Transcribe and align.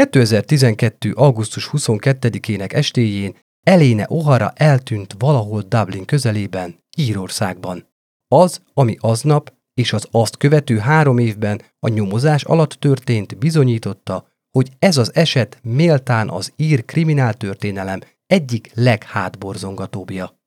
2012. 0.00 1.12
augusztus 1.14 1.70
22-ének 1.72 2.72
estéjén 2.72 3.36
Eléne 3.62 4.06
O'Hara 4.08 4.50
eltűnt 4.54 5.14
valahol 5.18 5.62
Dublin 5.62 6.04
közelében, 6.04 6.78
Írországban. 6.96 7.88
Az, 8.28 8.62
ami 8.74 8.96
aznap 9.00 9.52
és 9.74 9.92
az 9.92 10.06
azt 10.10 10.36
követő 10.36 10.78
három 10.78 11.18
évben 11.18 11.62
a 11.78 11.88
nyomozás 11.88 12.44
alatt 12.44 12.72
történt, 12.72 13.38
bizonyította, 13.38 14.26
hogy 14.50 14.70
ez 14.78 14.96
az 14.96 15.14
eset 15.14 15.58
méltán 15.62 16.28
az 16.28 16.52
ír 16.56 16.84
krimináltörténelem 16.84 18.00
egyik 18.26 18.70
leghátborzongatóbbja. 18.74 20.39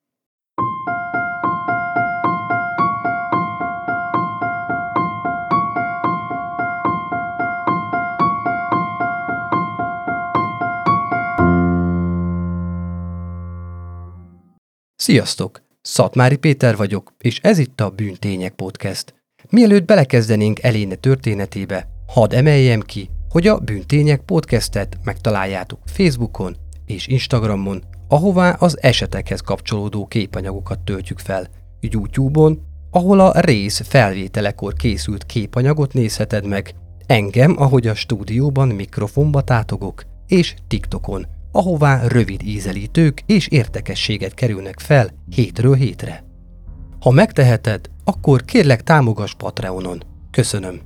Sziasztok! 15.03 15.61
Szatmári 15.81 16.35
Péter 16.35 16.75
vagyok, 16.75 17.13
és 17.17 17.39
ez 17.41 17.57
itt 17.57 17.81
a 17.81 17.89
Bűntények 17.89 18.53
Podcast. 18.53 19.13
Mielőtt 19.49 19.85
belekezdenénk 19.85 20.63
Eléne 20.63 20.95
történetébe, 20.95 21.87
hadd 22.07 22.35
emeljem 22.35 22.81
ki, 22.81 23.09
hogy 23.29 23.47
a 23.47 23.59
Bűntények 23.59 24.21
Podcastet 24.21 24.97
megtaláljátok 25.03 25.79
Facebookon 25.85 26.55
és 26.85 27.07
Instagramon, 27.07 27.83
ahová 28.07 28.51
az 28.51 28.81
esetekhez 28.81 29.41
kapcsolódó 29.41 30.05
képanyagokat 30.05 30.79
töltjük 30.79 31.19
fel, 31.19 31.47
YouTube-on, 31.79 32.61
ahol 32.91 33.19
a 33.19 33.39
rész 33.39 33.81
felvételekor 33.85 34.73
készült 34.73 35.25
képanyagot 35.25 35.93
nézheted 35.93 36.47
meg, 36.47 36.75
engem, 37.05 37.55
ahogy 37.57 37.87
a 37.87 37.95
stúdióban 37.95 38.67
mikrofonba 38.67 39.41
tátogok, 39.41 40.03
és 40.27 40.55
TikTokon, 40.67 41.27
ahová 41.55 42.07
rövid 42.07 42.43
ízelítők 42.43 43.21
és 43.25 43.47
értekességet 43.47 44.33
kerülnek 44.33 44.79
fel 44.79 45.09
hétről 45.35 45.75
hétre. 45.75 46.23
Ha 46.99 47.11
megteheted, 47.11 47.89
akkor 48.03 48.45
kérlek 48.45 48.83
támogass 48.83 49.33
Patreonon. 49.33 50.03
Köszönöm. 50.31 50.81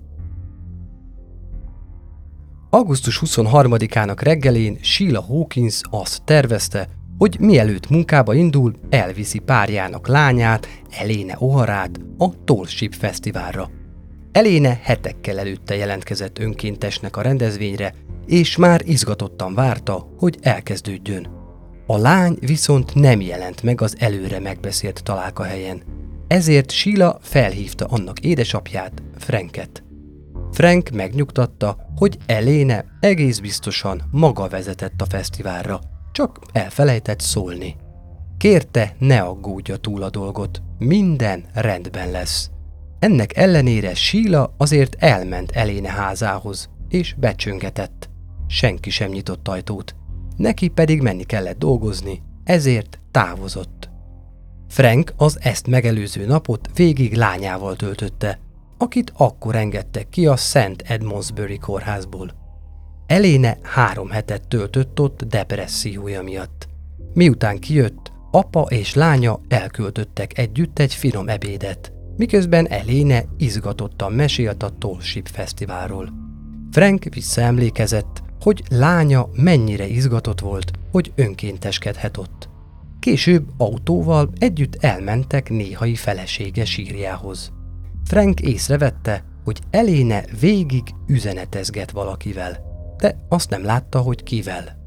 Augusztus 2.69 3.21
23-ának 3.25 4.17
reggelén 4.21 4.77
Sheila 4.81 5.21
Hawkins 5.21 5.81
azt 5.89 6.23
tervezte, 6.23 6.87
hogy 7.17 7.37
mielőtt 7.39 7.89
munkába 7.89 8.33
indul, 8.33 8.73
elviszi 8.89 9.39
párjának 9.39 10.07
lányát, 10.07 10.67
Eléne 10.89 11.35
Oharát 11.39 11.99
a 12.17 12.43
Tollship 12.43 12.93
Fesztiválra. 12.93 13.69
Eléne 14.31 14.79
hetekkel 14.83 15.39
előtte 15.39 15.75
jelentkezett 15.75 16.39
önkéntesnek 16.39 17.17
a 17.17 17.21
rendezvényre, 17.21 17.93
és 18.27 18.57
már 18.57 18.81
izgatottan 18.85 19.53
várta, 19.53 20.07
hogy 20.17 20.37
elkezdődjön. 20.41 21.27
A 21.87 21.97
lány 21.97 22.37
viszont 22.39 22.95
nem 22.95 23.21
jelent 23.21 23.63
meg 23.63 23.81
az 23.81 23.95
előre 23.99 24.39
megbeszélt 24.39 25.03
találkahelyen. 25.03 25.83
Ezért 26.27 26.71
Sheila 26.71 27.17
felhívta 27.21 27.85
annak 27.85 28.19
édesapját, 28.19 29.03
Franket. 29.17 29.83
Frank 30.51 30.89
megnyugtatta, 30.89 31.77
hogy 31.95 32.17
Eléne 32.25 32.85
egész 32.99 33.39
biztosan 33.39 34.01
maga 34.11 34.47
vezetett 34.47 35.01
a 35.01 35.05
fesztiválra, 35.05 35.79
csak 36.11 36.39
elfelejtett 36.51 37.19
szólni. 37.19 37.75
Kérte, 38.37 38.95
ne 38.99 39.21
aggódja 39.21 39.77
túl 39.77 40.03
a 40.03 40.09
dolgot, 40.09 40.61
minden 40.77 41.45
rendben 41.53 42.11
lesz. 42.11 42.49
Ennek 42.99 43.37
ellenére 43.37 43.93
Sheila 43.93 44.53
azért 44.57 44.95
elment 44.99 45.51
Eléne 45.51 45.89
házához, 45.89 46.69
és 46.89 47.15
becsöngetett. 47.17 48.06
Senki 48.47 48.89
sem 48.89 49.09
nyitott 49.09 49.47
ajtót. 49.47 49.95
Neki 50.35 50.67
pedig 50.67 51.01
menni 51.01 51.23
kellett 51.23 51.57
dolgozni, 51.57 52.21
ezért 52.43 52.99
távozott. 53.11 53.89
Frank 54.67 55.13
az 55.17 55.37
ezt 55.41 55.67
megelőző 55.67 56.25
napot 56.25 56.69
végig 56.75 57.15
lányával 57.15 57.75
töltötte, 57.75 58.39
akit 58.77 59.11
akkor 59.15 59.55
engedtek 59.55 60.09
ki 60.09 60.27
a 60.27 60.35
St. 60.35 60.83
Edmondsbury 60.85 61.57
kórházból. 61.57 62.31
Eléne 63.07 63.57
három 63.61 64.09
hetet 64.09 64.47
töltött 64.47 64.99
ott 64.99 65.23
depressziója 65.23 66.23
miatt. 66.23 66.67
Miután 67.13 67.59
kijött, 67.59 68.11
apa 68.31 68.61
és 68.61 68.93
lánya 68.93 69.39
elköltöttek 69.47 70.37
együtt 70.37 70.79
egy 70.79 70.93
finom 70.93 71.27
ebédet, 71.27 71.91
miközben 72.17 72.67
Eléne 72.67 73.23
izgatottan 73.37 74.13
mesélt 74.13 74.63
a 74.63 74.69
Tollship 74.69 75.27
Fesztiválról. 75.27 76.13
Frank 76.71 77.03
visszaemlékezett, 77.13 78.23
hogy 78.41 78.63
lánya 78.69 79.29
mennyire 79.33 79.87
izgatott 79.87 80.39
volt, 80.39 80.71
hogy 80.91 81.11
önkénteskedhet 81.15 82.17
ott. 82.17 82.49
Később 82.99 83.47
autóval 83.57 84.29
együtt 84.37 84.75
elmentek 84.83 85.49
néhai 85.49 85.95
felesége 85.95 86.65
sírjához. 86.65 87.51
Frank 88.03 88.39
észrevette, 88.39 89.23
hogy 89.43 89.59
Eléne 89.69 90.23
végig 90.39 90.83
üzenetezget 91.07 91.91
valakivel, 91.91 92.57
de 92.97 93.25
azt 93.29 93.49
nem 93.49 93.65
látta, 93.65 93.99
hogy 93.99 94.23
kivel. 94.23 94.77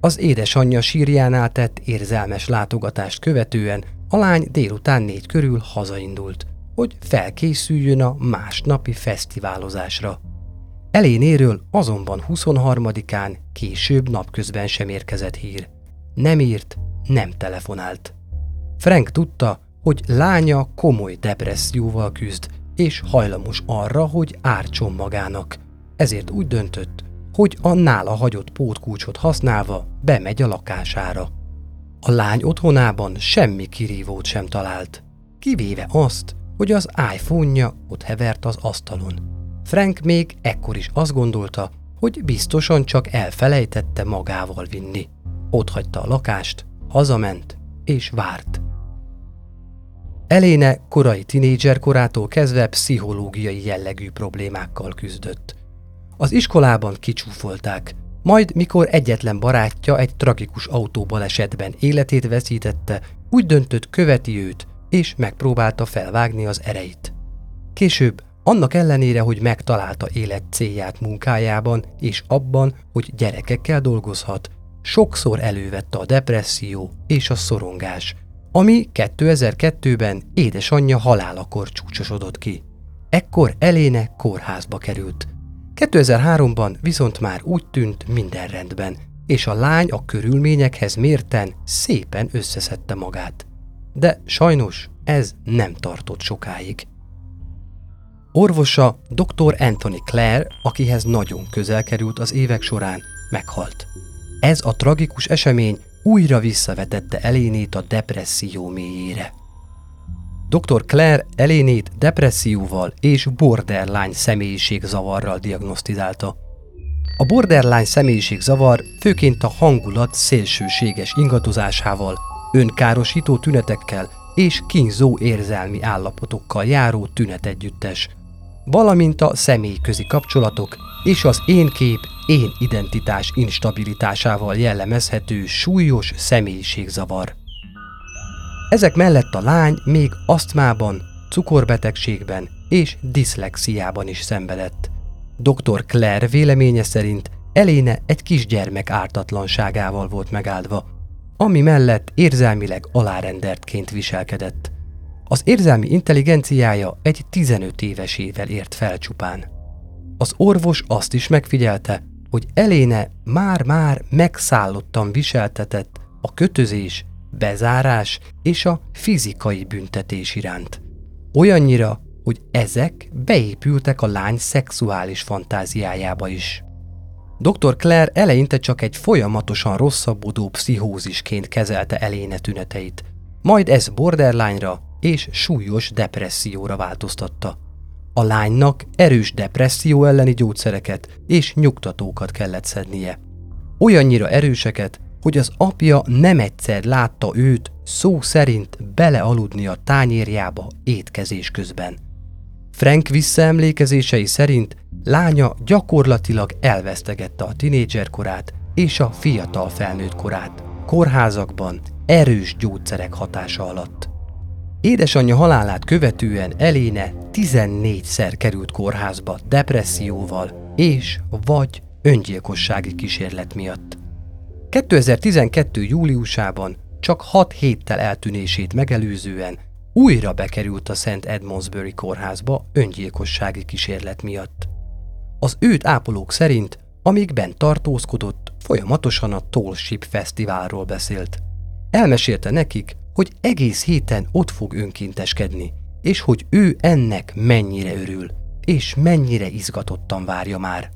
Az 0.00 0.18
édesanyja 0.18 0.80
sírjánál 0.80 1.52
tett 1.52 1.78
érzelmes 1.78 2.48
látogatást 2.48 3.20
követően 3.20 3.84
a 4.08 4.16
lány 4.16 4.48
délután 4.50 5.02
négy 5.02 5.26
körül 5.26 5.58
hazaindult, 5.58 6.46
hogy 6.74 6.96
felkészüljön 7.00 8.02
a 8.02 8.14
másnapi 8.18 8.92
fesztiválozásra. 8.92 10.20
Elénéről 10.94 11.60
azonban 11.70 12.22
23-án 12.28 13.36
később 13.52 14.08
napközben 14.08 14.66
sem 14.66 14.88
érkezett 14.88 15.34
hír. 15.34 15.68
Nem 16.14 16.40
írt, 16.40 16.76
nem 17.06 17.30
telefonált. 17.30 18.14
Frank 18.78 19.10
tudta, 19.10 19.60
hogy 19.82 20.00
lánya 20.06 20.68
komoly 20.74 21.14
depresszióval 21.20 22.12
küzd, 22.12 22.46
és 22.76 23.02
hajlamos 23.06 23.62
arra, 23.66 24.06
hogy 24.06 24.38
ártson 24.40 24.92
magának. 24.92 25.56
Ezért 25.96 26.30
úgy 26.30 26.46
döntött, 26.46 27.04
hogy 27.32 27.58
a 27.60 27.72
nála 27.72 28.14
hagyott 28.14 28.50
pótkulcsot 28.50 29.16
használva 29.16 29.86
bemegy 30.02 30.42
a 30.42 30.46
lakására. 30.46 31.28
A 32.00 32.10
lány 32.10 32.42
otthonában 32.42 33.14
semmi 33.18 33.66
kirívót 33.66 34.24
sem 34.24 34.46
talált, 34.46 35.02
kivéve 35.38 35.86
azt, 35.90 36.36
hogy 36.56 36.72
az 36.72 36.88
iPhone-ja 37.14 37.74
ott 37.88 38.02
hevert 38.02 38.44
az 38.44 38.56
asztalon. 38.60 39.33
Frank 39.64 40.00
még 40.00 40.36
ekkor 40.42 40.76
is 40.76 40.90
azt 40.92 41.12
gondolta, 41.12 41.70
hogy 41.98 42.24
biztosan 42.24 42.84
csak 42.84 43.12
elfelejtette 43.12 44.04
magával 44.04 44.64
vinni. 44.70 45.08
Ott 45.50 45.70
hagyta 45.70 46.02
a 46.02 46.06
lakást, 46.06 46.66
hazament 46.88 47.58
és 47.84 48.10
várt. 48.10 48.60
Eléne 50.26 50.76
korai 50.88 51.24
tinédzser 51.24 51.78
korától 51.78 52.28
kezdve 52.28 52.66
pszichológiai 52.66 53.64
jellegű 53.64 54.10
problémákkal 54.10 54.92
küzdött. 54.94 55.56
Az 56.16 56.32
iskolában 56.32 56.94
kicsúfolták, 57.00 57.94
majd 58.22 58.54
mikor 58.54 58.88
egyetlen 58.90 59.40
barátja 59.40 59.98
egy 59.98 60.16
tragikus 60.16 60.66
autóbalesetben 60.66 61.74
életét 61.78 62.28
veszítette, 62.28 63.00
úgy 63.30 63.46
döntött 63.46 63.90
követi 63.90 64.38
őt, 64.38 64.66
és 64.88 65.14
megpróbálta 65.16 65.84
felvágni 65.84 66.46
az 66.46 66.60
ereit. 66.64 67.12
Később 67.72 68.22
annak 68.44 68.74
ellenére, 68.74 69.20
hogy 69.20 69.40
megtalálta 69.40 70.06
élet 70.12 70.42
célját 70.50 71.00
munkájában 71.00 71.84
és 72.00 72.22
abban, 72.26 72.74
hogy 72.92 73.14
gyerekekkel 73.16 73.80
dolgozhat, 73.80 74.50
sokszor 74.82 75.40
elővette 75.40 75.98
a 75.98 76.04
depresszió 76.04 76.90
és 77.06 77.30
a 77.30 77.34
szorongás, 77.34 78.14
ami 78.52 78.88
2002-ben 78.92 80.22
édesanyja 80.34 80.98
halálakor 80.98 81.68
csúcsosodott 81.68 82.38
ki. 82.38 82.62
Ekkor 83.08 83.54
Eléne 83.58 84.06
kórházba 84.16 84.78
került. 84.78 85.28
2003-ban 85.74 86.76
viszont 86.80 87.20
már 87.20 87.40
úgy 87.42 87.66
tűnt 87.70 88.08
minden 88.08 88.46
rendben, 88.46 88.96
és 89.26 89.46
a 89.46 89.54
lány 89.54 89.88
a 89.90 90.04
körülményekhez 90.04 90.94
mérten 90.94 91.54
szépen 91.64 92.28
összeszedte 92.32 92.94
magát. 92.94 93.46
De 93.92 94.20
sajnos 94.24 94.88
ez 95.04 95.34
nem 95.44 95.74
tartott 95.74 96.20
sokáig. 96.20 96.86
Orvosa 98.36 98.98
dr. 99.08 99.56
Anthony 99.58 99.98
Clare, 100.04 100.46
akihez 100.62 101.04
nagyon 101.04 101.46
közel 101.50 101.82
került 101.82 102.18
az 102.18 102.32
évek 102.32 102.62
során, 102.62 103.02
meghalt. 103.30 103.86
Ez 104.40 104.60
a 104.64 104.76
tragikus 104.76 105.26
esemény 105.26 105.78
újra 106.02 106.38
visszavetette 106.38 107.18
Elénét 107.18 107.74
a 107.74 107.80
depresszió 107.80 108.68
mélyére. 108.68 109.32
Dr. 110.48 110.84
Clare 110.84 111.26
Elénét 111.36 111.90
depresszióval 111.98 112.92
és 113.00 113.24
borderline 113.36 114.12
személyiségzavarral 114.12 115.38
diagnosztizálta. 115.38 116.36
A 117.16 117.24
borderline 117.24 117.84
személyiségzavar 117.84 118.80
főként 119.00 119.42
a 119.42 119.48
hangulat 119.48 120.14
szélsőséges 120.14 121.12
ingadozásával, 121.16 122.18
önkárosító 122.52 123.38
tünetekkel 123.38 124.10
és 124.34 124.62
kínzó 124.66 125.18
érzelmi 125.18 125.82
állapotokkal 125.82 126.64
járó 126.64 127.06
tünetegyüttes, 127.06 128.08
valamint 128.64 129.20
a 129.20 129.36
személyközi 129.36 130.06
kapcsolatok 130.06 130.76
és 131.04 131.24
az 131.24 131.42
én 131.46 131.68
kép 131.68 131.98
én 132.26 132.52
identitás 132.58 133.32
instabilitásával 133.34 134.56
jellemezhető 134.56 135.46
súlyos 135.46 136.12
személyiségzavar. 136.16 137.34
Ezek 138.68 138.94
mellett 138.94 139.34
a 139.34 139.40
lány 139.40 139.78
még 139.84 140.10
asztmában, 140.26 141.02
cukorbetegségben 141.30 142.48
és 142.68 142.96
diszlexiában 143.00 144.08
is 144.08 144.20
szenvedett. 144.20 144.90
Dr. 145.36 145.84
Claire 145.86 146.26
véleménye 146.26 146.82
szerint 146.82 147.30
Eléne 147.52 147.98
egy 148.06 148.22
kisgyermek 148.22 148.90
ártatlanságával 148.90 150.08
volt 150.08 150.30
megáldva, 150.30 150.84
ami 151.36 151.60
mellett 151.60 152.12
érzelmileg 152.14 152.88
alárendertként 152.92 153.90
viselkedett. 153.90 154.73
Az 155.34 155.42
érzelmi 155.44 155.86
intelligenciája 155.86 156.98
egy 157.02 157.26
15 157.30 157.82
évesével 157.82 158.48
ért 158.48 158.74
fel 158.74 158.98
csupán. 158.98 159.44
Az 160.18 160.34
orvos 160.36 160.84
azt 160.86 161.14
is 161.14 161.28
megfigyelte, 161.28 162.02
hogy 162.30 162.46
Eléne 162.54 163.10
már-már 163.24 164.02
megszállottan 164.10 165.12
viseltetett 165.12 166.00
a 166.20 166.34
kötözés, 166.34 167.04
bezárás 167.30 168.20
és 168.42 168.66
a 168.66 168.80
fizikai 168.92 169.64
büntetés 169.64 170.34
iránt. 170.34 170.82
Olyannyira, 171.32 172.00
hogy 172.24 172.40
ezek 172.50 173.10
beépültek 173.12 174.02
a 174.02 174.06
lány 174.06 174.38
szexuális 174.38 175.22
fantáziájába 175.22 176.28
is. 176.28 176.64
Dr. 177.38 177.76
Claire 177.76 178.10
eleinte 178.12 178.58
csak 178.58 178.82
egy 178.82 178.96
folyamatosan 178.96 179.76
rosszabbodó 179.76 180.48
pszichózisként 180.48 181.48
kezelte 181.48 181.96
eléne 181.96 182.38
tüneteit, 182.38 183.04
majd 183.42 183.68
ez 183.68 183.88
borderline-ra 183.88 184.83
és 185.04 185.28
súlyos 185.32 185.90
depresszióra 185.90 186.76
változtatta. 186.76 187.58
A 188.12 188.22
lánynak 188.22 188.84
erős 188.96 189.32
depresszió 189.32 190.04
elleni 190.04 190.34
gyógyszereket 190.34 191.08
és 191.26 191.54
nyugtatókat 191.54 192.30
kellett 192.30 192.64
szednie. 192.64 193.18
Olyannyira 193.78 194.28
erőseket, 194.28 195.00
hogy 195.20 195.38
az 195.38 195.50
apja 195.56 196.02
nem 196.06 196.40
egyszer 196.40 196.84
látta 196.84 197.30
őt 197.34 197.72
szó 197.84 198.20
szerint 198.20 198.94
belealudni 198.94 199.66
a 199.66 199.76
tányérjába 199.84 200.66
étkezés 200.84 201.50
közben. 201.50 201.98
Frank 202.72 203.08
visszaemlékezései 203.08 204.26
szerint 204.26 204.76
lánya 205.04 205.54
gyakorlatilag 205.64 206.50
elvesztegette 206.60 207.44
a 207.44 207.52
tinédzser 207.52 208.10
korát 208.10 208.54
és 208.74 209.00
a 209.00 209.10
fiatal 209.10 209.68
felnőtt 209.68 210.14
korát, 210.14 210.64
kórházakban, 210.86 211.80
erős 212.06 212.56
gyógyszerek 212.58 213.14
hatása 213.14 213.68
alatt. 213.68 214.12
Édesanyja 214.84 215.36
halálát 215.36 215.84
követően 215.84 216.54
Eléne 216.56 217.12
14-szer 217.32 218.34
került 218.38 218.70
kórházba 218.70 219.38
depresszióval 219.48 220.72
és 220.76 221.18
vagy 221.44 221.82
öngyilkossági 222.02 222.94
kísérlet 222.94 223.54
miatt. 223.54 223.98
2012. 224.68 225.82
júliusában 225.82 226.76
csak 227.00 227.20
6 227.20 227.52
héttel 227.52 227.98
eltűnését 227.98 228.74
megelőzően 228.74 229.58
újra 229.92 230.32
bekerült 230.32 230.88
a 230.88 230.94
Szent 230.94 231.24
Edmondsbury 231.24 231.92
kórházba 231.92 232.66
öngyilkossági 232.72 233.64
kísérlet 233.64 234.22
miatt. 234.22 234.68
Az 235.38 235.56
őt 235.58 235.86
ápolók 235.86 236.32
szerint, 236.32 236.78
amíg 237.02 237.32
bent 237.32 237.56
tartózkodott, 237.56 238.52
folyamatosan 238.58 239.32
a 239.32 239.48
Tall 239.50 239.74
Ship 239.74 240.04
Fesztiválról 240.10 240.84
beszélt. 240.84 241.38
Elmesélte 241.90 242.50
nekik, 242.50 242.96
hogy 243.14 243.32
egész 243.40 243.84
héten 243.84 244.28
ott 244.32 244.50
fog 244.50 244.74
önkénteskedni, 244.74 245.72
és 246.00 246.20
hogy 246.20 246.46
ő 246.50 246.76
ennek 246.80 247.32
mennyire 247.34 247.94
örül, 247.94 248.26
és 248.64 248.94
mennyire 248.94 249.48
izgatottan 249.48 250.24
várja 250.24 250.58
már. 250.58 250.90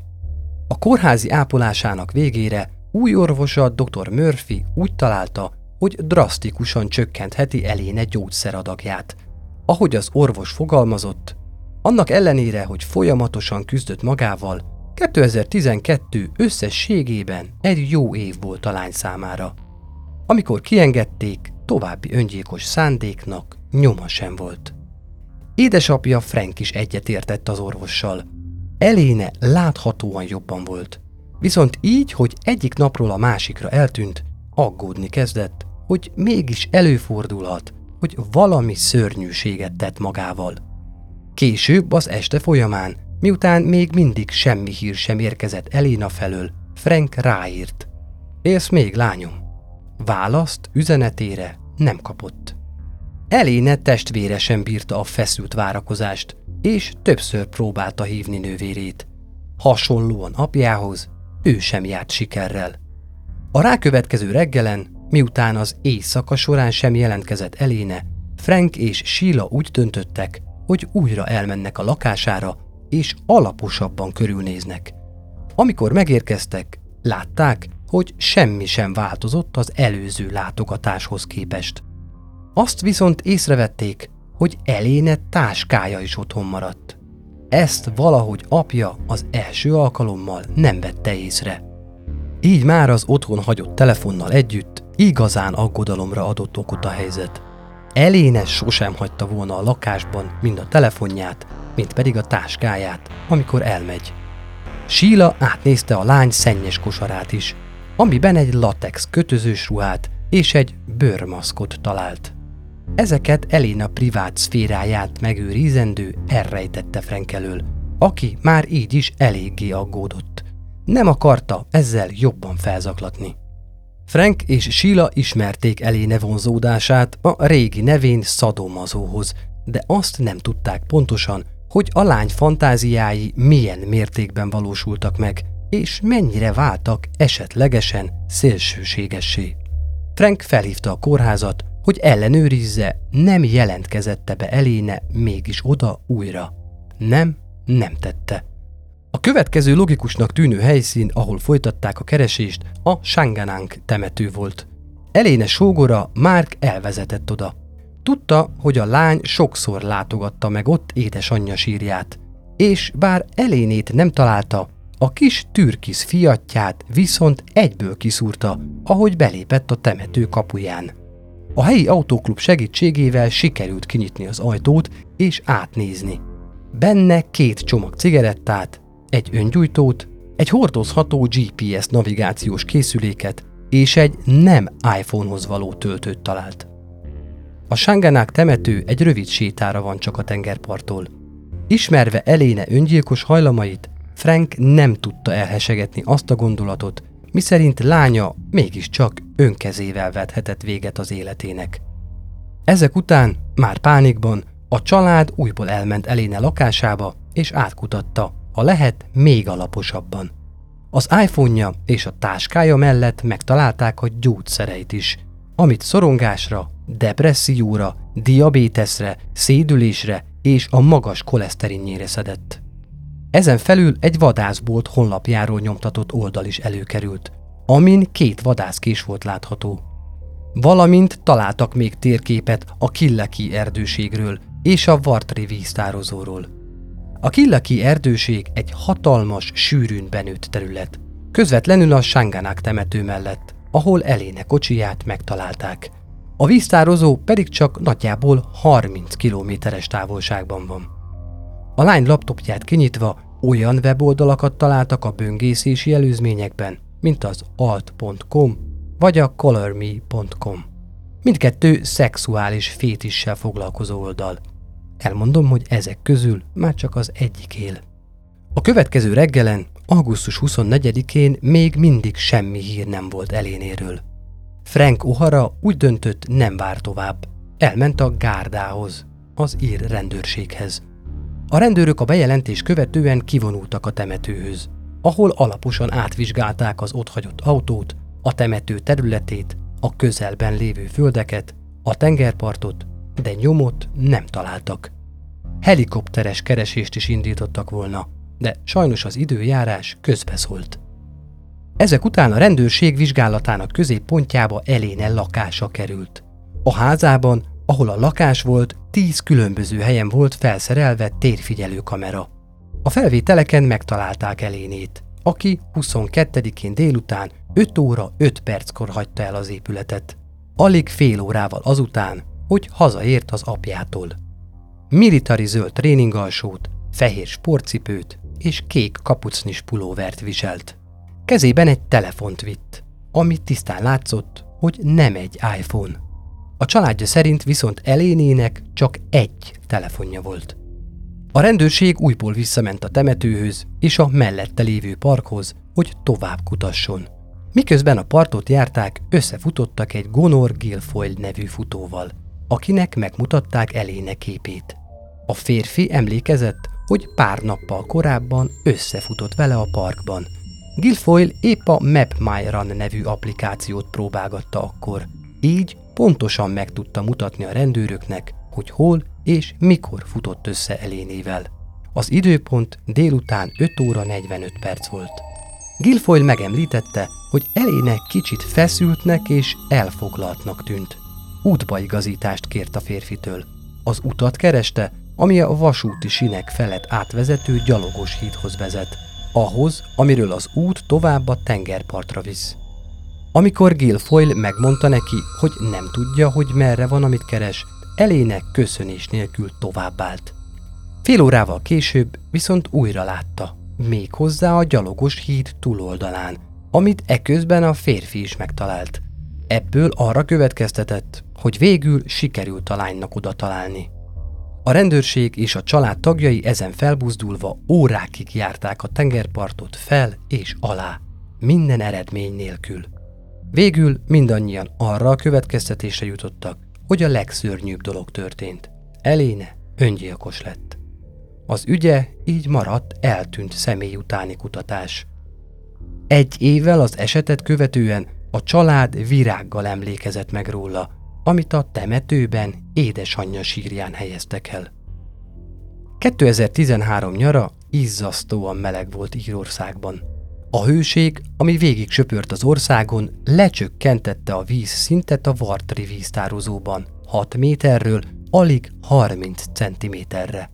A 0.69 0.79
kórházi 0.79 1.31
ápolásának 1.31 2.13
végére 2.13 2.71
új 2.93 3.15
orvosa 3.15 3.69
dr. 3.69 4.09
Murphy 4.09 4.65
úgy 4.75 4.95
találta, 4.95 5.53
hogy 5.79 5.95
drasztikusan 6.07 6.89
csökkentheti 6.89 7.65
eléne 7.65 8.05
gyógyszeradagját. 8.05 9.17
Ahogy 9.67 9.97
az 9.97 10.09
orvos 10.13 10.51
fogalmazott, 10.51 11.37
annak 11.83 12.11
ellenére, 12.11 12.65
hogy 12.65 12.85
folyamatosan 12.85 13.65
küzdött 13.65 14.03
magával, 14.03 14.77
2012 14.95 16.31
összességében 16.37 17.47
egy 17.61 17.91
jó 17.91 18.15
év 18.15 18.37
volt 18.41 18.67
a 18.67 18.73
lány 18.73 18.91
számára. 18.91 19.55
Amikor 20.27 20.61
kiengedték, 20.61 21.53
további 21.69 22.13
öngyilkos 22.13 22.65
szándéknak 22.65 23.59
nyoma 23.71 24.09
sem 24.09 24.37
volt. 24.37 24.75
Édesapja 25.55 26.21
Frank 26.21 26.61
is 26.61 26.71
egyetértett 26.71 27.49
az 27.49 27.59
orvossal. 27.59 28.23
Eléne 28.79 29.31
láthatóan 29.41 30.25
jobban 30.29 30.65
volt. 30.65 31.01
Viszont 31.41 31.79
így, 31.81 32.13
hogy 32.13 32.35
egyik 32.41 32.75
napról 32.75 33.11
a 33.11 33.17
másikra 33.17 33.69
eltűnt, 33.69 34.25
aggódni 34.55 35.09
kezdett, 35.09 35.67
hogy 35.87 36.13
mégis 36.15 36.69
előfordulhat, 36.71 37.75
hogy 37.99 38.17
valami 38.33 38.75
szörnyűséget 38.75 39.73
tett 39.73 39.99
magával. 39.99 40.55
Később 41.35 41.93
az 41.93 42.09
este 42.09 42.39
folyamán, 42.39 42.97
miután 43.21 43.63
még 43.63 43.95
mindig 43.95 44.31
semmi 44.31 44.71
hír 44.71 44.95
sem 44.95 45.19
érkezett 45.19 45.69
Eléna 45.75 46.09
felől, 46.09 46.51
Frank 46.75 47.15
ráírt. 47.15 47.89
Élsz 48.43 48.69
még, 48.69 48.95
lányom? 48.95 49.33
Választ 50.05 50.71
üzenetére 50.73 51.58
nem 51.79 51.97
kapott. 51.97 52.57
Eléne 53.29 53.77
testvére 53.77 54.39
sem 54.39 54.63
bírta 54.63 55.01
a 55.01 55.05
feszült 55.05 55.55
várakozást, 55.55 56.37
és 56.61 56.93
többször 57.03 57.47
próbálta 57.47 58.03
hívni 58.03 58.39
nővérét. 58.39 59.07
Hasonlóan 59.59 60.33
apjához, 60.33 61.09
ő 61.43 61.59
sem 61.59 61.85
járt 61.85 62.11
sikerrel. 62.11 62.75
A 63.53 63.61
rákövetkező 63.61 64.31
reggelen 64.31 64.97
Miután 65.11 65.57
az 65.57 65.77
éjszaka 65.83 66.37
során 66.37 66.71
sem 66.71 66.95
jelentkezett 66.95 67.55
Eléne, 67.55 68.05
Frank 68.37 68.77
és 68.77 69.03
Sheila 69.05 69.47
úgy 69.51 69.69
döntöttek, 69.71 70.43
hogy 70.67 70.89
újra 70.93 71.27
elmennek 71.27 71.79
a 71.79 71.83
lakására, 71.83 72.57
és 72.89 73.15
alaposabban 73.27 74.13
körülnéznek. 74.13 74.93
Amikor 75.55 75.93
megérkeztek, 75.93 76.81
látták, 77.03 77.69
hogy 77.89 78.15
semmi 78.17 78.67
sem 78.67 78.93
változott 78.93 79.57
az 79.57 79.73
előző 79.75 80.31
látogatáshoz 80.31 81.25
képest. 81.25 81.83
Azt 82.55 82.81
viszont 82.81 83.21
észrevették, 83.21 84.11
hogy 84.37 84.57
Eléne 84.65 85.17
táskája 85.31 86.01
is 86.01 86.19
otthon 86.19 86.45
maradt. 86.45 86.99
Ezt 87.49 87.91
valahogy 87.97 88.45
apja 88.49 88.97
az 89.07 89.27
első 89.31 89.75
alkalommal 89.75 90.43
nem 90.55 90.81
vette 90.81 91.15
észre. 91.15 91.63
Így 92.41 92.65
már 92.65 92.91
az 92.91 93.05
otthon 93.07 93.43
hagyott 93.43 93.75
telefonnal 93.75 94.31
együtt 94.31 94.83
igazán 94.97 95.55
aggodalomra 95.55 96.27
adott 96.27 96.57
okot 96.57 96.85
a 96.85 96.89
helyzet. 96.89 97.43
Elénes 97.93 98.55
sosem 98.55 98.95
hagyta 98.97 99.27
volna 99.27 99.57
a 99.57 99.63
lakásban 99.63 100.39
mind 100.43 100.59
a 100.59 100.69
telefonját, 100.69 101.47
mint 101.77 101.93
pedig 101.93 102.17
a 102.17 102.23
táskáját, 102.23 103.11
amikor 103.29 103.63
elmegy. 103.63 104.13
Síla 104.87 105.35
átnézte 105.39 105.95
a 105.95 106.05
lány 106.05 106.31
szennyes 106.31 106.79
kosarát 106.79 107.33
is, 107.33 107.57
amiben 108.01 108.37
egy 108.37 108.53
latex 108.53 109.09
kötözős 109.11 109.69
ruhát 109.69 110.11
és 110.31 110.55
egy 110.55 110.75
bőrmaszkot 110.99 111.77
talált. 111.81 112.33
Ezeket 112.95 113.47
Eléna 113.49 113.87
privát 113.87 114.37
szféráját 114.37 115.21
megőrizendő 115.21 116.15
elrejtette 116.27 117.01
Frank 117.01 117.33
elől, 117.33 117.63
aki 117.99 118.39
már 118.43 118.65
így 118.73 118.95
is 118.95 119.13
eléggé 119.17 119.71
aggódott. 119.71 120.45
Nem 120.85 121.07
akarta 121.07 121.67
ezzel 121.71 122.09
jobban 122.11 122.57
felzaklatni. 122.57 123.37
Frank 124.07 124.43
és 124.43 124.69
Sheila 124.71 125.11
ismerték 125.13 125.81
Eléne 125.81 126.19
vonzódását 126.19 127.19
a 127.23 127.47
régi 127.47 127.81
nevén 127.81 128.23
szadomazóhoz, 128.23 129.35
de 129.65 129.83
azt 129.87 130.19
nem 130.19 130.39
tudták 130.39 130.83
pontosan, 130.87 131.45
hogy 131.69 131.91
a 131.93 132.03
lány 132.03 132.29
fantáziái 132.29 133.33
milyen 133.37 133.79
mértékben 133.79 134.51
valósultak 134.51 135.17
meg, 135.17 135.45
és 135.71 136.01
mennyire 136.03 136.53
váltak 136.53 137.09
esetlegesen 137.17 138.11
szélsőségessé. 138.29 139.57
Frank 140.15 140.43
felhívta 140.43 140.91
a 140.91 140.97
kórházat, 140.97 141.65
hogy 141.83 141.99
ellenőrizze, 141.99 142.99
nem 143.11 143.45
jelentkezette 143.45 144.35
be 144.35 144.49
Eléne 144.49 145.03
mégis 145.13 145.61
oda 145.63 146.01
újra. 146.07 146.53
Nem, 146.99 147.37
nem 147.65 147.95
tette. 147.95 148.45
A 149.11 149.21
következő 149.21 149.75
logikusnak 149.75 150.33
tűnő 150.33 150.59
helyszín, 150.59 151.11
ahol 151.15 151.39
folytatták 151.39 152.01
a 152.01 152.05
keresést, 152.05 152.63
a 152.83 152.95
Shanganang 153.03 153.73
temető 153.85 154.31
volt. 154.31 154.67
Eléne 155.13 155.47
sógora 155.47 156.11
Márk 156.15 156.57
elvezetett 156.59 157.31
oda. 157.31 157.55
Tudta, 158.03 158.51
hogy 158.59 158.79
a 158.79 158.87
lány 158.87 159.21
sokszor 159.23 159.83
látogatta 159.83 160.49
meg 160.49 160.69
ott 160.69 160.91
édesanyja 160.95 161.57
sírját, 161.57 162.19
és 162.57 162.93
bár 162.95 163.25
Elénét 163.35 163.93
nem 163.93 164.11
találta, 164.11 164.69
a 164.99 165.13
kis 165.13 165.47
türkisz 165.53 166.03
fiatját 166.03 166.85
viszont 166.95 167.45
egyből 167.53 167.97
kiszúrta, 167.97 168.61
ahogy 168.85 169.17
belépett 169.17 169.71
a 169.71 169.75
temető 169.75 170.25
kapuján. 170.25 170.91
A 171.55 171.63
helyi 171.63 171.87
autóklub 171.87 172.39
segítségével 172.39 173.29
sikerült 173.29 173.87
kinyitni 173.87 174.27
az 174.27 174.39
ajtót 174.39 174.89
és 175.17 175.43
átnézni. 175.45 176.21
Benne 176.79 177.21
két 177.21 177.61
csomag 177.61 177.95
cigarettát, 177.95 178.81
egy 179.09 179.29
öngyújtót, 179.33 180.09
egy 180.37 180.49
hordozható 180.49 181.29
GPS 181.31 181.87
navigációs 181.87 182.65
készüléket 182.65 183.45
és 183.69 183.97
egy 183.97 184.15
nem 184.25 184.69
iPhone-hoz 184.99 185.47
való 185.47 185.73
töltőt 185.73 186.19
talált. 186.19 186.67
A 187.69 187.75
Sanganák 187.75 188.31
temető 188.31 188.83
egy 188.87 189.03
rövid 189.03 189.27
sétára 189.27 189.83
van 189.83 189.99
csak 189.99 190.19
a 190.19 190.23
tengerparttól. 190.23 191.07
Ismerve 191.67 192.21
Eléne 192.21 192.65
öngyilkos 192.69 193.23
hajlamait, 193.23 193.91
Frank 194.19 194.55
nem 194.57 194.95
tudta 194.95 195.33
elhesegetni 195.33 196.03
azt 196.05 196.31
a 196.31 196.37
gondolatot, 196.37 197.03
miszerint 197.33 197.81
lánya 197.81 198.35
mégiscsak 198.51 199.23
önkezével 199.37 200.11
vethetett 200.13 200.63
véget 200.63 200.99
az 200.99 201.11
életének. 201.11 201.81
Ezek 202.65 202.97
után, 202.97 203.37
már 203.55 203.79
pánikban, 203.79 204.45
a 204.69 204.83
család 204.83 205.33
újból 205.35 205.71
elment 205.71 206.07
Eléne 206.07 206.39
lakásába, 206.39 207.15
és 207.33 207.53
átkutatta, 207.53 208.35
ha 208.53 208.63
lehet, 208.63 209.07
még 209.13 209.49
alaposabban. 209.49 210.31
Az 210.91 211.09
iPhone-ja 211.23 211.73
és 211.85 212.07
a 212.07 212.17
táskája 212.19 212.77
mellett 212.77 213.23
megtalálták 213.23 214.01
a 214.03 214.09
gyógyszereit 214.21 214.93
is, 214.93 215.19
amit 215.55 215.83
szorongásra, 215.83 216.71
depresszióra, 216.87 217.97
diabéteszre, 218.15 219.17
szédülésre 219.33 220.25
és 220.43 220.67
a 220.71 220.81
magas 220.81 221.23
koleszterinnyére 221.23 222.07
szedett. 222.07 222.67
Ezen 223.31 223.59
felül 223.59 223.95
egy 224.01 224.19
vadászbolt 224.19 224.89
honlapjáról 224.89 225.61
nyomtatott 225.61 226.13
oldal 226.13 226.45
is 226.45 226.59
előkerült, 226.59 227.33
amin 227.67 228.09
két 228.13 228.41
vadászkés 228.41 229.03
volt 229.03 229.25
látható. 229.25 229.81
Valamint 230.55 231.23
találtak 231.23 231.75
még 231.75 231.95
térképet 231.95 232.67
a 232.79 232.91
Killeki 232.91 233.57
erdőségről 233.57 234.39
és 234.63 234.87
a 234.87 234.99
Vartri 235.03 235.47
víztározóról. 235.47 236.47
A 237.21 237.29
Killeki 237.29 237.83
erdőség 237.83 238.47
egy 238.55 238.71
hatalmas, 238.75 239.51
sűrűn 239.55 240.07
benőtt 240.11 240.43
terület, 240.43 241.01
közvetlenül 241.31 241.93
a 241.93 242.01
Sanganák 242.01 242.61
temető 242.61 243.03
mellett, 243.03 243.55
ahol 243.71 244.03
Eléne 244.03 244.43
kocsiját 244.43 245.05
megtalálták. 245.05 245.91
A 246.37 246.47
víztározó 246.47 247.17
pedig 247.17 247.49
csak 247.49 247.81
nagyjából 247.81 248.49
30 248.53 249.15
kilométeres 249.15 249.87
távolságban 249.87 250.67
van. 250.67 250.98
A 251.79 251.83
lány 251.83 252.07
laptopját 252.07 252.65
kinyitva 252.65 253.21
olyan 253.41 253.79
weboldalakat 253.83 254.53
találtak 254.53 255.05
a 255.05 255.11
böngészési 255.11 255.95
előzményekben, 255.95 256.79
mint 257.01 257.25
az 257.25 257.43
alt.com 257.57 258.59
vagy 258.99 259.19
a 259.19 259.29
colorme.com. 259.29 260.65
Mindkettő 261.23 261.81
szexuális 261.83 262.69
fétissel 262.69 263.35
foglalkozó 263.35 264.01
oldal. 264.01 264.39
Elmondom, 264.97 265.49
hogy 265.49 265.63
ezek 265.69 265.99
közül 266.03 266.43
már 266.55 266.75
csak 266.75 266.95
az 266.95 267.11
egyik 267.15 267.57
él. 267.57 267.79
A 268.55 268.61
következő 268.61 269.13
reggelen, 269.13 269.67
augusztus 269.87 270.39
24-én 270.43 271.37
még 271.41 271.77
mindig 271.77 272.17
semmi 272.17 272.59
hír 272.59 272.87
nem 272.87 273.09
volt 273.09 273.33
elénéről. 273.33 274.01
Frank 274.65 275.03
O'Hara 275.05 275.51
úgy 275.61 275.77
döntött, 275.77 276.29
nem 276.29 276.57
vár 276.57 276.81
tovább. 276.81 277.29
Elment 277.59 278.01
a 278.01 278.17
gárdához, 278.17 279.07
az 279.35 279.57
ír 279.61 279.81
rendőrséghez. 279.81 280.83
A 281.51 281.59
rendőrök 281.59 282.01
a 282.01 282.05
bejelentés 282.05 282.63
követően 282.63 283.19
kivonultak 283.25 283.87
a 283.87 283.91
temetőhöz, 283.91 284.69
ahol 285.01 285.31
alaposan 285.37 285.93
átvizsgálták 285.93 286.81
az 286.81 286.93
otthagyott 286.93 287.41
autót, 287.41 287.97
a 288.23 288.35
temető 288.35 288.79
területét, 288.79 289.57
a 289.81 289.97
közelben 289.97 290.55
lévő 290.55 290.87
földeket, 290.87 291.55
a 291.83 291.95
tengerpartot, 291.95 292.87
de 293.23 293.35
nyomot 293.35 293.89
nem 293.95 294.27
találtak. 294.27 294.91
Helikopteres 295.61 296.43
keresést 296.43 296.97
is 296.97 297.09
indítottak 297.09 297.71
volna, 297.71 298.09
de 298.39 298.55
sajnos 298.65 299.05
az 299.05 299.17
időjárás 299.17 299.97
közbeszólt. 300.01 300.79
Ezek 301.77 302.05
után 302.05 302.33
a 302.33 302.39
rendőrség 302.39 302.97
vizsgálatának 302.97 303.73
középpontjába 303.73 304.63
Eléne 304.65 305.09
lakása 305.09 305.69
került. 305.69 306.25
A 306.63 306.75
házában, 306.75 307.45
ahol 307.71 307.89
a 307.89 307.99
lakás 307.99 308.43
volt, 308.43 308.77
tíz 308.91 309.21
különböző 309.21 309.79
helyen 309.79 310.09
volt 310.09 310.35
felszerelve 310.35 311.09
térfigyelő 311.19 311.77
kamera. 311.77 312.29
A 312.83 312.91
felvételeken 312.91 313.63
megtalálták 313.63 314.41
Elénét, 314.41 315.05
aki 315.23 315.61
22-én 315.75 316.75
délután 316.75 317.31
5 317.55 317.79
óra 317.79 318.13
5 318.19 318.41
perckor 318.41 318.89
hagyta 318.89 319.23
el 319.23 319.35
az 319.35 319.51
épületet. 319.51 320.17
Alig 320.57 320.89
fél 320.89 321.21
órával 321.21 321.61
azután, 321.65 322.23
hogy 322.47 322.69
hazaért 322.73 323.31
az 323.31 323.43
apjától. 323.43 324.09
Militari 324.89 325.47
zöld 325.47 325.73
tréningalsót, 325.73 326.71
fehér 326.93 327.27
sportcipőt 327.27 328.19
és 328.39 328.63
kék 328.67 328.97
kapucnis 329.03 329.61
pulóvert 329.61 330.21
viselt. 330.21 330.79
Kezében 331.25 331.69
egy 331.69 331.81
telefont 331.81 332.41
vitt, 332.41 332.85
ami 333.13 333.37
tisztán 333.37 333.83
látszott, 333.83 334.45
hogy 334.59 334.79
nem 334.83 335.15
egy 335.15 335.39
iPhone. 335.59 336.07
A 336.61 336.65
családja 336.65 337.07
szerint 337.07 337.43
viszont 337.43 337.81
Elénének 337.85 338.63
csak 338.75 338.99
egy 339.11 339.53
telefonja 339.67 340.21
volt. 340.21 340.57
A 341.33 341.41
rendőrség 341.41 342.01
újból 342.01 342.33
visszament 342.33 342.85
a 342.85 342.89
temetőhöz 342.89 343.67
és 343.79 343.99
a 343.99 344.09
mellette 344.13 344.63
lévő 344.63 344.97
parkhoz, 344.97 345.55
hogy 345.75 345.93
tovább 346.03 346.39
kutasson. 346.45 347.09
Miközben 347.53 347.99
a 347.99 348.03
partot 348.03 348.49
járták, 348.49 349.01
összefutottak 349.11 349.95
egy 349.95 350.11
Gonor 350.11 350.57
Gilfoyle 350.57 351.15
nevű 351.19 351.45
futóval, 351.45 352.11
akinek 352.49 352.97
megmutatták 352.97 353.75
Eléne 353.75 354.15
képét. 354.15 354.77
A 355.27 355.35
férfi 355.35 355.93
emlékezett, 355.93 356.69
hogy 356.87 357.09
pár 357.15 357.39
nappal 357.39 357.87
korábban 357.87 358.51
összefutott 358.65 359.35
vele 359.35 359.57
a 359.57 359.69
parkban– 359.73 360.27
Gilfoyle 360.81 361.33
épp 361.41 361.69
a 361.69 361.81
MapMyRun 361.81 362.77
nevű 362.77 363.03
applikációt 363.03 363.91
próbálgatta 363.91 364.63
akkor. 364.63 365.07
Így 365.41 365.77
pontosan 365.99 366.51
meg 366.51 366.71
tudta 366.71 367.03
mutatni 367.03 367.45
a 367.45 367.53
rendőröknek, 367.53 368.35
hogy 368.51 368.71
hol 368.71 369.03
és 369.25 369.55
mikor 369.59 370.03
futott 370.07 370.47
össze 370.47 370.81
Elénével. 370.81 371.47
Az 371.93 372.11
időpont 372.11 372.79
délután 372.87 373.53
5 373.59 373.71
óra 373.89 374.05
45 374.05 374.53
perc 374.61 374.89
volt. 374.89 375.11
Gilfoyle 375.79 376.25
megemlítette, 376.25 377.09
hogy 377.31 377.43
Eléne 377.53 377.95
kicsit 378.09 378.43
feszültnek 378.43 379.29
és 379.29 379.57
elfoglaltnak 379.69 380.63
tűnt. 380.65 380.97
Útbaigazítást 381.43 382.49
kért 382.49 382.77
a 382.77 382.81
férfitől. 382.81 383.45
Az 383.85 384.01
utat 384.03 384.37
kereste, 384.37 384.93
ami 385.17 385.41
a 385.41 385.57
vasúti 385.57 386.09
sinek 386.09 386.49
felett 386.49 386.87
átvezető 386.89 387.63
gyalogos 387.67 388.19
hídhoz 388.19 388.57
vezet 388.59 388.99
ahhoz, 389.33 389.83
amiről 389.97 390.33
az 390.33 390.49
út 390.55 390.85
tovább 390.87 391.29
a 391.29 391.39
tengerpartra 391.45 392.21
visz. 392.21 392.57
Amikor 393.33 393.77
Gilfoyle 393.77 394.35
megmondta 394.35 394.89
neki, 394.89 395.17
hogy 395.41 395.53
nem 395.71 395.89
tudja, 395.93 396.31
hogy 396.31 396.47
merre 396.55 396.87
van, 396.87 397.05
amit 397.05 397.25
keres, 397.25 397.67
elének 397.97 398.43
köszönés 398.53 399.07
nélkül 399.09 399.51
továbbált. 399.59 400.35
Fél 401.03 401.21
órával 401.21 401.63
később 401.63 402.19
viszont 402.31 402.69
újra 402.71 403.05
látta, 403.05 403.57
még 403.77 404.15
hozzá 404.15 404.57
a 404.57 404.65
gyalogos 404.65 405.25
híd 405.25 405.51
túloldalán, 405.61 406.37
amit 406.71 407.03
eközben 407.07 407.63
a 407.63 407.73
férfi 407.73 408.21
is 408.21 408.37
megtalált. 408.37 409.03
Ebből 409.47 409.91
arra 409.97 410.25
következtetett, 410.25 411.25
hogy 411.35 411.59
végül 411.59 412.03
sikerült 412.07 412.69
a 412.69 412.77
lánynak 412.77 413.15
oda 413.15 413.33
találni. 413.33 413.91
A 414.63 414.71
rendőrség 414.71 415.37
és 415.37 415.55
a 415.55 415.63
család 415.63 415.99
tagjai 415.99 416.45
ezen 416.45 416.73
felbuzdulva 416.73 417.59
órákig 417.69 418.35
járták 418.35 418.83
a 418.83 418.89
tengerpartot 418.89 419.77
fel 419.77 420.15
és 420.29 420.55
alá, 420.61 421.01
minden 421.39 421.81
eredmény 421.81 422.35
nélkül. 422.35 422.98
Végül 423.51 424.01
mindannyian 424.07 424.71
arra 424.77 425.11
a 425.11 425.17
következtetésre 425.17 426.07
jutottak, 426.07 426.59
hogy 426.87 427.03
a 427.03 427.09
legszörnyűbb 427.09 427.81
dolog 427.81 428.11
történt. 428.11 428.71
Eléne 429.01 429.57
öngyilkos 429.77 430.43
lett. 430.43 430.79
Az 431.47 431.65
ügye 431.67 432.09
így 432.25 432.49
maradt 432.49 432.95
eltűnt 433.01 433.53
személy 433.53 433.97
utáni 433.97 434.37
kutatás. 434.37 435.07
Egy 436.07 436.37
évvel 436.39 436.81
az 436.81 436.99
esetet 436.99 437.43
követően 437.43 438.07
a 438.31 438.43
család 438.43 439.09
virággal 439.09 439.67
emlékezett 439.67 440.33
meg 440.33 440.49
róla, 440.49 440.91
amit 441.25 441.53
a 441.53 441.69
temetőben 441.73 442.55
édesanyja 442.73 443.43
sírján 443.43 443.93
helyeztek 443.93 444.49
el. 444.49 444.73
2013 445.99 447.15
nyara 447.15 447.51
izzasztóan 447.71 448.57
meleg 448.57 448.91
volt 448.91 449.15
Írországban. 449.15 450.18
A 450.51 450.65
hőség, 450.65 451.23
ami 451.37 451.57
végig 451.57 451.91
söpört 451.91 452.33
az 452.33 452.45
országon, 452.45 453.11
lecsökkentette 453.25 454.33
a 454.33 454.43
víz 454.43 454.69
szintet 454.69 455.27
a 455.27 455.35
Vartri 455.39 455.85
víztározóban 455.85 456.87
6 457.07 457.37
méterről 457.37 458.01
alig 458.31 458.73
30 458.83 459.43
centiméterre. 459.53 460.51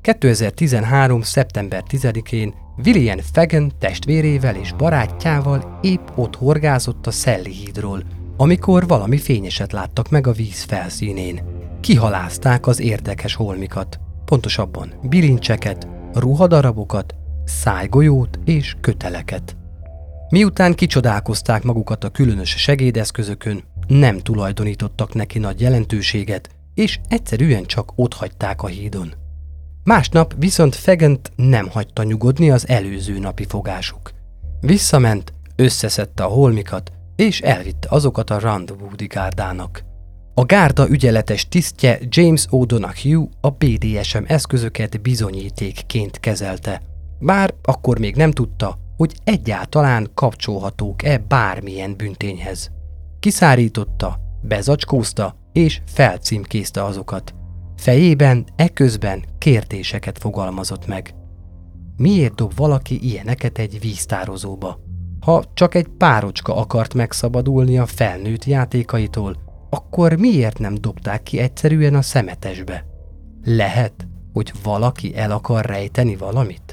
2013. 0.00 1.22
szeptember 1.22 1.82
10-én 1.90 2.54
William 2.84 3.18
Fegen 3.32 3.72
testvérével 3.78 4.56
és 4.56 4.72
barátjával 4.72 5.78
épp 5.82 6.08
ott 6.14 6.36
horgázott 6.36 7.06
a 7.06 7.10
Szelli 7.10 7.52
hídról, 7.52 8.02
amikor 8.36 8.86
valami 8.86 9.18
fényeset 9.18 9.72
láttak 9.72 10.10
meg 10.10 10.26
a 10.26 10.32
víz 10.32 10.62
felszínén. 10.62 11.40
Kihalázták 11.80 12.66
az 12.66 12.80
érdekes 12.80 13.34
holmikat, 13.34 14.00
pontosabban 14.24 14.92
bilincseket, 15.02 15.88
ruhadarabokat, 16.14 17.14
szájgolyót 17.50 18.38
és 18.44 18.76
köteleket. 18.80 19.56
Miután 20.28 20.74
kicsodálkozták 20.74 21.62
magukat 21.62 22.04
a 22.04 22.08
különös 22.08 22.48
segédeszközökön, 22.48 23.62
nem 23.86 24.18
tulajdonítottak 24.18 25.14
neki 25.14 25.38
nagy 25.38 25.60
jelentőséget, 25.60 26.48
és 26.74 27.00
egyszerűen 27.08 27.64
csak 27.64 27.92
otthagyták 27.94 28.62
a 28.62 28.66
hídon. 28.66 29.12
Másnap 29.84 30.34
viszont 30.38 30.74
Fegent 30.74 31.32
nem 31.36 31.68
hagyta 31.68 32.02
nyugodni 32.02 32.50
az 32.50 32.68
előző 32.68 33.18
napi 33.18 33.44
fogásuk. 33.44 34.10
Visszament, 34.60 35.32
összeszedte 35.56 36.24
a 36.24 36.28
holmikat, 36.28 36.92
és 37.16 37.40
elvitte 37.40 37.88
azokat 37.90 38.30
a 38.30 38.38
Randwoodi 38.38 39.06
gárdának. 39.06 39.82
A 40.34 40.44
gárda 40.44 40.88
ügyeletes 40.88 41.48
tisztje 41.48 41.98
James 42.08 42.46
O'Donoghue 42.50 43.28
a 43.40 43.50
BDSM 43.50 44.22
eszközöket 44.26 45.00
bizonyítékként 45.00 46.20
kezelte, 46.20 46.82
bár 47.20 47.54
akkor 47.62 47.98
még 47.98 48.16
nem 48.16 48.30
tudta, 48.30 48.78
hogy 48.96 49.14
egyáltalán 49.24 50.10
kapcsolhatók-e 50.14 51.18
bármilyen 51.18 51.96
büntényhez. 51.96 52.70
Kiszárította, 53.20 54.20
bezacskózta 54.42 55.36
és 55.52 55.80
felcímkézte 55.86 56.84
azokat. 56.84 57.34
Fejében 57.76 58.46
eközben 58.56 59.24
kérdéseket 59.38 60.18
fogalmazott 60.18 60.86
meg. 60.86 61.14
Miért 61.96 62.34
dob 62.34 62.54
valaki 62.56 63.08
ilyeneket 63.08 63.58
egy 63.58 63.80
víztározóba? 63.80 64.80
Ha 65.20 65.44
csak 65.54 65.74
egy 65.74 65.88
párocska 65.88 66.56
akart 66.56 66.94
megszabadulni 66.94 67.78
a 67.78 67.86
felnőtt 67.86 68.44
játékaitól, 68.44 69.36
akkor 69.70 70.16
miért 70.16 70.58
nem 70.58 70.74
dobták 70.74 71.22
ki 71.22 71.38
egyszerűen 71.38 71.94
a 71.94 72.02
szemetesbe? 72.02 72.84
Lehet, 73.44 74.06
hogy 74.32 74.52
valaki 74.62 75.16
el 75.16 75.30
akar 75.30 75.64
rejteni 75.64 76.16
valamit? 76.16 76.69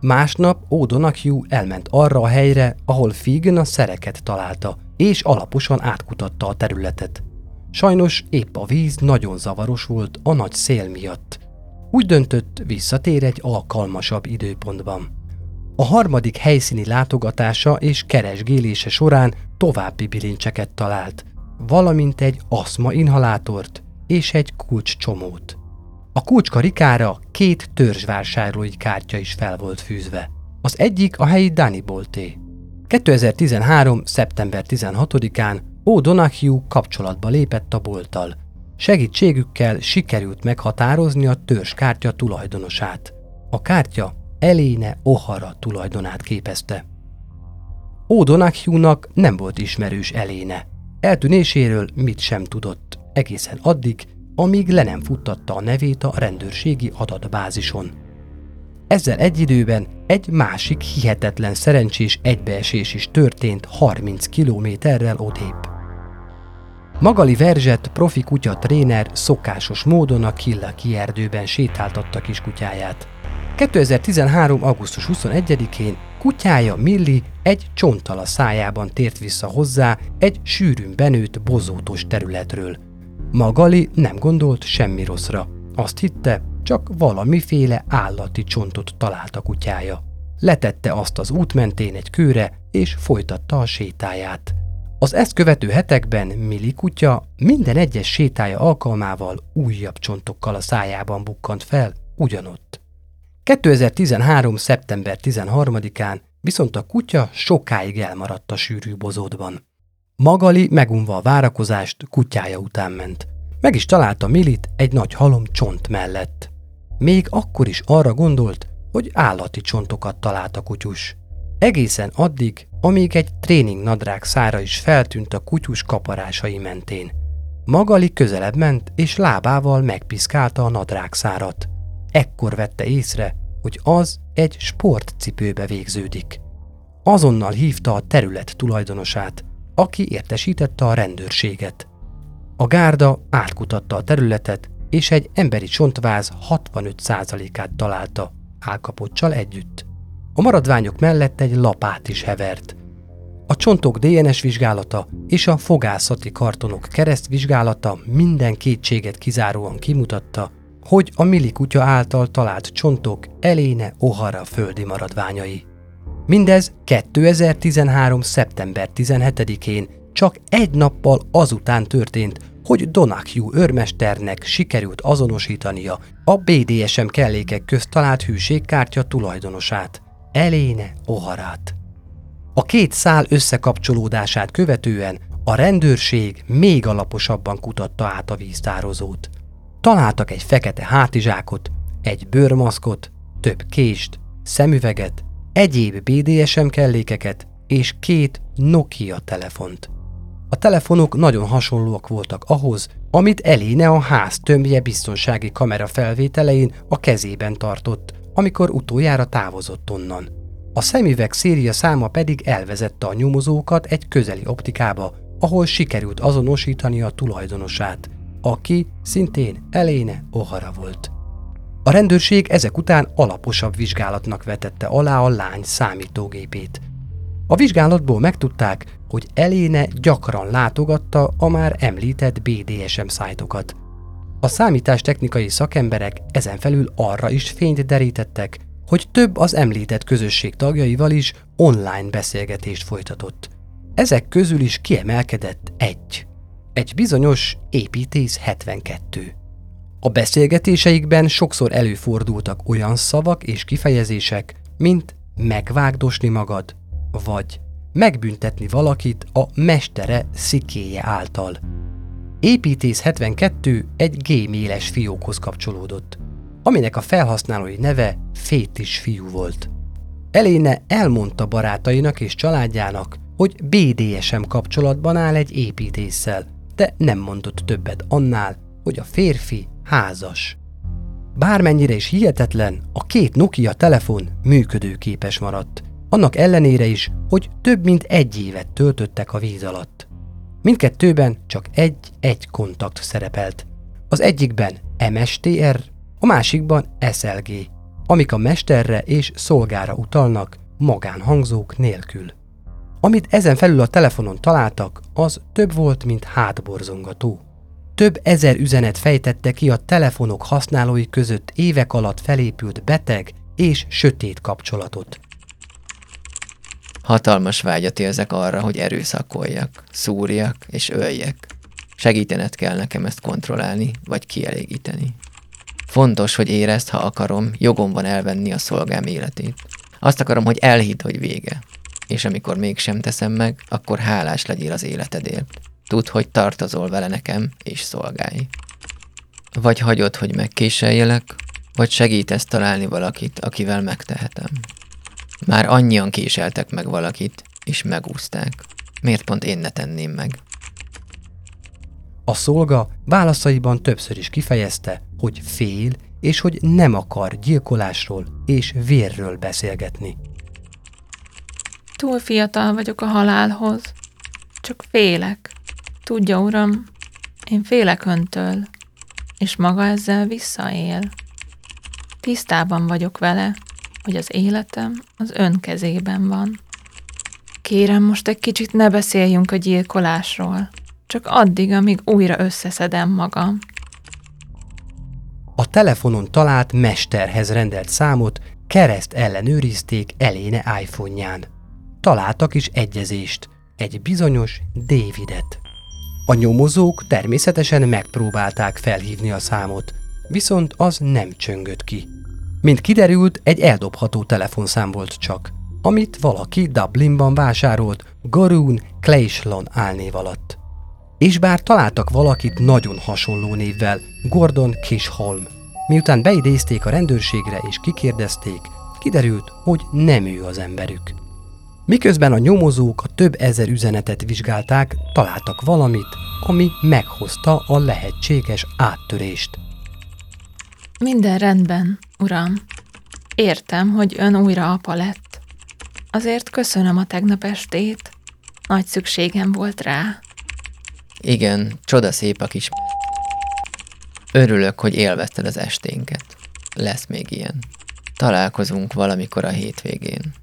Másnap 0.00 0.64
O'Donoghue 0.68 1.44
elment 1.48 1.88
arra 1.90 2.20
a 2.20 2.26
helyre, 2.26 2.74
ahol 2.84 3.10
Figen 3.10 3.56
a 3.56 3.64
szereket 3.64 4.22
találta, 4.22 4.76
és 4.96 5.22
alaposan 5.22 5.82
átkutatta 5.82 6.46
a 6.48 6.54
területet. 6.54 7.22
Sajnos 7.70 8.24
épp 8.30 8.56
a 8.56 8.64
víz 8.64 8.96
nagyon 8.96 9.38
zavaros 9.38 9.84
volt 9.84 10.20
a 10.22 10.32
nagy 10.32 10.52
szél 10.52 10.88
miatt. 10.88 11.38
Úgy 11.90 12.06
döntött, 12.06 12.62
visszatér 12.66 13.24
egy 13.24 13.38
alkalmasabb 13.42 14.26
időpontban. 14.26 15.18
A 15.76 15.84
harmadik 15.84 16.36
helyszíni 16.36 16.84
látogatása 16.84 17.74
és 17.74 18.04
keresgélése 18.06 18.88
során 18.88 19.34
további 19.56 20.06
bilincseket 20.06 20.70
talált, 20.70 21.24
valamint 21.66 22.20
egy 22.20 22.40
aszma 22.48 22.92
inhalátort 22.92 23.82
és 24.06 24.34
egy 24.34 24.52
kulcscsomót. 24.56 25.59
A 26.20 26.22
kulcskarikára 26.22 27.18
két 27.30 27.70
törzsvásárlói 27.74 28.68
kártya 28.68 29.16
is 29.16 29.32
fel 29.32 29.56
volt 29.56 29.80
fűzve. 29.80 30.30
Az 30.60 30.78
egyik 30.78 31.18
a 31.18 31.26
helyi 31.26 31.48
Danny 31.48 31.82
Bolté. 31.84 32.38
2013. 32.86 34.04
szeptember 34.04 34.64
16-án 34.68 35.60
O'Donoghue 35.84 36.62
kapcsolatba 36.68 37.28
lépett 37.28 37.74
a 37.74 37.78
bolttal. 37.78 38.34
Segítségükkel 38.76 39.78
sikerült 39.78 40.44
meghatározni 40.44 41.26
a 41.26 41.34
törzskártya 41.34 42.10
tulajdonosát. 42.10 43.12
A 43.50 43.62
kártya 43.62 44.14
Eléne 44.38 44.96
Ohara 45.02 45.56
tulajdonát 45.58 46.22
képezte. 46.22 46.84
O'Donoghue-nak 48.06 49.08
nem 49.14 49.36
volt 49.36 49.58
ismerős 49.58 50.10
Eléne. 50.10 50.66
Eltűnéséről 51.00 51.88
mit 51.94 52.18
sem 52.18 52.44
tudott, 52.44 52.98
egészen 53.12 53.58
addig, 53.62 54.06
amíg 54.34 54.68
le 54.68 54.82
nem 54.82 55.00
futtatta 55.00 55.54
a 55.54 55.60
nevét 55.60 56.04
a 56.04 56.12
rendőrségi 56.16 56.92
adatbázison. 56.96 57.90
Ezzel 58.86 59.18
egy 59.18 59.38
időben 59.40 59.86
egy 60.06 60.28
másik 60.28 60.80
hihetetlen 60.80 61.54
szerencsés 61.54 62.18
egybeesés 62.22 62.94
is 62.94 63.08
történt 63.10 63.64
30 63.64 64.26
kilométerrel 64.26 65.16
odébb. 65.16 65.68
Magali 67.00 67.34
Verzset, 67.34 67.90
profi 67.92 68.22
kutya 68.22 68.58
tréner 68.58 69.10
szokásos 69.12 69.82
módon 69.82 70.24
a 70.24 70.32
Killaki 70.32 70.96
erdőben 70.96 71.46
sétáltatta 71.46 72.20
kiskutyáját. 72.20 73.08
2013. 73.56 74.64
augusztus 74.64 75.08
21-én 75.12 75.96
kutyája 76.18 76.76
Milli 76.76 77.22
egy 77.42 77.66
csonttal 77.74 78.18
a 78.18 78.24
szájában 78.24 78.90
tért 78.92 79.18
vissza 79.18 79.46
hozzá 79.46 79.98
egy 80.18 80.40
sűrűn 80.42 80.92
benőtt 80.96 81.40
bozótos 81.42 82.06
területről. 82.08 82.89
Magali 83.32 83.88
nem 83.94 84.16
gondolt 84.16 84.64
semmi 84.64 85.04
rosszra. 85.04 85.48
Azt 85.74 85.98
hitte, 85.98 86.42
csak 86.62 86.90
valamiféle 86.98 87.84
állati 87.88 88.44
csontot 88.44 88.94
talált 88.96 89.36
a 89.36 89.40
kutyája. 89.40 90.02
Letette 90.38 90.92
azt 90.92 91.18
az 91.18 91.30
út 91.30 91.54
mentén 91.54 91.94
egy 91.94 92.10
kőre, 92.10 92.52
és 92.70 92.94
folytatta 92.94 93.58
a 93.58 93.66
sétáját. 93.66 94.54
Az 94.98 95.14
ezt 95.14 95.32
követő 95.32 95.68
hetekben 95.68 96.26
Mili 96.26 96.72
kutya 96.72 97.22
minden 97.36 97.76
egyes 97.76 98.12
sétája 98.12 98.58
alkalmával 98.58 99.36
újabb 99.52 99.98
csontokkal 99.98 100.54
a 100.54 100.60
szájában 100.60 101.24
bukkant 101.24 101.62
fel, 101.62 101.92
ugyanott. 102.16 102.80
2013. 103.42 104.56
szeptember 104.56 105.18
13-án 105.22 106.20
viszont 106.40 106.76
a 106.76 106.82
kutya 106.82 107.28
sokáig 107.32 108.00
elmaradt 108.00 108.52
a 108.52 108.56
sűrű 108.56 108.96
bozótban. 108.96 109.69
Magali 110.22 110.68
megunva 110.70 111.16
a 111.16 111.22
várakozást 111.22 112.08
kutyája 112.08 112.58
után 112.58 112.92
ment. 112.92 113.26
Meg 113.60 113.74
is 113.74 113.84
találta 113.84 114.26
Milit 114.28 114.70
egy 114.76 114.92
nagy 114.92 115.14
halom 115.14 115.44
csont 115.52 115.88
mellett. 115.88 116.50
Még 116.98 117.26
akkor 117.30 117.68
is 117.68 117.82
arra 117.86 118.14
gondolt, 118.14 118.68
hogy 118.92 119.10
állati 119.12 119.60
csontokat 119.60 120.16
talált 120.16 120.56
a 120.56 120.60
kutyus. 120.60 121.16
Egészen 121.58 122.10
addig, 122.14 122.68
amíg 122.80 123.16
egy 123.16 123.34
tréning 123.34 123.82
nadrág 123.82 124.24
szára 124.24 124.60
is 124.60 124.78
feltűnt 124.78 125.34
a 125.34 125.38
kutyus 125.38 125.82
kaparásai 125.82 126.58
mentén. 126.58 127.10
Magali 127.64 128.12
közelebb 128.12 128.56
ment, 128.56 128.92
és 128.94 129.16
lábával 129.16 129.82
megpiszkálta 129.82 130.64
a 130.64 130.70
nadrág 130.70 131.14
szárat. 131.14 131.68
Ekkor 132.10 132.54
vette 132.54 132.84
észre, 132.84 133.34
hogy 133.62 133.80
az 133.82 134.18
egy 134.34 134.56
sportcipőbe 134.58 135.66
végződik. 135.66 136.40
Azonnal 137.02 137.52
hívta 137.52 137.94
a 137.94 138.00
terület 138.00 138.56
tulajdonosát, 138.56 139.44
aki 139.80 140.12
értesítette 140.12 140.84
a 140.84 140.94
rendőrséget. 140.94 141.88
A 142.56 142.66
gárda 142.66 143.18
átkutatta 143.30 143.96
a 143.96 144.02
területet, 144.02 144.70
és 144.90 145.10
egy 145.10 145.30
emberi 145.34 145.66
csontváz 145.66 146.30
65%-át 146.48 147.70
találta, 147.76 148.32
álkapocsal 148.60 149.32
együtt. 149.32 149.86
A 150.32 150.42
maradványok 150.42 150.98
mellett 150.98 151.40
egy 151.40 151.54
lapát 151.54 152.08
is 152.08 152.22
hevert. 152.22 152.76
A 153.46 153.56
csontok 153.56 153.98
DNS 153.98 154.40
vizsgálata 154.40 155.08
és 155.26 155.46
a 155.46 155.56
fogászati 155.56 156.32
kartonok 156.32 156.88
keresztvizsgálata 156.92 157.98
minden 158.04 158.54
kétséget 158.54 159.18
kizáróan 159.18 159.76
kimutatta, 159.76 160.50
hogy 160.82 161.12
a 161.14 161.24
Mili 161.24 161.52
kutya 161.52 161.82
által 161.82 162.26
talált 162.26 162.66
csontok 162.66 163.26
eléne 163.40 163.94
Ohara 163.98 164.44
földi 164.44 164.84
maradványai. 164.84 165.69
Mindez 166.30 166.72
2013. 166.84 168.20
szeptember 168.20 168.88
17-én 168.96 169.88
csak 170.12 170.36
egy 170.48 170.70
nappal 170.70 171.20
azután 171.30 171.84
történt, 171.84 172.38
hogy 172.64 172.90
Donahue 172.90 173.60
őrmesternek 173.60 174.42
sikerült 174.42 175.00
azonosítania 175.00 175.98
a 176.24 176.36
BDSM 176.36 177.06
kellékek 177.06 177.64
közt 177.64 177.90
talált 177.90 178.22
hűségkártya 178.22 179.02
tulajdonosát, 179.02 180.02
Eléne 180.32 180.92
Oharát. 181.06 181.74
A 182.54 182.62
két 182.62 182.92
szál 182.92 183.24
összekapcsolódását 183.28 184.50
követően 184.50 185.18
a 185.44 185.54
rendőrség 185.54 186.44
még 186.46 186.86
alaposabban 186.86 187.60
kutatta 187.60 188.04
át 188.06 188.30
a 188.30 188.36
víztározót. 188.36 189.30
Találtak 189.80 190.30
egy 190.30 190.42
fekete 190.42 190.84
hátizsákot, 190.84 191.70
egy 192.02 192.28
bőrmaszkot, 192.28 193.10
több 193.40 193.62
kést, 193.68 194.20
szemüveget, 194.42 195.24
egyéb 195.52 196.02
BDSM 196.02 196.66
kellékeket 196.66 197.46
és 197.66 197.94
két 198.00 198.40
Nokia 198.54 199.18
telefont. 199.18 199.90
A 200.48 200.56
telefonok 200.56 201.16
nagyon 201.16 201.46
hasonlóak 201.46 202.08
voltak 202.08 202.44
ahhoz, 202.46 202.88
amit 203.10 203.40
Eléne 203.40 203.88
a 203.88 203.98
ház 203.98 204.38
tömbje 204.42 204.80
biztonsági 204.80 205.50
kamera 205.52 205.86
felvételein 205.86 206.72
a 206.88 207.00
kezében 207.00 207.54
tartott, 207.54 208.14
amikor 208.34 208.70
utoljára 208.70 209.24
távozott 209.24 209.90
onnan. 209.90 210.28
A 210.72 210.80
szemüveg 210.80 211.32
széria 211.32 211.72
száma 211.72 212.08
pedig 212.08 212.42
elvezette 212.44 213.06
a 213.06 213.14
nyomozókat 213.14 213.86
egy 213.86 214.08
közeli 214.08 214.42
optikába, 214.44 215.14
ahol 215.38 215.66
sikerült 215.66 216.20
azonosítani 216.20 217.02
a 217.02 217.10
tulajdonosát, 217.10 218.10
aki 218.40 218.86
szintén 219.02 219.66
Eléne 219.70 220.24
Ohara 220.30 220.72
volt. 220.76 221.10
A 221.82 221.90
rendőrség 221.90 222.48
ezek 222.48 222.78
után 222.78 223.08
alaposabb 223.14 223.76
vizsgálatnak 223.76 224.44
vetette 224.44 224.86
alá 224.86 225.20
a 225.20 225.28
lány 225.28 225.62
számítógépét. 225.62 226.80
A 227.46 227.54
vizsgálatból 227.54 228.20
megtudták, 228.20 228.98
hogy 229.08 229.26
Eléne 229.34 229.86
gyakran 229.94 230.50
látogatta 230.50 231.30
a 231.36 231.48
már 231.48 231.76
említett 231.78 232.42
BDSM 232.42 233.06
szájtokat. 233.06 233.76
A 234.40 234.48
számítástechnikai 234.48 235.48
szakemberek 235.48 236.16
ezen 236.30 236.58
felül 236.58 236.92
arra 236.96 237.30
is 237.30 237.50
fényt 237.50 237.86
derítettek, 237.86 238.58
hogy 238.86 239.08
több 239.12 239.36
az 239.36 239.54
említett 239.54 240.04
közösség 240.04 240.54
tagjaival 240.54 241.10
is 241.10 241.32
online 241.56 242.10
beszélgetést 242.10 242.82
folytatott. 242.82 243.48
Ezek 243.94 244.28
közül 244.28 244.60
is 244.60 244.78
kiemelkedett 244.78 245.72
egy. 245.76 246.26
Egy 246.72 246.92
bizonyos 246.94 247.56
építész 247.70 248.38
72. 248.38 249.39
A 250.02 250.08
beszélgetéseikben 250.08 251.28
sokszor 251.28 251.72
előfordultak 251.72 252.68
olyan 252.68 252.96
szavak 252.96 253.42
és 253.42 253.64
kifejezések, 253.64 254.54
mint 254.76 255.14
megvágdosni 255.36 256.28
magad, 256.28 256.76
vagy 257.24 257.60
megbüntetni 257.92 258.68
valakit 258.68 259.26
a 259.32 259.44
mestere 259.54 260.26
szikéje 260.34 261.06
által. 261.06 261.58
Építész 262.40 263.00
72 263.00 263.84
egy 263.96 264.22
géméles 264.22 264.88
fiókhoz 264.88 265.38
kapcsolódott, 265.38 266.18
aminek 266.62 266.96
a 266.96 267.00
felhasználói 267.00 267.76
neve 267.76 268.18
Fétis 268.34 268.98
fiú 268.98 269.28
volt. 269.28 269.70
Eléne 270.30 270.82
elmondta 270.86 271.46
barátainak 271.46 272.20
és 272.20 272.34
családjának, 272.34 273.16
hogy 273.36 273.64
BDSM 273.64 274.42
kapcsolatban 274.42 275.16
áll 275.16 275.34
egy 275.34 275.56
építéssel, 275.56 276.46
de 276.74 276.94
nem 276.96 277.18
mondott 277.18 277.62
többet 277.64 278.04
annál, 278.08 278.56
hogy 278.82 278.98
a 278.98 279.04
férfi 279.04 279.68
házas. 279.90 280.56
Bármennyire 281.34 281.94
is 281.94 282.06
hihetetlen, 282.06 282.82
a 282.92 283.06
két 283.06 283.36
Nokia 283.36 283.72
telefon 283.72 284.28
működőképes 284.42 285.38
maradt, 285.38 285.82
annak 286.08 286.36
ellenére 286.36 286.84
is, 286.84 287.10
hogy 287.28 287.50
több 287.60 287.84
mint 287.84 288.02
egy 288.02 288.40
évet 288.46 288.68
töltöttek 288.68 289.32
a 289.32 289.38
víz 289.38 289.64
alatt. 289.64 290.08
Mindkettőben 290.62 291.38
csak 291.46 291.66
egy-egy 291.72 292.48
kontakt 292.50 293.02
szerepelt. 293.02 293.66
Az 294.08 294.20
egyikben 294.20 294.72
MSTR, 295.12 295.80
a 296.18 296.26
másikban 296.26 296.96
SLG, 297.12 297.50
amik 298.06 298.32
a 298.32 298.36
mesterre 298.36 298.98
és 298.98 299.32
szolgára 299.34 299.94
utalnak 299.94 300.56
magánhangzók 300.78 301.78
nélkül. 301.78 302.32
Amit 303.00 303.26
ezen 303.30 303.56
felül 303.56 303.80
a 303.80 303.86
telefonon 303.86 304.40
találtak, 304.40 305.00
az 305.14 305.40
több 305.52 305.74
volt, 305.74 306.04
mint 306.04 306.24
hátborzongató. 306.24 307.49
Több 308.00 308.20
ezer 308.22 308.56
üzenet 308.56 308.98
fejtette 308.98 309.52
ki 309.52 309.70
a 309.70 309.76
telefonok 309.76 310.42
használói 310.42 311.08
között 311.10 311.52
évek 311.54 311.92
alatt 311.92 312.20
felépült 312.20 312.84
beteg 312.84 313.32
és 313.56 313.86
sötét 313.88 314.40
kapcsolatot. 314.40 315.20
Hatalmas 317.02 317.60
vágyat 317.60 317.98
érzek 317.98 318.32
arra, 318.32 318.60
hogy 318.60 318.76
erőszakoljak, 318.78 319.84
szúrjak 319.92 320.56
és 320.68 320.90
öljek. 320.90 321.36
Segítened 321.96 322.54
kell 322.54 322.76
nekem 322.76 323.06
ezt 323.06 323.20
kontrollálni, 323.20 323.90
vagy 324.04 324.26
kielégíteni. 324.26 325.14
Fontos, 325.86 326.34
hogy 326.34 326.48
érezd, 326.48 326.88
ha 326.88 326.98
akarom, 326.98 327.50
jogom 327.58 327.92
van 327.92 328.04
elvenni 328.04 328.52
a 328.52 328.58
szolgám 328.58 329.04
életét. 329.04 329.54
Azt 329.98 330.20
akarom, 330.20 330.44
hogy 330.44 330.58
elhidd, 330.58 331.02
hogy 331.02 331.18
vége. 331.18 331.62
És 332.06 332.24
amikor 332.24 332.56
mégsem 332.56 333.00
teszem 333.00 333.32
meg, 333.32 333.62
akkor 333.68 333.98
hálás 333.98 334.46
legyél 334.46 334.72
az 334.72 334.84
életedért. 334.84 335.60
Tudd, 335.90 336.10
hogy 336.10 336.28
tartozol 336.28 336.88
vele 336.88 337.08
nekem, 337.08 337.50
és 337.62 337.80
szolgálj. 337.80 338.46
Vagy 339.60 339.78
hagyod, 339.78 340.16
hogy 340.16 340.34
megkéseljelek, 340.34 341.34
vagy 341.74 341.90
segítesz 341.90 342.44
találni 342.44 342.86
valakit, 342.86 343.38
akivel 343.38 343.82
megtehetem. 343.82 344.50
Már 345.46 345.68
annyian 345.68 346.10
késeltek 346.10 346.70
meg 346.70 346.86
valakit, 346.86 347.42
és 347.64 347.82
megúzták. 347.82 348.52
Miért 349.02 349.22
pont 349.22 349.44
én 349.44 349.58
ne 349.58 349.68
tenném 349.68 350.10
meg? 350.10 350.38
A 352.24 352.34
szolga 352.34 352.88
válaszaiban 353.04 353.82
többször 353.82 354.18
is 354.18 354.28
kifejezte, 354.28 355.02
hogy 355.18 355.40
fél, 355.44 355.90
és 356.20 356.40
hogy 356.40 356.58
nem 356.60 356.94
akar 356.94 357.38
gyilkolásról 357.38 358.26
és 358.46 358.74
vérről 358.86 359.36
beszélgetni. 359.36 360.16
Túl 361.96 362.18
fiatal 362.18 362.74
vagyok 362.74 363.00
a 363.00 363.06
halálhoz. 363.06 363.82
Csak 364.60 364.84
félek. 364.90 365.58
Tudja, 366.10 366.38
uram, 366.40 366.84
én 367.50 367.62
félek 367.62 368.04
öntől, 368.04 368.64
és 369.38 369.56
maga 369.56 369.84
ezzel 369.84 370.26
visszaél. 370.26 371.00
Tisztában 372.20 372.86
vagyok 372.86 373.18
vele, 373.18 373.56
hogy 374.02 374.16
az 374.16 374.26
életem 374.34 375.02
az 375.16 375.30
ön 375.34 375.60
kezében 375.60 376.28
van. 376.28 376.60
Kérem, 377.62 378.02
most 378.02 378.28
egy 378.28 378.38
kicsit 378.38 378.72
ne 378.72 378.88
beszéljünk 378.88 379.50
a 379.50 379.56
gyilkolásról, 379.56 380.68
csak 381.06 381.26
addig, 381.26 381.72
amíg 381.72 382.00
újra 382.04 382.40
összeszedem 382.40 383.10
magam. 383.10 383.58
A 385.56 385.66
telefonon 385.66 386.30
talált 386.30 386.72
mesterhez 386.72 387.52
rendelt 387.52 387.88
számot 387.88 388.40
kereszt 388.66 389.12
ellenőrizték 389.12 390.14
Eléne 390.18 390.80
iPhone-ján. 390.82 391.44
Találtak 392.00 392.54
is 392.54 392.66
egyezést, 392.66 393.48
egy 393.76 394.02
bizonyos 394.02 394.60
Davidet. 394.74 395.69
A 396.30 396.34
nyomozók 396.34 397.06
természetesen 397.06 397.88
megpróbálták 397.88 398.76
felhívni 398.76 399.30
a 399.30 399.38
számot, 399.38 399.94
viszont 400.28 400.74
az 400.76 400.98
nem 400.98 401.28
csöngött 401.36 401.84
ki. 401.84 402.08
Mint 402.60 402.80
kiderült, 402.80 403.40
egy 403.42 403.60
eldobható 403.60 404.24
telefonszám 404.24 404.90
volt 404.90 405.14
csak, 405.14 405.52
amit 405.82 406.18
valaki 406.20 406.66
Dublinban 406.66 407.34
vásárolt 407.34 408.04
Garoon 408.22 408.80
Clayslon 409.00 409.66
álnév 409.70 410.14
alatt. 410.14 410.58
És 411.18 411.38
bár 411.38 411.60
találtak 411.60 412.10
valakit 412.10 412.58
nagyon 412.58 412.98
hasonló 412.98 413.54
névvel, 413.54 414.00
Gordon 414.28 414.74
Kishholm, 414.88 415.46
miután 415.88 416.22
beidézték 416.22 416.86
a 416.86 416.90
rendőrségre 416.90 417.60
és 417.68 417.78
kikérdezték, 417.82 418.60
kiderült, 419.00 419.52
hogy 419.64 419.80
nem 419.92 420.26
ő 420.26 420.44
az 420.44 420.58
emberük. 420.58 421.14
Miközben 421.90 422.32
a 422.32 422.38
nyomozók 422.38 423.02
a 423.02 423.14
több 423.14 423.34
ezer 423.38 423.68
üzenetet 423.68 424.22
vizsgálták, 424.26 424.96
találtak 425.12 425.60
valamit, 425.60 426.06
ami 426.40 426.68
meghozta 426.80 427.62
a 427.66 427.78
lehetséges 427.78 428.66
áttörést. 428.76 429.50
Minden 431.00 431.38
rendben, 431.38 431.98
uram. 432.18 432.54
Értem, 433.34 433.90
hogy 433.90 434.14
ön 434.18 434.36
újra 434.36 434.72
apa 434.72 434.94
lett. 434.94 435.40
Azért 436.10 436.50
köszönöm 436.50 436.96
a 436.96 437.04
tegnap 437.04 437.44
estét. 437.44 438.10
Nagy 438.68 438.86
szükségem 438.86 439.52
volt 439.52 439.80
rá. 439.80 440.18
Igen, 441.20 441.78
csoda 441.84 442.12
szép 442.12 442.40
a 442.40 442.46
kis... 442.46 442.68
Örülök, 444.32 444.80
hogy 444.80 444.94
élvezted 444.94 445.46
az 445.46 445.58
esténket. 445.58 446.24
Lesz 446.74 447.06
még 447.06 447.30
ilyen. 447.30 447.58
Találkozunk 448.16 448.92
valamikor 448.92 449.44
a 449.44 449.50
hétvégén. 449.50 450.39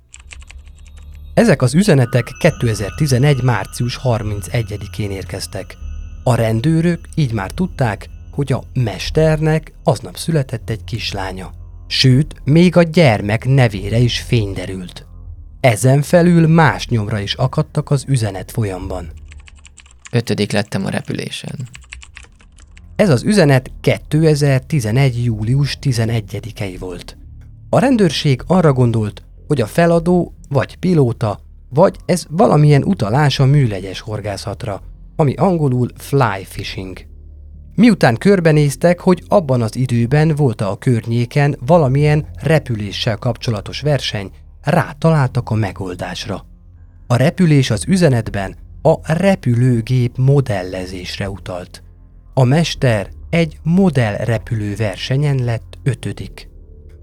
Ezek 1.37 1.61
az 1.61 1.73
üzenetek 1.73 2.31
2011. 2.39 3.41
március 3.41 3.99
31-én 4.03 5.11
érkeztek. 5.11 5.77
A 6.23 6.35
rendőrök 6.35 6.99
így 7.15 7.31
már 7.33 7.51
tudták, 7.51 8.09
hogy 8.31 8.51
a 8.51 8.63
mesternek 8.73 9.73
aznap 9.83 10.15
született 10.15 10.69
egy 10.69 10.83
kislánya. 10.83 11.51
Sőt, 11.87 12.35
még 12.43 12.75
a 12.75 12.83
gyermek 12.83 13.45
nevére 13.45 13.97
is 13.97 14.19
fényderült. 14.19 15.05
Ezen 15.59 16.01
felül 16.01 16.47
más 16.47 16.87
nyomra 16.87 17.19
is 17.19 17.33
akadtak 17.33 17.91
az 17.91 18.03
üzenet 18.07 18.51
folyamban. 18.51 19.09
Ötödik 20.11 20.51
lettem 20.51 20.85
a 20.85 20.89
repülésen. 20.89 21.69
Ez 22.95 23.09
az 23.09 23.23
üzenet 23.23 23.71
2011. 23.81 25.23
július 25.23 25.77
11-ei 25.81 26.75
volt. 26.79 27.17
A 27.69 27.79
rendőrség 27.79 28.41
arra 28.47 28.73
gondolt, 28.73 29.23
hogy 29.47 29.61
a 29.61 29.65
feladó 29.65 30.36
vagy 30.49 30.75
pilóta, 30.75 31.39
vagy 31.69 31.97
ez 32.05 32.25
valamilyen 32.29 32.83
utalás 32.83 33.39
a 33.39 33.45
műlegyes 33.45 33.99
horgászatra, 33.99 34.81
ami 35.15 35.33
angolul 35.33 35.89
fly 35.97 36.43
fishing. 36.43 37.05
Miután 37.75 38.17
körbenéztek, 38.17 38.99
hogy 38.99 39.23
abban 39.27 39.61
az 39.61 39.75
időben 39.75 40.35
volt 40.35 40.61
a 40.61 40.75
környéken 40.79 41.57
valamilyen 41.65 42.25
repüléssel 42.41 43.17
kapcsolatos 43.17 43.81
verseny, 43.81 44.31
rátaláltak 44.61 45.49
a 45.49 45.55
megoldásra. 45.55 46.45
A 47.07 47.15
repülés 47.15 47.69
az 47.69 47.85
üzenetben 47.87 48.55
a 48.81 49.13
repülőgép 49.13 50.17
modellezésre 50.17 51.29
utalt. 51.29 51.83
A 52.33 52.43
mester 52.43 53.09
egy 53.29 53.57
modellrepülő 53.63 54.75
versenyen 54.75 55.43
lett 55.43 55.77
ötödik. 55.83 56.49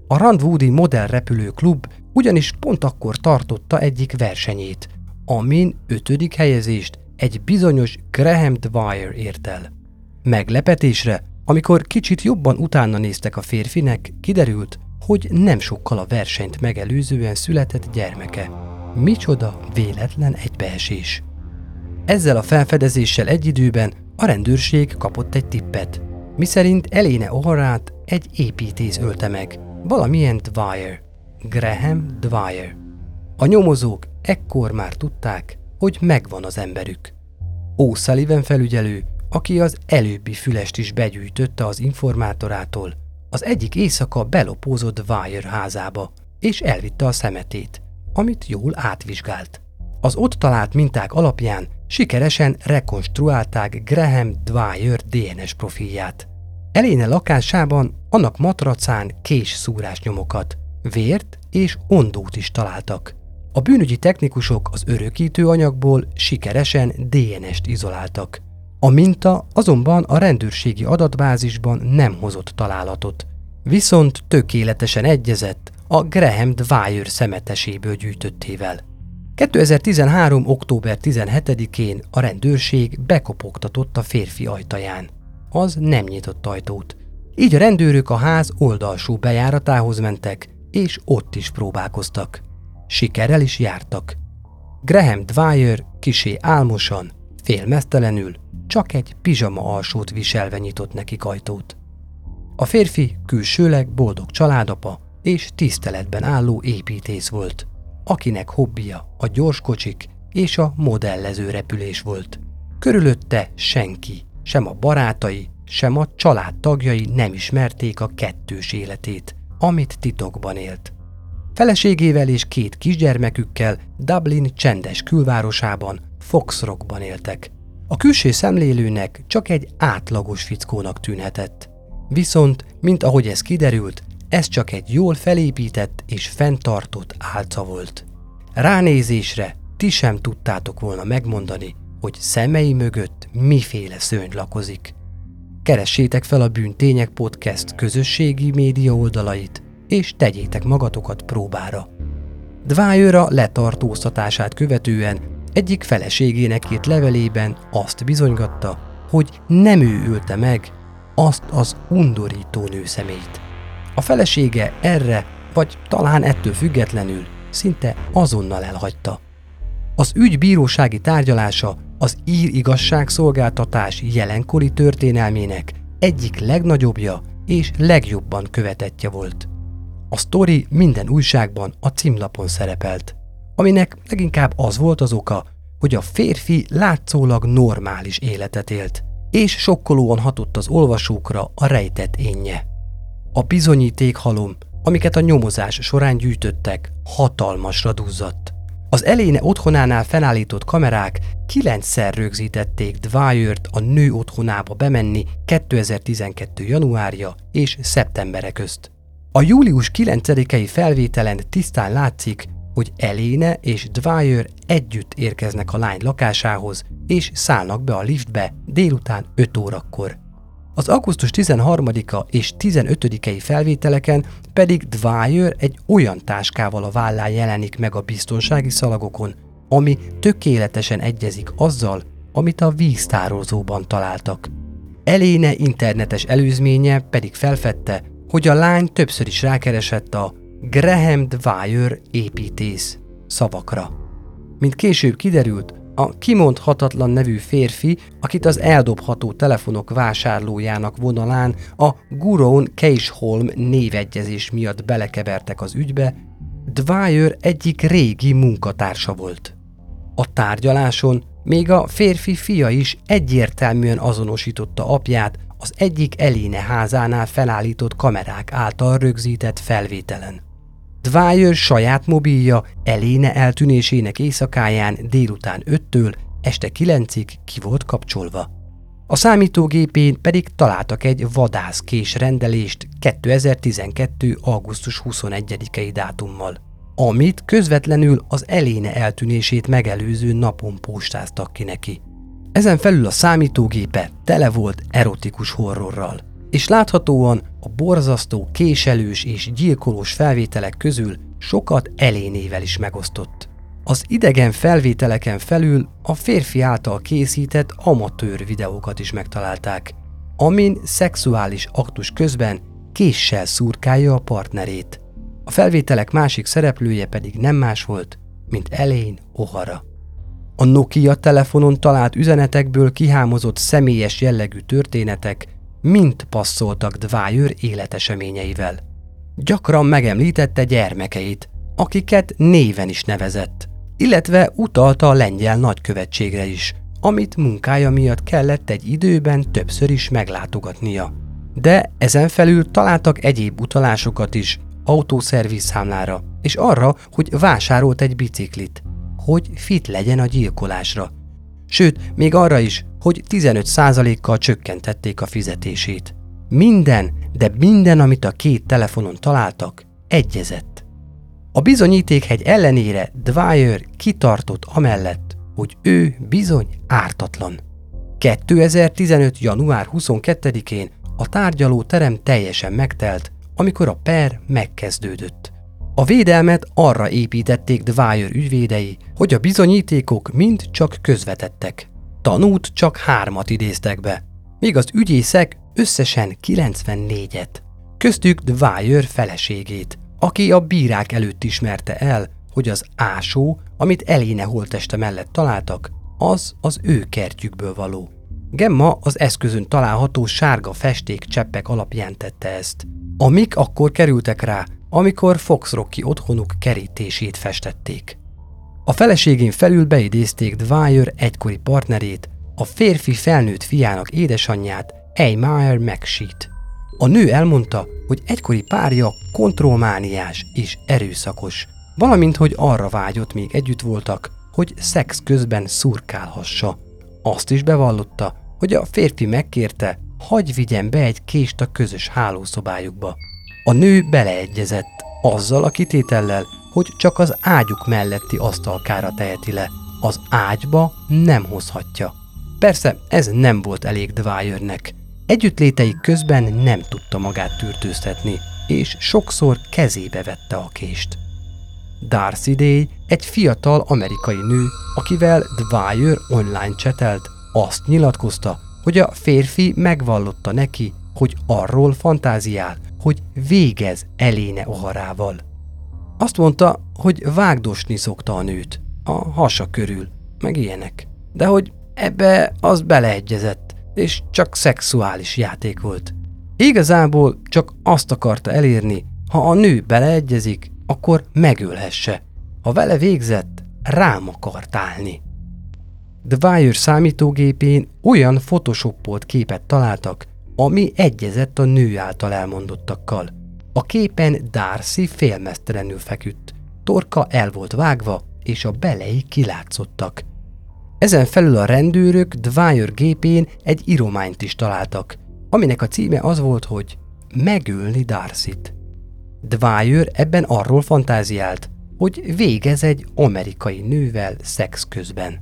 A 0.07 0.17
Randwoodi 0.17 0.69
Modellrepülő 0.69 1.49
Klub 1.49 1.87
ugyanis 2.15 2.51
pont 2.59 2.83
akkor 2.83 3.15
tartotta 3.15 3.79
egyik 3.79 4.17
versenyét, 4.17 4.87
amin 5.25 5.75
ötödik 5.87 6.33
helyezést 6.33 6.99
egy 7.15 7.41
bizonyos 7.41 7.95
Graham 8.11 8.53
Dwyer 8.53 9.15
ért 9.15 9.47
el. 9.47 9.71
Meglepetésre, 10.23 11.23
amikor 11.45 11.81
kicsit 11.81 12.21
jobban 12.21 12.57
utána 12.57 12.97
néztek 12.97 13.37
a 13.37 13.41
férfinek, 13.41 14.13
kiderült, 14.21 14.79
hogy 14.99 15.27
nem 15.31 15.59
sokkal 15.59 15.97
a 15.97 16.05
versenyt 16.07 16.61
megelőzően 16.61 17.35
született 17.35 17.91
gyermeke. 17.93 18.49
Micsoda 18.95 19.59
véletlen 19.73 20.35
egybeesés. 20.35 21.23
Ezzel 22.05 22.37
a 22.37 22.41
felfedezéssel 22.41 23.27
egy 23.27 23.45
időben 23.45 23.93
a 24.15 24.25
rendőrség 24.25 24.95
kapott 24.97 25.35
egy 25.35 25.45
tippet, 25.45 26.01
miszerint 26.37 26.87
Eléne 26.89 27.33
Oharát 27.33 27.93
egy 28.05 28.25
építész 28.39 28.97
ölte 28.97 29.27
meg, 29.27 29.59
valamilyen 29.83 30.41
Dwyer. 30.51 31.04
Graham 31.49 32.07
Dwyer. 32.19 32.75
A 33.37 33.45
nyomozók 33.45 34.05
ekkor 34.21 34.71
már 34.71 34.93
tudták, 34.93 35.57
hogy 35.77 35.97
megvan 36.01 36.43
az 36.43 36.57
emberük. 36.57 37.13
O'Sullivan 37.77 38.41
felügyelő, 38.43 39.03
aki 39.29 39.59
az 39.59 39.75
előbbi 39.85 40.33
fülest 40.33 40.77
is 40.77 40.91
begyűjtötte 40.91 41.65
az 41.65 41.79
informátorától, 41.79 42.93
az 43.29 43.43
egyik 43.45 43.75
éjszaka 43.75 44.23
belopózott 44.23 45.01
Dwyer 45.01 45.43
házába, 45.43 46.11
és 46.39 46.61
elvitte 46.61 47.05
a 47.05 47.11
szemetét, 47.11 47.81
amit 48.13 48.47
jól 48.47 48.71
átvizsgált. 48.75 49.61
Az 50.01 50.15
ott 50.15 50.31
talált 50.31 50.73
minták 50.73 51.13
alapján 51.13 51.67
sikeresen 51.87 52.55
rekonstruálták 52.63 53.81
Graham 53.83 54.33
Dwyer 54.43 54.99
DNS 54.99 55.53
profilját. 55.53 56.27
Eléne 56.71 57.07
lakásában 57.07 57.95
annak 58.09 58.37
matracán 58.37 59.11
kés 59.21 59.51
szúrás 59.51 60.01
nyomokat, 60.01 60.57
vért 60.93 61.39
és 61.49 61.77
ondót 61.87 62.35
is 62.35 62.51
találtak. 62.51 63.15
A 63.51 63.59
bűnügyi 63.59 63.97
technikusok 63.97 64.69
az 64.71 64.83
örökítő 64.87 65.47
anyagból 65.47 66.07
sikeresen 66.13 66.93
DNS-t 67.09 67.67
izoláltak. 67.67 68.41
A 68.79 68.89
minta 68.89 69.47
azonban 69.53 70.03
a 70.03 70.17
rendőrségi 70.17 70.83
adatbázisban 70.83 71.77
nem 71.77 72.17
hozott 72.19 72.51
találatot, 72.55 73.27
viszont 73.63 74.23
tökéletesen 74.27 75.05
egyezett 75.05 75.71
a 75.87 76.03
Graham 76.03 76.51
Dwyer 76.51 77.07
szemeteséből 77.07 77.95
gyűjtöttével. 77.95 78.79
2013. 79.35 80.47
október 80.47 80.97
17-én 81.01 82.01
a 82.11 82.19
rendőrség 82.19 82.99
bekopogtatott 83.05 83.97
a 83.97 84.01
férfi 84.01 84.45
ajtaján. 84.45 85.09
Az 85.49 85.75
nem 85.79 86.05
nyitott 86.05 86.45
ajtót. 86.45 86.95
Így 87.35 87.55
a 87.55 87.57
rendőrök 87.57 88.09
a 88.09 88.15
ház 88.15 88.51
oldalsó 88.57 89.15
bejáratához 89.15 89.99
mentek, 89.99 90.49
és 90.75 90.99
ott 91.05 91.35
is 91.35 91.49
próbálkoztak. 91.49 92.41
Sikerrel 92.87 93.41
is 93.41 93.59
jártak. 93.59 94.17
Graham 94.81 95.25
Dwyer 95.25 95.85
kisé 95.99 96.37
álmosan, 96.41 97.11
félmeztelenül, 97.43 98.33
csak 98.67 98.93
egy 98.93 99.15
pizsama 99.21 99.75
alsót 99.75 100.09
viselve 100.09 100.57
nyitott 100.57 100.93
nekik 100.93 101.25
ajtót. 101.25 101.77
A 102.55 102.65
férfi 102.65 103.17
külsőleg 103.25 103.89
boldog 103.89 104.31
családapa 104.31 104.99
és 105.21 105.49
tiszteletben 105.55 106.23
álló 106.23 106.61
építész 106.63 107.29
volt, 107.29 107.67
akinek 108.03 108.49
hobbija 108.49 109.15
a 109.17 109.27
gyorskocsik 109.27 110.09
és 110.31 110.57
a 110.57 110.73
modellező 110.75 111.49
repülés 111.49 112.01
volt. 112.01 112.39
Körülötte 112.79 113.51
senki, 113.55 114.25
sem 114.43 114.67
a 114.67 114.73
barátai, 114.73 115.49
sem 115.63 115.97
a 115.97 116.05
család 116.15 116.55
tagjai 116.55 117.09
nem 117.13 117.33
ismerték 117.33 117.99
a 117.99 118.07
kettős 118.15 118.73
életét, 118.73 119.35
amit 119.65 119.97
titokban 119.99 120.57
élt. 120.57 120.93
Feleségével 121.53 122.29
és 122.29 122.45
két 122.47 122.75
kisgyermekükkel 122.77 123.77
Dublin 123.97 124.53
csendes 124.55 125.01
külvárosában, 125.01 125.99
Foxrockban 126.19 127.01
éltek. 127.01 127.51
A 127.87 127.97
külső 127.97 128.31
szemlélőnek 128.31 129.23
csak 129.27 129.49
egy 129.49 129.67
átlagos 129.77 130.43
fickónak 130.43 130.99
tűnhetett. 130.99 131.69
Viszont, 132.09 132.65
mint 132.81 133.03
ahogy 133.03 133.27
ez 133.27 133.41
kiderült, 133.41 134.03
ez 134.29 134.47
csak 134.47 134.71
egy 134.71 134.93
jól 134.93 135.13
felépített 135.13 136.03
és 136.07 136.27
fenntartott 136.27 137.15
álca 137.33 137.63
volt. 137.63 138.05
Ránézésre 138.53 139.55
ti 139.77 139.89
sem 139.89 140.17
tudtátok 140.17 140.79
volna 140.79 141.03
megmondani, 141.03 141.75
hogy 142.01 142.15
szemei 142.19 142.73
mögött 142.73 143.27
miféle 143.31 143.99
szörny 143.99 144.35
lakozik. 144.35 144.93
Keressétek 145.65 146.23
fel 146.23 146.41
a 146.41 146.47
Bűntények 146.47 147.09
Podcast 147.09 147.75
közösségi 147.75 148.51
média 148.51 148.95
oldalait, 148.95 149.63
és 149.87 150.13
tegyétek 150.17 150.63
magatokat 150.63 151.21
próbára. 151.21 151.87
Dwyer 152.65 153.13
letartóztatását 153.13 154.53
követően 154.53 155.19
egyik 155.53 155.83
feleségének 155.83 156.71
írt 156.71 156.85
levelében 156.85 157.57
azt 157.71 158.05
bizonygatta, 158.05 158.79
hogy 159.09 159.29
nem 159.47 159.81
ő 159.81 160.11
ölte 160.11 160.35
meg 160.35 160.71
azt 161.15 161.43
az 161.51 161.75
undorító 161.89 162.67
nőszemélyt. 162.67 163.41
A 163.95 164.01
felesége 164.01 164.73
erre, 164.81 165.25
vagy 165.53 165.77
talán 165.87 166.23
ettől 166.23 166.53
függetlenül 166.53 167.25
szinte 167.49 167.95
azonnal 168.11 168.63
elhagyta. 168.63 169.19
Az 169.95 170.11
ügy 170.15 170.37
bírósági 170.37 170.99
tárgyalása 170.99 171.77
az 171.97 172.15
ír 172.23 172.55
igazságszolgáltatás 172.55 174.01
jelenkori 174.01 174.69
történelmének 174.69 175.71
egyik 175.99 176.39
legnagyobbja 176.39 177.21
és 177.45 177.71
legjobban 177.77 178.47
követetje 178.51 179.09
volt. 179.09 179.47
A 180.09 180.17
sztori 180.17 180.65
minden 180.69 181.09
újságban 181.09 181.73
a 181.79 181.87
címlapon 181.87 182.47
szerepelt, 182.47 183.15
aminek 183.55 183.97
leginkább 184.09 184.53
az 184.55 184.77
volt 184.77 185.01
az 185.01 185.13
oka, 185.13 185.45
hogy 185.79 185.95
a 185.95 186.01
férfi 186.01 186.65
látszólag 186.69 187.45
normális 187.45 188.17
életet 188.17 188.71
élt, 188.71 189.03
és 189.29 189.51
sokkolóan 189.51 190.19
hatott 190.19 190.57
az 190.57 190.67
olvasókra 190.67 191.51
a 191.55 191.65
rejtett 191.65 192.15
énje. 192.15 192.67
A 193.33 193.41
bizonyítékhalom, 193.41 194.55
amiket 194.83 195.15
a 195.15 195.19
nyomozás 195.19 195.79
során 195.81 196.17
gyűjtöttek, 196.17 196.91
hatalmasra 197.03 197.93
duzzadt. 197.93 198.54
Az 198.89 199.05
eléne 199.05 199.39
otthonánál 199.41 200.03
felállított 200.03 200.63
kamerák 200.63 201.19
kilencszer 201.45 202.13
rögzítették 202.13 202.97
Dwyert 202.97 203.67
a 203.71 203.79
nő 203.79 204.11
otthonába 204.11 204.73
bemenni 204.73 205.25
2012. 205.45 206.63
januárja 206.63 207.35
és 207.51 207.77
szeptembere 207.81 208.51
közt. 208.51 208.91
A 209.31 209.41
július 209.41 209.91
9-i 209.97 210.67
felvételen 210.67 211.39
tisztán 211.49 211.91
látszik, 211.91 212.47
hogy 212.73 212.91
Eléne 212.95 213.53
és 213.53 213.89
Dwyer 213.91 214.47
együtt 214.65 215.13
érkeznek 215.13 215.73
a 215.73 215.77
lány 215.77 215.99
lakásához, 216.03 216.83
és 217.07 217.31
szállnak 217.33 217.83
be 217.83 217.95
a 217.95 218.01
liftbe 218.01 218.53
délután 218.65 219.25
5 219.35 219.57
órakor. 219.57 220.17
Az 220.77 220.87
augusztus 220.89 221.29
13-a 221.33 222.25
és 222.29 222.53
15-i 222.59 223.37
felvételeken 223.39 224.25
pedig 224.53 224.83
Dwyer 224.83 225.55
egy 225.57 225.77
olyan 225.87 226.21
táskával 226.23 226.83
a 226.83 226.89
vállán 226.89 227.29
jelenik 227.29 227.77
meg 227.77 227.95
a 227.95 228.01
biztonsági 228.01 228.69
szalagokon, 228.69 229.35
ami 229.69 229.97
tökéletesen 230.19 230.99
egyezik 230.99 231.49
azzal, 231.55 232.01
amit 232.31 232.61
a 232.61 232.69
víztározóban 232.69 233.87
találtak. 233.87 234.49
Eléne 235.03 235.53
internetes 235.53 236.23
előzménye 236.23 236.99
pedig 236.99 237.33
felfedte, 237.33 238.03
hogy 238.29 238.47
a 238.47 238.53
lány 238.53 238.93
többször 238.93 239.27
is 239.27 239.41
rákeresett 239.41 240.15
a 240.15 240.33
Graham 240.61 241.27
Dwyer 241.27 241.99
építész 242.11 242.97
szavakra. 243.27 243.91
Mint 244.59 244.75
később 244.75 245.15
kiderült, 245.15 245.73
a 245.95 246.17
kimondhatatlan 246.17 247.09
nevű 247.09 247.37
férfi, 247.37 247.97
akit 248.19 248.45
az 248.45 248.59
eldobható 248.59 249.31
telefonok 249.31 249.89
vásárlójának 249.89 250.97
vonalán 250.97 251.55
a 251.77 251.89
Guron 252.09 252.67
Keisholm 252.73 253.49
névegyezés 253.55 254.51
miatt 254.51 254.85
belekevertek 254.85 255.61
az 255.61 255.75
ügybe, 255.75 256.15
Dwyer 256.73 257.37
egyik 257.39 257.81
régi 257.81 258.33
munkatársa 258.33 259.13
volt. 259.13 259.55
A 260.15 260.33
tárgyaláson 260.33 261.23
még 261.43 261.71
a 261.71 261.87
férfi 261.87 262.35
fia 262.35 262.69
is 262.69 262.97
egyértelműen 263.05 263.97
azonosította 263.97 264.89
apját 264.89 265.39
az 265.57 265.73
egyik 265.77 266.21
Eléne 266.21 266.57
házánál 266.57 267.25
felállított 267.25 267.95
kamerák 267.95 268.53
által 268.53 268.97
rögzített 268.97 269.59
felvételen. 269.59 270.41
Dwyer 271.11 271.55
saját 271.55 272.07
mobilja 272.07 272.63
Eléne 272.83 273.33
eltűnésének 273.33 274.19
éjszakáján 274.19 274.97
délután 275.09 275.63
5-től 275.65 276.13
este 276.41 276.69
9-ig 276.79 277.27
ki 277.45 277.59
volt 277.59 277.85
kapcsolva. 277.85 278.49
A 279.07 279.15
számítógépén 279.15 280.21
pedig 280.21 280.47
találtak 280.55 281.03
egy 281.03 281.33
vadászkés 281.33 282.15
rendelést 282.15 282.87
2012. 282.99 284.37
augusztus 284.41 285.01
21-i 285.05 285.89
dátummal, 285.93 286.57
amit 286.95 287.43
közvetlenül 287.45 288.25
az 288.27 288.43
Eléne 288.47 288.95
eltűnését 288.95 289.67
megelőző 289.67 290.33
napon 290.33 290.77
postáztak 290.81 291.53
ki 291.53 291.63
neki. 291.63 292.01
Ezen 292.51 292.77
felül 292.77 293.05
a 293.05 293.11
számítógépe 293.11 294.09
tele 294.23 294.49
volt 294.49 294.81
erotikus 294.89 295.51
horrorral, 295.51 296.19
és 296.49 296.67
láthatóan 296.67 297.41
a 297.59 297.69
borzasztó, 297.69 298.47
késelős 298.51 299.23
és 299.23 299.51
gyilkolós 299.53 300.11
felvételek 300.11 300.75
közül 300.77 301.15
sokat 301.37 301.91
elénével 301.95 302.61
is 302.61 302.77
megosztott. 302.77 303.49
Az 303.83 304.03
idegen 304.07 304.51
felvételeken 304.51 305.39
felül 305.39 305.89
a 306.01 306.13
férfi 306.13 306.61
által 306.61 306.99
készített 306.99 307.73
amatőr 307.75 308.45
videókat 308.45 308.99
is 308.99 309.11
megtalálták, 309.11 309.93
amin 310.37 310.77
szexuális 310.83 311.67
aktus 311.71 312.11
közben 312.11 312.59
késsel 312.91 313.45
szurkálja 313.45 314.13
a 314.13 314.19
partnerét. 314.19 314.99
A 315.43 315.51
felvételek 315.51 316.11
másik 316.11 316.45
szereplője 316.45 317.05
pedig 317.05 317.35
nem 317.35 317.55
más 317.55 317.83
volt, 317.83 318.19
mint 318.49 318.67
Elén 318.71 319.19
Ohara. 319.33 319.83
A 320.55 320.63
Nokia 320.63 321.15
telefonon 321.15 321.79
talált 321.79 322.15
üzenetekből 322.15 322.91
kihámozott 322.91 323.57
személyes 323.57 324.21
jellegű 324.21 324.59
történetek 324.59 325.47
mind 325.85 326.23
passzoltak 326.23 326.95
Dwyer 326.95 327.53
életeseményeivel. 327.59 328.79
Gyakran 329.35 329.85
megemlítette 329.85 330.63
gyermekeit, 330.63 331.49
akiket 331.75 332.33
néven 332.37 332.89
is 332.89 333.03
nevezett, 333.03 333.69
illetve 333.97 334.51
utalta 334.55 335.09
a 335.09 335.13
lengyel 335.13 335.57
nagykövetségre 335.57 336.45
is, 336.45 336.73
amit 336.99 337.35
munkája 337.35 337.89
miatt 337.89 338.23
kellett 338.23 338.69
egy 338.69 338.87
időben 338.87 339.51
többször 339.51 339.89
is 339.89 340.09
meglátogatnia. 340.09 341.13
De 341.53 341.91
ezen 341.97 342.27
felül 342.27 342.71
találtak 342.71 343.23
egyéb 343.23 343.61
utalásokat 343.61 344.35
is, 344.35 344.59
autószerviz 344.83 345.63
számlára, 345.63 346.23
és 346.41 346.55
arra, 346.55 346.95
hogy 347.11 347.39
vásárolt 347.39 348.01
egy 348.01 348.15
biciklit, 348.15 348.83
hogy 349.17 349.49
fit 349.55 349.87
legyen 349.87 350.19
a 350.19 350.25
gyilkolásra. 350.25 351.11
Sőt, 351.67 351.99
még 352.15 352.35
arra 352.35 352.59
is, 352.59 352.85
hogy 352.99 353.23
15%-kal 353.29 354.37
csökkentették 354.37 355.21
a 355.21 355.25
fizetését. 355.25 356.15
Minden, 356.49 357.13
de 357.33 357.49
minden, 357.57 357.99
amit 357.99 358.25
a 358.25 358.31
két 358.31 358.65
telefonon 358.65 359.15
találtak, 359.19 359.85
egyezett. 360.07 360.85
A 361.51 361.61
bizonyítékhegy 361.61 362.41
ellenére 362.41 363.11
Dwyer 363.23 363.81
kitartott 363.97 364.65
amellett, 364.65 365.37
hogy 365.55 365.77
ő 365.81 366.15
bizony 366.29 366.67
ártatlan. 366.87 367.59
2015. 368.17 369.39
január 369.39 369.87
22-én 369.93 370.89
a 371.17 371.29
tárgyaló 371.29 371.83
terem 371.83 372.17
teljesen 372.23 372.73
megtelt, 372.73 373.31
amikor 373.55 373.87
a 373.87 373.99
per 374.03 374.39
megkezdődött. 374.47 375.53
A 375.97 376.03
védelmet 376.03 376.65
arra 376.73 377.09
építették 377.09 377.83
Dwyer 377.83 378.31
ügyvédei, 378.31 378.97
hogy 379.15 379.33
a 379.33 379.39
bizonyítékok 379.39 380.31
mind 380.33 380.71
csak 380.71 380.97
közvetettek. 381.01 381.89
Tanút 382.21 382.67
csak 382.73 382.97
hármat 382.97 383.49
idéztek 383.49 383.99
be, 383.99 384.23
míg 384.59 384.77
az 384.77 384.87
ügyészek 384.93 385.57
összesen 385.73 386.37
94-et. 386.47 387.47
Köztük 387.97 388.41
Dwyer 388.41 389.03
feleségét, 389.03 389.99
aki 390.19 390.51
a 390.51 390.59
bírák 390.59 391.11
előtt 391.11 391.43
ismerte 391.43 391.95
el, 391.95 392.27
hogy 392.51 392.69
az 392.69 392.83
ásó, 392.95 393.59
amit 393.77 394.01
Eléne 394.01 394.43
holteste 394.43 394.97
mellett 394.97 395.31
találtak, 395.31 395.91
az 396.17 396.53
az 396.61 396.79
ő 396.83 397.05
kertjükből 397.09 397.73
való. 397.73 398.09
Gemma 398.51 398.97
az 399.01 399.19
eszközön 399.19 399.67
található 399.67 400.25
sárga 400.25 400.73
festék 400.73 401.23
cseppek 401.23 401.67
alapján 401.67 402.17
tette 402.17 402.49
ezt. 402.49 402.83
Amik 403.17 403.55
akkor 403.55 403.91
kerültek 403.91 404.41
rá, 404.41 404.65
amikor 404.95 405.37
Fox 405.37 405.73
Rocky 405.73 406.03
otthonuk 406.03 406.53
kerítését 406.59 407.37
festették. 407.37 408.17
A 408.85 408.91
feleségén 408.91 409.51
felül 409.51 409.85
beidézték 409.85 410.55
Dwyer 410.55 411.13
egykori 411.15 411.57
partnerét, 411.57 412.29
a 412.55 412.63
férfi 412.63 413.13
felnőtt 413.13 413.63
fiának 413.63 414.09
édesanyját, 414.09 414.93
Eymire 415.13 415.79
McSheet. 415.79 416.49
A 416.97 417.07
nő 417.07 417.31
elmondta, 417.31 417.87
hogy 418.07 418.21
egykori 418.25 418.61
párja 418.61 419.09
kontrollmániás 419.31 420.45
és 420.53 420.77
erőszakos, 420.85 421.67
valamint 421.95 422.35
hogy 422.35 422.53
arra 422.57 422.89
vágyott, 422.89 423.33
még 423.33 423.49
együtt 423.55 423.81
voltak, 423.81 424.31
hogy 424.51 424.73
szex 424.77 425.21
közben 425.23 425.67
szurkálhassa. 425.67 426.77
Azt 427.23 427.51
is 427.51 427.63
bevallotta, 427.63 428.35
hogy 428.57 428.73
a 428.73 428.85
férfi 428.85 429.25
megkérte, 429.25 429.99
hagy 430.17 430.53
vigyen 430.53 430.89
be 430.89 430.99
egy 430.99 431.23
kést 431.23 431.61
a 431.61 431.71
közös 431.71 432.07
hálószobájukba. 432.07 433.15
A 433.67 433.71
nő 433.71 434.05
beleegyezett, 434.09 435.03
azzal 435.21 435.63
a 435.63 435.69
kitétellel, 435.69 436.45
hogy 436.71 436.93
csak 436.97 437.19
az 437.19 437.35
ágyuk 437.41 437.87
melletti 437.87 438.37
asztalkára 438.37 439.13
teheti 439.15 439.51
le, 439.51 439.69
az 440.01 440.19
ágyba 440.29 440.93
nem 441.07 441.43
hozhatja. 441.43 442.13
Persze 442.59 442.97
ez 443.09 443.27
nem 443.27 443.61
volt 443.61 443.85
elég 443.85 444.13
Dwyernek. 444.13 444.93
Együttléteik 445.25 446.01
közben 446.01 446.43
nem 446.43 446.81
tudta 446.89 447.17
magát 447.17 447.57
tűrtőztetni, 447.57 448.39
és 448.67 448.95
sokszor 448.99 449.57
kezébe 449.71 450.23
vette 450.23 450.55
a 450.55 450.69
kést. 450.73 451.17
Darcy 452.07 452.55
Day 452.55 452.89
egy 453.07 453.25
fiatal 453.25 453.83
amerikai 453.87 454.35
nő, 454.47 454.65
akivel 454.95 455.43
Dwyer 455.69 456.17
online 456.29 456.75
csetelt, 456.75 457.29
azt 457.53 457.87
nyilatkozta, 457.87 458.59
hogy 458.83 458.97
a 458.97 459.11
férfi 459.11 459.73
megvallotta 459.75 460.51
neki, 460.51 460.93
hogy 461.13 461.35
arról 461.45 461.93
fantáziál, 461.93 462.77
hogy 463.05 463.23
végez 463.47 464.05
Eléne 464.15 464.67
Oharával. 464.67 465.35
Azt 466.17 466.37
mondta, 466.37 466.79
hogy 466.93 467.33
vágdosni 467.33 467.95
szokta 467.95 468.35
a 468.35 468.41
nőt, 468.41 468.81
a 469.03 469.11
hasa 469.11 469.65
körül, 469.65 470.07
meg 470.39 470.57
ilyenek. 470.57 471.07
De 471.33 471.45
hogy 471.45 471.71
ebbe 471.93 472.53
az 472.59 472.81
beleegyezett, 472.81 473.75
és 473.93 474.21
csak 474.31 474.55
szexuális 474.55 475.37
játék 475.37 475.79
volt. 475.79 476.13
Igazából 476.55 477.41
csak 477.43 477.73
azt 477.83 478.11
akarta 478.11 478.51
elérni, 478.51 479.05
ha 479.31 479.49
a 479.49 479.53
nő 479.53 479.83
beleegyezik, 479.87 480.71
akkor 480.85 481.23
megölhesse. 481.33 482.23
Ha 482.61 482.71
vele 482.71 482.97
végzett, 482.97 483.63
rám 483.83 484.29
akart 484.29 484.75
állni. 484.75 485.21
Dwyer 486.23 486.75
számítógépén 486.75 487.87
olyan 488.01 488.35
photoshopolt 488.35 489.25
képet 489.25 489.61
találtak, 489.61 490.25
ami 490.55 490.91
egyezett 490.95 491.59
a 491.59 491.63
nő 491.63 491.97
által 491.97 492.33
elmondottakkal. 492.33 493.29
A 493.73 493.81
képen 493.81 494.47
Darcy 494.51 495.07
félmeztelenül 495.07 495.97
feküdt, 495.97 496.53
torka 496.83 497.27
el 497.29 497.51
volt 497.51 497.71
vágva, 497.71 498.21
és 498.43 498.65
a 498.65 498.71
belei 498.71 499.21
kilátszottak. 499.21 500.23
Ezen 500.97 501.25
felül 501.25 501.57
a 501.57 501.65
rendőrök 501.65 502.33
Dwyer 502.33 502.93
gépén 502.93 503.47
egy 503.63 503.81
írományt 503.85 504.41
is 504.41 504.55
találtak, 504.55 505.17
aminek 505.49 505.81
a 505.81 505.87
címe 505.87 506.19
az 506.19 506.39
volt, 506.39 506.65
hogy 506.65 506.97
Megölni 507.35 508.03
Darcy-t. 508.03 508.73
Dwyer 509.41 510.09
ebben 510.13 510.43
arról 510.43 510.81
fantáziált, 510.81 511.69
hogy 511.97 512.35
végez 512.35 512.83
egy 512.83 513.05
amerikai 513.15 513.81
nővel 513.81 514.35
szex 514.41 514.83
közben. 514.89 515.39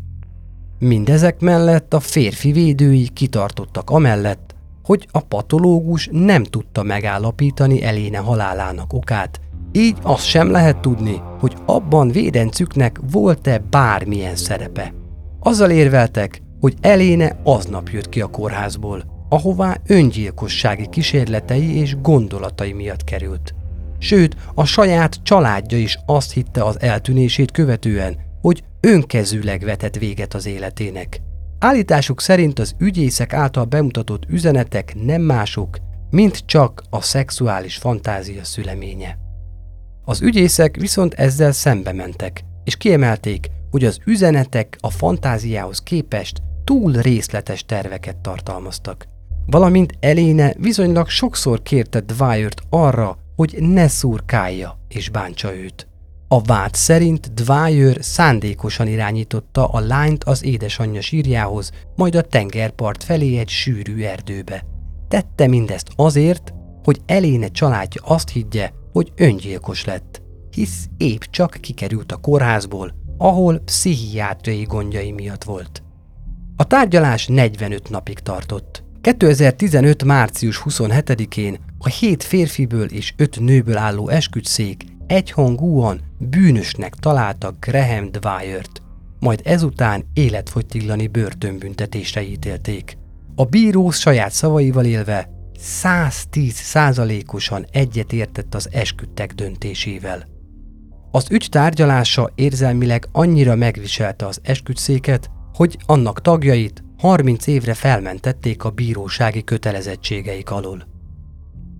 Mindezek 0.79 1.39
mellett 1.39 1.93
a 1.93 1.99
férfi 1.99 2.51
védői 2.51 3.09
kitartottak 3.09 3.89
amellett, 3.89 4.52
hogy 4.83 5.07
a 5.11 5.19
patológus 5.19 6.09
nem 6.11 6.43
tudta 6.43 6.83
megállapítani 6.83 7.83
Eléne 7.83 8.17
halálának 8.17 8.93
okát, 8.93 9.39
így 9.71 9.97
azt 10.01 10.25
sem 10.25 10.51
lehet 10.51 10.77
tudni, 10.77 11.21
hogy 11.39 11.55
abban 11.65 12.09
védencüknek 12.09 12.99
volt-e 13.11 13.57
bármilyen 13.69 14.35
szerepe. 14.35 14.93
Azzal 15.39 15.69
érveltek, 15.69 16.41
hogy 16.59 16.75
Eléne 16.81 17.39
aznap 17.43 17.89
jött 17.89 18.09
ki 18.09 18.21
a 18.21 18.27
kórházból, 18.27 19.25
ahová 19.29 19.77
öngyilkossági 19.87 20.87
kísérletei 20.89 21.77
és 21.77 21.95
gondolatai 22.01 22.73
miatt 22.73 23.03
került. 23.03 23.55
Sőt, 23.97 24.35
a 24.55 24.65
saját 24.65 25.19
családja 25.23 25.77
is 25.77 25.97
azt 26.05 26.33
hitte 26.33 26.63
az 26.63 26.81
eltűnését 26.81 27.51
követően, 27.51 28.17
hogy 28.41 28.63
önkezűleg 28.81 29.61
vetett 29.61 29.97
véget 29.97 30.33
az 30.33 30.45
életének. 30.45 31.21
Állításuk 31.63 32.21
szerint 32.21 32.59
az 32.59 32.75
ügyészek 32.77 33.33
által 33.33 33.65
bemutatott 33.65 34.23
üzenetek 34.27 34.95
nem 34.95 35.21
mások, 35.21 35.77
mint 36.09 36.45
csak 36.45 36.83
a 36.89 37.01
szexuális 37.01 37.75
fantázia 37.75 38.43
szüleménye. 38.43 39.17
Az 40.05 40.21
ügyészek 40.21 40.75
viszont 40.75 41.13
ezzel 41.13 41.51
szembe 41.51 41.93
mentek, 41.93 42.43
és 42.63 42.77
kiemelték, 42.77 43.47
hogy 43.71 43.85
az 43.85 43.99
üzenetek 44.05 44.77
a 44.79 44.89
fantáziához 44.89 45.79
képest 45.79 46.41
túl 46.63 46.91
részletes 46.91 47.65
terveket 47.65 48.17
tartalmaztak. 48.17 49.07
Valamint 49.45 49.93
Eléne 49.99 50.53
viszonylag 50.57 51.09
sokszor 51.09 51.61
kérte 51.61 51.99
Dwyert 51.99 52.61
arra, 52.69 53.17
hogy 53.35 53.57
ne 53.59 53.87
szurkálja 53.87 54.79
és 54.87 55.09
bántsa 55.09 55.55
őt. 55.55 55.87
A 56.33 56.41
vád 56.41 56.73
szerint 56.73 57.33
Dwyer 57.33 57.97
szándékosan 57.99 58.87
irányította 58.87 59.67
a 59.67 59.79
lányt 59.79 60.23
az 60.23 60.43
édesanyja 60.43 61.01
sírjához, 61.01 61.71
majd 61.95 62.15
a 62.15 62.21
tengerpart 62.21 63.03
felé 63.03 63.37
egy 63.37 63.49
sűrű 63.49 64.01
erdőbe. 64.01 64.65
Tette 65.07 65.47
mindezt 65.47 65.87
azért, 65.95 66.53
hogy 66.83 67.01
Eléne 67.05 67.47
családja 67.47 68.01
azt 68.05 68.29
higgye, 68.29 68.71
hogy 68.91 69.11
öngyilkos 69.15 69.85
lett, 69.85 70.21
hisz 70.51 70.87
épp 70.97 71.21
csak 71.29 71.57
kikerült 71.61 72.11
a 72.11 72.17
kórházból, 72.17 72.93
ahol 73.17 73.59
pszichiátriai 73.59 74.63
gondjai 74.63 75.11
miatt 75.11 75.43
volt. 75.43 75.83
A 76.55 76.63
tárgyalás 76.63 77.27
45 77.27 77.89
napig 77.89 78.19
tartott. 78.19 78.83
2015. 79.01 80.03
március 80.03 80.61
27-én 80.65 81.59
a 81.79 81.87
hét 81.87 82.23
férfiből 82.23 82.85
és 82.85 83.13
öt 83.17 83.39
nőből 83.39 83.77
álló 83.77 84.09
esküdszék 84.09 84.92
egyhangúan 85.07 86.01
bűnösnek 86.17 86.93
találta 86.95 87.53
Graham 87.59 88.11
Dwyert, 88.11 88.81
majd 89.19 89.41
ezután 89.43 90.05
életfogytiglani 90.13 91.07
börtönbüntetésre 91.07 92.21
ítélték. 92.21 92.97
A 93.35 93.45
bíró 93.45 93.91
saját 93.91 94.31
szavaival 94.31 94.85
élve 94.85 95.29
110 95.59 96.53
százalékosan 96.53 97.65
egyetértett 97.71 98.55
az 98.55 98.69
esküdtek 98.71 99.33
döntésével. 99.33 100.25
Az 101.11 101.31
ügy 101.31 101.47
tárgyalása 101.49 102.31
érzelmileg 102.35 103.07
annyira 103.11 103.55
megviselte 103.55 104.25
az 104.25 104.39
esküdszéket, 104.43 105.29
hogy 105.53 105.77
annak 105.85 106.21
tagjait 106.21 106.83
30 106.97 107.47
évre 107.47 107.73
felmentették 107.73 108.63
a 108.63 108.69
bírósági 108.69 109.43
kötelezettségeik 109.43 110.51
alól. 110.51 110.91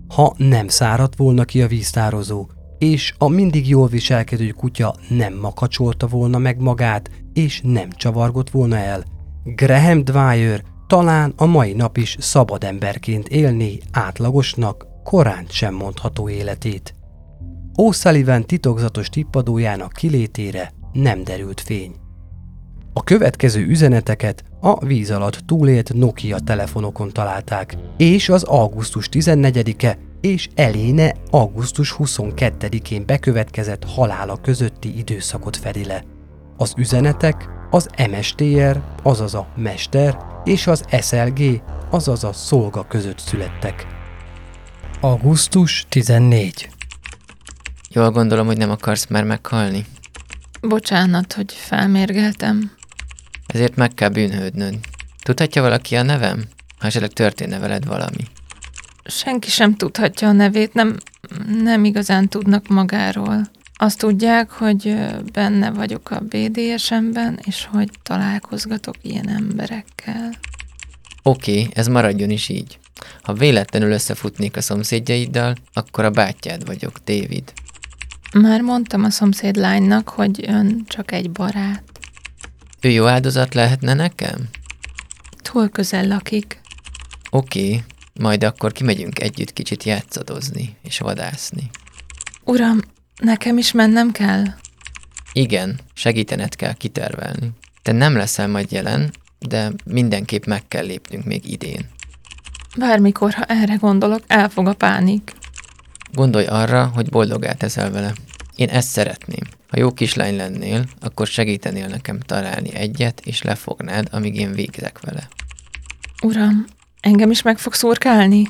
ha 0.08 0.34
nem 0.36 0.68
száradt 0.68 1.16
volna 1.16 1.44
ki 1.44 1.62
a 1.62 1.66
víztározó, 1.66 2.46
és 2.78 3.14
a 3.18 3.28
mindig 3.28 3.68
jól 3.68 3.88
viselkedő 3.88 4.48
kutya 4.48 4.94
nem 5.08 5.34
makacsolta 5.34 6.06
volna 6.06 6.38
meg 6.38 6.60
magát, 6.60 7.10
és 7.32 7.60
nem 7.64 7.90
csavargott 7.90 8.50
volna 8.50 8.76
el, 8.76 9.04
Graham 9.44 10.04
Dwyer 10.04 10.62
talán 10.86 11.32
a 11.36 11.46
mai 11.46 11.72
nap 11.72 11.96
is 11.96 12.16
szabad 12.20 12.64
emberként 12.64 13.28
élni 13.28 13.78
átlagosnak, 13.90 14.86
korán 15.04 15.44
sem 15.48 15.74
mondható 15.74 16.28
életét. 16.28 16.94
O'Sullivan 17.76 18.46
titokzatos 18.46 19.08
tippadójának 19.08 19.92
kilétére 19.92 20.72
nem 20.92 21.24
derült 21.24 21.60
fény. 21.60 21.94
A 22.92 23.02
következő 23.02 23.66
üzeneteket 23.66 24.44
a 24.60 24.84
víz 24.84 25.10
alatt 25.10 25.38
túlélt 25.46 25.94
Nokia 25.94 26.38
telefonokon 26.38 27.12
találták, 27.12 27.76
és 27.96 28.28
az 28.28 28.42
augusztus 28.42 29.08
14-e 29.12 29.98
és 30.24 30.48
Eléne 30.54 31.14
augusztus 31.30 31.94
22-én 31.98 33.06
bekövetkezett 33.06 33.84
halála 33.84 34.40
közötti 34.40 34.98
időszakot 34.98 35.56
fedi 35.56 35.84
le. 35.84 36.04
Az 36.56 36.74
üzenetek 36.76 37.48
az 37.70 37.88
MSTR, 38.10 38.80
azaz 39.02 39.34
a 39.34 39.48
mester, 39.56 40.18
és 40.44 40.66
az 40.66 40.84
SLG, 41.00 41.62
azaz 41.90 42.24
a 42.24 42.32
szolga 42.32 42.86
között 42.86 43.18
születtek. 43.18 43.86
Augusztus 45.00 45.86
14 45.88 46.68
Jól 47.90 48.10
gondolom, 48.10 48.46
hogy 48.46 48.56
nem 48.56 48.70
akarsz 48.70 49.06
már 49.06 49.24
meghalni. 49.24 49.86
Bocsánat, 50.60 51.32
hogy 51.32 51.52
felmérgeltem. 51.52 52.72
Ezért 53.46 53.76
meg 53.76 53.94
kell 53.94 54.08
bűnhődnöd. 54.08 54.78
Tudhatja 55.22 55.62
valaki 55.62 55.96
a 55.96 56.02
nevem? 56.02 56.44
Ha 56.78 56.86
esetleg 56.86 57.10
történne 57.12 57.58
veled 57.58 57.86
valami. 57.86 58.24
Senki 59.04 59.50
sem 59.50 59.74
tudhatja 59.74 60.28
a 60.28 60.32
nevét, 60.32 60.74
nem, 60.74 60.96
nem 61.62 61.84
igazán 61.84 62.28
tudnak 62.28 62.68
magáról. 62.68 63.50
Azt 63.76 63.98
tudják, 63.98 64.50
hogy 64.50 64.96
benne 65.32 65.70
vagyok 65.70 66.10
a 66.10 66.20
BDSM-ben, 66.20 67.40
és 67.44 67.68
hogy 67.70 67.90
találkozgatok 68.02 68.94
ilyen 69.02 69.28
emberekkel. 69.28 70.30
Oké, 71.22 71.60
okay, 71.60 71.70
ez 71.74 71.88
maradjon 71.88 72.30
is 72.30 72.48
így. 72.48 72.78
Ha 73.22 73.32
véletlenül 73.32 73.92
összefutnék 73.92 74.56
a 74.56 74.60
szomszédjaiddal, 74.60 75.54
akkor 75.72 76.04
a 76.04 76.10
bátyád 76.10 76.66
vagyok, 76.66 76.98
David. 77.04 77.52
Már 78.32 78.60
mondtam 78.60 79.04
a 79.04 79.10
szomszéd 79.10 79.56
lánynak, 79.56 80.08
hogy 80.08 80.44
ön 80.46 80.84
csak 80.88 81.12
egy 81.12 81.30
barát. 81.30 81.82
Ő 82.80 82.88
jó 82.88 83.06
áldozat 83.06 83.54
lehetne 83.54 83.94
nekem? 83.94 84.48
Túl 85.42 85.68
közel 85.68 86.06
lakik. 86.06 86.60
Oké, 87.30 87.66
okay, 87.66 87.82
majd 88.20 88.44
akkor 88.44 88.72
kimegyünk 88.72 89.20
együtt 89.20 89.52
kicsit 89.52 89.84
játszadozni 89.84 90.76
és 90.82 90.98
vadászni. 90.98 91.70
Uram, 92.44 92.80
nekem 93.20 93.58
is 93.58 93.72
mennem 93.72 94.12
kell? 94.12 94.44
Igen, 95.32 95.80
segítened 95.94 96.56
kell 96.56 96.72
kitervelni. 96.72 97.50
Te 97.82 97.92
nem 97.92 98.16
leszel 98.16 98.48
majd 98.48 98.72
jelen, 98.72 99.12
de 99.38 99.72
mindenképp 99.84 100.44
meg 100.44 100.68
kell 100.68 100.84
lépnünk 100.84 101.24
még 101.24 101.50
idén. 101.50 101.88
Bármikor, 102.76 103.32
ha 103.32 103.44
erre 103.44 103.74
gondolok, 103.74 104.22
elfog 104.26 104.66
a 104.66 104.74
pánik. 104.74 105.32
Gondolj 106.12 106.46
arra, 106.46 106.86
hogy 106.86 107.08
boldogá 107.08 107.52
teszel 107.52 107.90
vele. 107.90 108.12
Én 108.56 108.68
ezt 108.68 108.88
szeretném. 108.88 109.46
Ha 109.68 109.78
jó 109.78 109.92
kislány 109.92 110.36
lennél, 110.36 110.84
akkor 111.00 111.26
segítenél 111.26 111.86
nekem 111.86 112.20
találni 112.20 112.74
egyet, 112.74 113.20
és 113.24 113.42
lefognád, 113.42 114.08
amíg 114.10 114.36
én 114.36 114.52
végzek 114.52 115.00
vele. 115.00 115.28
Uram, 116.22 116.64
engem 117.04 117.30
is 117.30 117.42
meg 117.42 117.58
fogsz 117.58 117.78
szurkálni? 117.78 118.48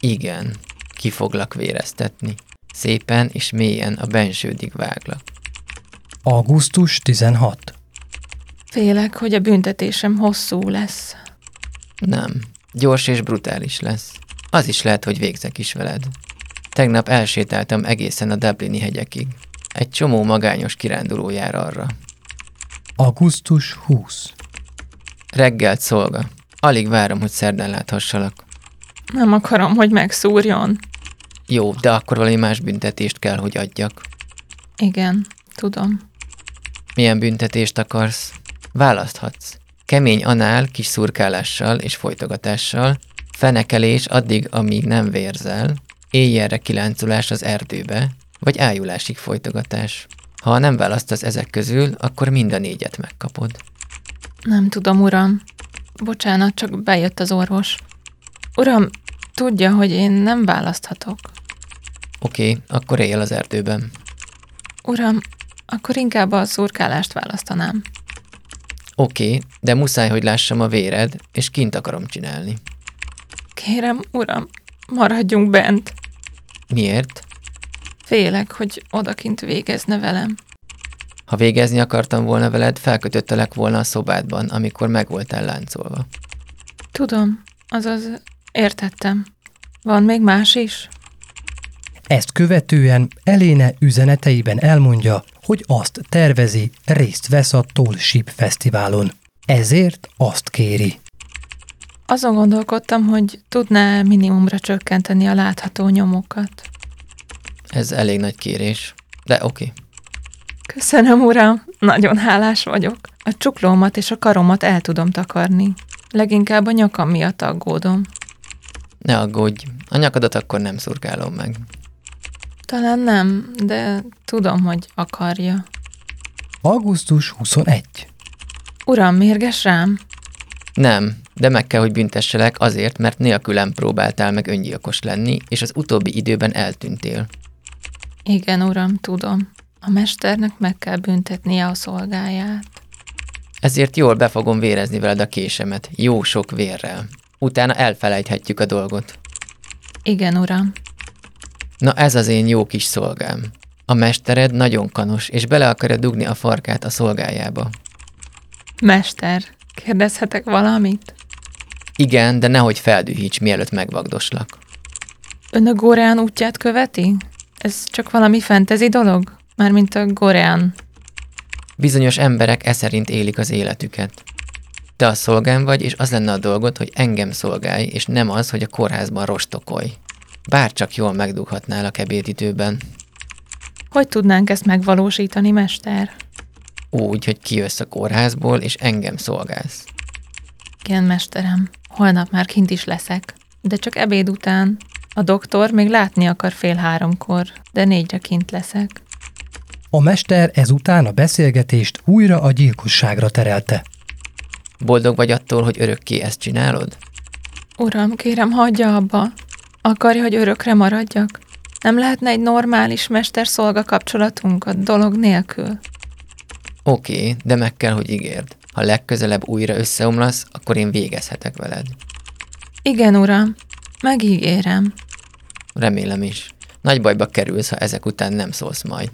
Igen, 0.00 0.54
ki 0.94 1.10
foglak 1.10 1.54
véreztetni. 1.54 2.34
Szépen 2.74 3.28
és 3.32 3.50
mélyen 3.50 3.94
a 3.94 4.06
bensődig 4.06 4.72
váglak. 4.72 5.20
Augusztus 6.22 6.98
16 6.98 7.74
Félek, 8.70 9.16
hogy 9.16 9.34
a 9.34 9.38
büntetésem 9.38 10.16
hosszú 10.16 10.68
lesz. 10.68 11.16
Nem, 11.98 12.40
gyors 12.72 13.06
és 13.06 13.20
brutális 13.20 13.80
lesz. 13.80 14.12
Az 14.50 14.68
is 14.68 14.82
lehet, 14.82 15.04
hogy 15.04 15.18
végzek 15.18 15.58
is 15.58 15.72
veled. 15.72 16.02
Tegnap 16.70 17.08
elsétáltam 17.08 17.84
egészen 17.84 18.30
a 18.30 18.36
Dublini 18.36 18.78
hegyekig. 18.78 19.26
Egy 19.74 19.88
csomó 19.88 20.24
magányos 20.24 20.74
kiránduló 20.74 21.30
jár 21.30 21.54
arra. 21.54 21.86
Augusztus 22.96 23.72
20 23.72 24.32
Reggelt 25.32 25.80
szolga. 25.80 26.28
Alig 26.60 26.88
várom, 26.88 27.20
hogy 27.20 27.30
szerdán 27.30 27.70
láthassalak. 27.70 28.32
Nem 29.12 29.32
akarom, 29.32 29.74
hogy 29.74 29.90
megszúrjon. 29.90 30.78
Jó, 31.46 31.72
de 31.72 31.92
akkor 31.92 32.16
valami 32.16 32.36
más 32.36 32.60
büntetést 32.60 33.18
kell, 33.18 33.36
hogy 33.36 33.56
adjak. 33.56 34.02
Igen, 34.76 35.26
tudom. 35.54 36.00
Milyen 36.94 37.18
büntetést 37.18 37.78
akarsz? 37.78 38.32
Választhatsz. 38.72 39.56
Kemény 39.84 40.24
anál, 40.24 40.66
kis 40.66 40.86
szurkálással 40.86 41.78
és 41.78 41.96
folytogatással, 41.96 42.98
fenekelés 43.36 44.06
addig, 44.06 44.48
amíg 44.50 44.84
nem 44.84 45.10
vérzel, 45.10 45.74
éjjelre 46.10 46.56
kiláncolás 46.56 47.30
az 47.30 47.42
erdőbe, 47.42 48.10
vagy 48.38 48.58
ájulásig 48.58 49.16
folytogatás. 49.16 50.06
Ha 50.42 50.58
nem 50.58 50.76
választasz 50.76 51.22
ezek 51.22 51.50
közül, 51.50 51.94
akkor 51.98 52.28
mind 52.28 52.52
a 52.52 52.58
négyet 52.58 52.96
megkapod. 52.96 53.50
Nem 54.42 54.68
tudom, 54.68 55.00
uram. 55.00 55.42
Bocsánat, 56.04 56.54
csak 56.54 56.82
bejött 56.82 57.20
az 57.20 57.32
orvos. 57.32 57.76
Uram, 58.56 58.88
tudja, 59.34 59.74
hogy 59.74 59.90
én 59.90 60.10
nem 60.10 60.44
választhatok. 60.44 61.18
Oké, 62.20 62.50
okay, 62.50 62.62
akkor 62.68 63.00
él 63.00 63.20
az 63.20 63.32
erdőben. 63.32 63.90
Uram, 64.84 65.18
akkor 65.66 65.96
inkább 65.96 66.32
a 66.32 66.44
szurkálást 66.44 67.12
választanám. 67.12 67.82
Oké, 68.94 69.26
okay, 69.26 69.40
de 69.60 69.74
muszáj, 69.74 70.08
hogy 70.08 70.22
lássam 70.22 70.60
a 70.60 70.68
véred, 70.68 71.16
és 71.32 71.50
kint 71.50 71.74
akarom 71.74 72.06
csinálni. 72.06 72.56
Kérem, 73.54 74.00
uram, 74.10 74.48
maradjunk 74.92 75.50
bent. 75.50 75.94
Miért? 76.68 77.24
Félek, 78.04 78.52
hogy 78.52 78.82
odakint 78.90 79.40
végezne 79.40 79.98
velem. 79.98 80.36
Ha 81.28 81.36
végezni 81.36 81.80
akartam 81.80 82.24
volna 82.24 82.50
veled, 82.50 82.78
felkötöttelek 82.78 83.54
volna 83.54 83.78
a 83.78 83.84
szobádban, 83.84 84.46
amikor 84.46 84.88
meg 84.88 85.08
voltál 85.08 85.44
láncolva. 85.44 86.06
Tudom, 86.92 87.42
azaz 87.68 88.02
értettem. 88.52 89.24
Van 89.82 90.02
még 90.02 90.20
más 90.20 90.54
is? 90.54 90.88
Ezt 92.06 92.32
követően 92.32 93.08
Eléne 93.24 93.74
üzeneteiben 93.78 94.60
elmondja, 94.60 95.24
hogy 95.42 95.64
azt 95.66 96.00
tervezi, 96.08 96.70
részt 96.84 97.28
vesz 97.28 97.52
a 97.52 97.64
Tall 97.72 97.96
Ship 97.96 98.30
Fesztiválon. 98.34 99.12
Ezért 99.46 100.08
azt 100.16 100.50
kéri. 100.50 100.98
Azon 102.06 102.34
gondolkodtam, 102.34 103.06
hogy 103.06 103.40
tudná 103.48 104.02
minimumra 104.02 104.58
csökkenteni 104.58 105.26
a 105.26 105.34
látható 105.34 105.88
nyomokat. 105.88 106.68
Ez 107.68 107.92
elég 107.92 108.20
nagy 108.20 108.36
kérés, 108.36 108.94
de 109.24 109.34
oké. 109.34 109.44
Okay. 109.44 109.72
Köszönöm, 110.74 111.20
uram, 111.20 111.62
nagyon 111.78 112.16
hálás 112.16 112.64
vagyok. 112.64 112.96
A 113.24 113.34
csuklómat 113.38 113.96
és 113.96 114.10
a 114.10 114.18
karomat 114.18 114.62
el 114.62 114.80
tudom 114.80 115.10
takarni. 115.10 115.74
Leginkább 116.10 116.66
a 116.66 116.70
nyakam 116.70 117.10
miatt 117.10 117.42
aggódom. 117.42 118.02
Ne 118.98 119.18
aggódj, 119.18 119.64
a 119.88 119.96
nyakadat 119.96 120.34
akkor 120.34 120.60
nem 120.60 120.78
szurkálom 120.78 121.34
meg. 121.34 121.56
Talán 122.64 122.98
nem, 122.98 123.50
de 123.64 124.04
tudom, 124.24 124.64
hogy 124.64 124.88
akarja. 124.94 125.64
Augusztus 126.60 127.30
21 127.30 127.84
Uram, 128.86 129.14
mérges 129.14 129.64
rám? 129.64 129.98
Nem, 130.74 131.16
de 131.34 131.48
meg 131.48 131.66
kell, 131.66 131.80
hogy 131.80 131.92
büntesselek 131.92 132.60
azért, 132.60 132.98
mert 132.98 133.18
nélkülem 133.18 133.72
próbáltál 133.72 134.32
meg 134.32 134.46
öngyilkos 134.46 135.02
lenni, 135.02 135.38
és 135.48 135.62
az 135.62 135.72
utóbbi 135.74 136.16
időben 136.16 136.54
eltűntél. 136.54 137.26
Igen, 138.22 138.62
uram, 138.62 138.96
tudom. 138.96 139.56
A 139.80 139.90
mesternek 139.90 140.58
meg 140.58 140.78
kell 140.78 140.96
büntetnie 140.96 141.66
a 141.66 141.74
szolgáját. 141.74 142.64
Ezért 143.60 143.96
jól 143.96 144.14
be 144.14 144.28
fogom 144.28 144.58
vérezni 144.58 144.98
veled 144.98 145.20
a 145.20 145.26
késemet, 145.26 145.90
jó 145.96 146.22
sok 146.22 146.50
vérrel. 146.50 147.06
Utána 147.38 147.72
elfelejthetjük 147.72 148.60
a 148.60 148.66
dolgot. 148.66 149.18
Igen, 150.02 150.36
uram. 150.36 150.72
Na 151.78 151.92
ez 151.92 152.14
az 152.14 152.26
én 152.26 152.46
jó 152.46 152.66
kis 152.66 152.82
szolgám. 152.82 153.44
A 153.84 153.94
mestered 153.94 154.54
nagyon 154.54 154.88
kanos, 154.88 155.28
és 155.28 155.46
bele 155.46 155.68
akarja 155.68 155.96
dugni 155.96 156.24
a 156.24 156.34
farkát 156.34 156.84
a 156.84 156.90
szolgájába. 156.90 157.70
Mester, 158.82 159.42
kérdezhetek 159.74 160.44
valamit? 160.44 161.14
Igen, 161.96 162.40
de 162.40 162.48
nehogy 162.48 162.78
feldühíts, 162.78 163.40
mielőtt 163.40 163.70
megvagdoslak. 163.70 164.58
Ön 165.50 165.66
a 165.66 165.74
Goreán 165.74 166.18
útját 166.18 166.56
követi? 166.56 167.16
Ez 167.58 167.84
csak 167.84 168.10
valami 168.10 168.40
fentezi 168.40 168.88
dolog? 168.88 169.37
Mármint 169.58 169.94
a 169.94 170.06
Goreán. 170.06 170.74
Bizonyos 171.76 172.18
emberek 172.18 172.66
e 172.66 172.72
szerint 172.72 173.10
élik 173.10 173.38
az 173.38 173.50
életüket. 173.50 174.22
Te 174.96 175.06
a 175.06 175.14
szolgám 175.14 175.64
vagy, 175.64 175.82
és 175.82 175.94
az 175.96 176.10
lenne 176.10 176.32
a 176.32 176.38
dolgod, 176.38 176.76
hogy 176.76 176.90
engem 176.94 177.30
szolgálj, 177.30 177.84
és 177.84 178.06
nem 178.06 178.30
az, 178.30 178.50
hogy 178.50 178.62
a 178.62 178.66
kórházban 178.66 179.24
rostokolj. 179.24 179.92
Bár 180.48 180.72
csak 180.72 180.94
jól 180.94 181.12
megdughatnálak 181.12 181.98
ebédidőben. 181.98 182.80
Hogy 183.90 184.08
tudnánk 184.08 184.50
ezt 184.50 184.64
megvalósítani, 184.64 185.50
mester? 185.50 186.10
Úgy, 186.90 187.24
hogy 187.24 187.38
kijössz 187.38 187.80
a 187.80 187.84
kórházból, 187.84 188.58
és 188.58 188.74
engem 188.74 189.16
szolgálsz. 189.16 189.84
Igen, 190.84 191.04
mesterem. 191.04 191.68
Holnap 191.88 192.30
már 192.30 192.46
kint 192.46 192.70
is 192.70 192.84
leszek. 192.84 193.34
De 193.60 193.76
csak 193.76 193.96
ebéd 193.96 194.28
után. 194.28 194.76
A 195.14 195.22
doktor 195.22 195.70
még 195.70 195.88
látni 195.88 196.26
akar 196.26 196.52
fél 196.52 196.74
háromkor, 196.74 197.46
de 197.72 197.84
négyre 197.84 198.18
kint 198.18 198.50
leszek. 198.50 199.06
A 199.90 200.00
mester 200.00 200.50
ezután 200.54 201.06
a 201.06 201.10
beszélgetést 201.10 202.00
újra 202.04 202.40
a 202.40 202.50
gyilkosságra 202.50 203.28
terelte. 203.28 203.84
Boldog 204.84 205.16
vagy 205.16 205.30
attól, 205.30 205.62
hogy 205.62 205.76
örökké 205.80 206.20
ezt 206.20 206.40
csinálod? 206.40 206.96
Uram, 207.78 208.14
kérem, 208.14 208.50
hagyja 208.50 208.96
abba. 208.96 209.32
Akarja, 209.80 210.22
hogy 210.22 210.34
örökre 210.34 210.74
maradjak? 210.74 211.40
Nem 211.80 211.98
lehetne 211.98 212.30
egy 212.30 212.40
normális 212.40 213.06
mester-szolga 213.06 213.84
kapcsolatunk 213.84 214.64
a 214.64 214.72
dolog 214.72 215.16
nélkül? 215.16 215.78
Oké, 216.82 217.18
okay, 217.18 217.36
de 217.44 217.56
meg 217.56 217.76
kell, 217.76 217.92
hogy 217.92 218.10
ígérd. 218.10 218.56
Ha 218.72 218.82
legközelebb 218.82 219.48
újra 219.48 219.76
összeomlasz, 219.76 220.46
akkor 220.52 220.76
én 220.76 220.90
végezhetek 220.90 221.56
veled. 221.56 221.86
Igen, 222.82 223.16
uram. 223.16 223.54
Megígérem. 224.02 224.92
Remélem 225.74 226.22
is. 226.22 226.50
Nagy 226.80 227.00
bajba 227.00 227.26
kerülsz, 227.26 227.68
ha 227.68 227.76
ezek 227.76 228.06
után 228.06 228.32
nem 228.32 228.50
szólsz 228.50 228.82
majd. 228.82 229.10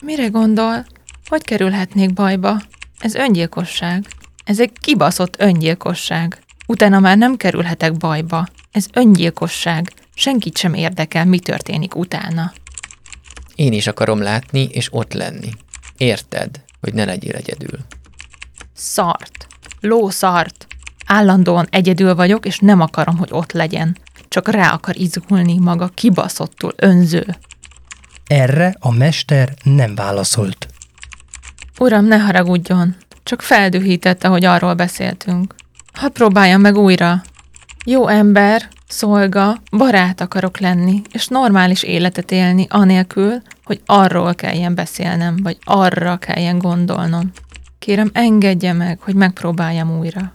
Mire 0.00 0.26
gondol? 0.26 0.86
Hogy 1.28 1.42
kerülhetnék 1.42 2.12
bajba? 2.12 2.60
Ez 2.98 3.14
öngyilkosság. 3.14 4.06
Ez 4.44 4.60
egy 4.60 4.72
kibaszott 4.80 5.40
öngyilkosság. 5.40 6.42
Utána 6.66 6.98
már 6.98 7.16
nem 7.16 7.36
kerülhetek 7.36 7.96
bajba. 7.96 8.46
Ez 8.70 8.86
öngyilkosság. 8.92 9.92
Senkit 10.14 10.56
sem 10.56 10.74
érdekel, 10.74 11.24
mi 11.24 11.38
történik 11.38 11.94
utána. 11.94 12.52
Én 13.54 13.72
is 13.72 13.86
akarom 13.86 14.22
látni 14.22 14.68
és 14.72 14.88
ott 14.92 15.12
lenni. 15.12 15.50
Érted, 15.96 16.60
hogy 16.80 16.94
ne 16.94 17.04
legyél 17.04 17.34
egyedül. 17.34 17.78
Szart. 18.74 19.46
Lószart. 19.80 20.66
Állandóan 21.06 21.66
egyedül 21.70 22.14
vagyok, 22.14 22.46
és 22.46 22.58
nem 22.58 22.80
akarom, 22.80 23.16
hogy 23.16 23.28
ott 23.32 23.52
legyen. 23.52 23.96
Csak 24.28 24.48
rá 24.48 24.72
akar 24.72 24.96
izgulni 24.96 25.58
maga 25.58 25.88
kibaszottul 25.88 26.72
önző. 26.76 27.26
Erre 28.30 28.74
a 28.78 28.92
mester 28.92 29.54
nem 29.62 29.94
válaszolt. 29.94 30.68
Uram, 31.78 32.04
ne 32.04 32.18
haragudjon. 32.18 32.96
Csak 33.22 33.42
feldühítette, 33.42 34.28
hogy 34.28 34.44
arról 34.44 34.74
beszéltünk. 34.74 35.54
Hadd 35.92 36.12
próbáljam 36.12 36.60
meg 36.60 36.76
újra. 36.76 37.22
Jó 37.84 38.08
ember, 38.08 38.68
szolga, 38.88 39.62
barát 39.70 40.20
akarok 40.20 40.58
lenni, 40.58 41.02
és 41.12 41.26
normális 41.26 41.82
életet 41.82 42.30
élni, 42.30 42.66
anélkül, 42.68 43.42
hogy 43.64 43.80
arról 43.86 44.34
kelljen 44.34 44.74
beszélnem, 44.74 45.36
vagy 45.42 45.58
arra 45.64 46.16
kelljen 46.16 46.58
gondolnom. 46.58 47.30
Kérem, 47.78 48.10
engedje 48.12 48.72
meg, 48.72 49.00
hogy 49.00 49.14
megpróbáljam 49.14 49.98
újra. 49.98 50.32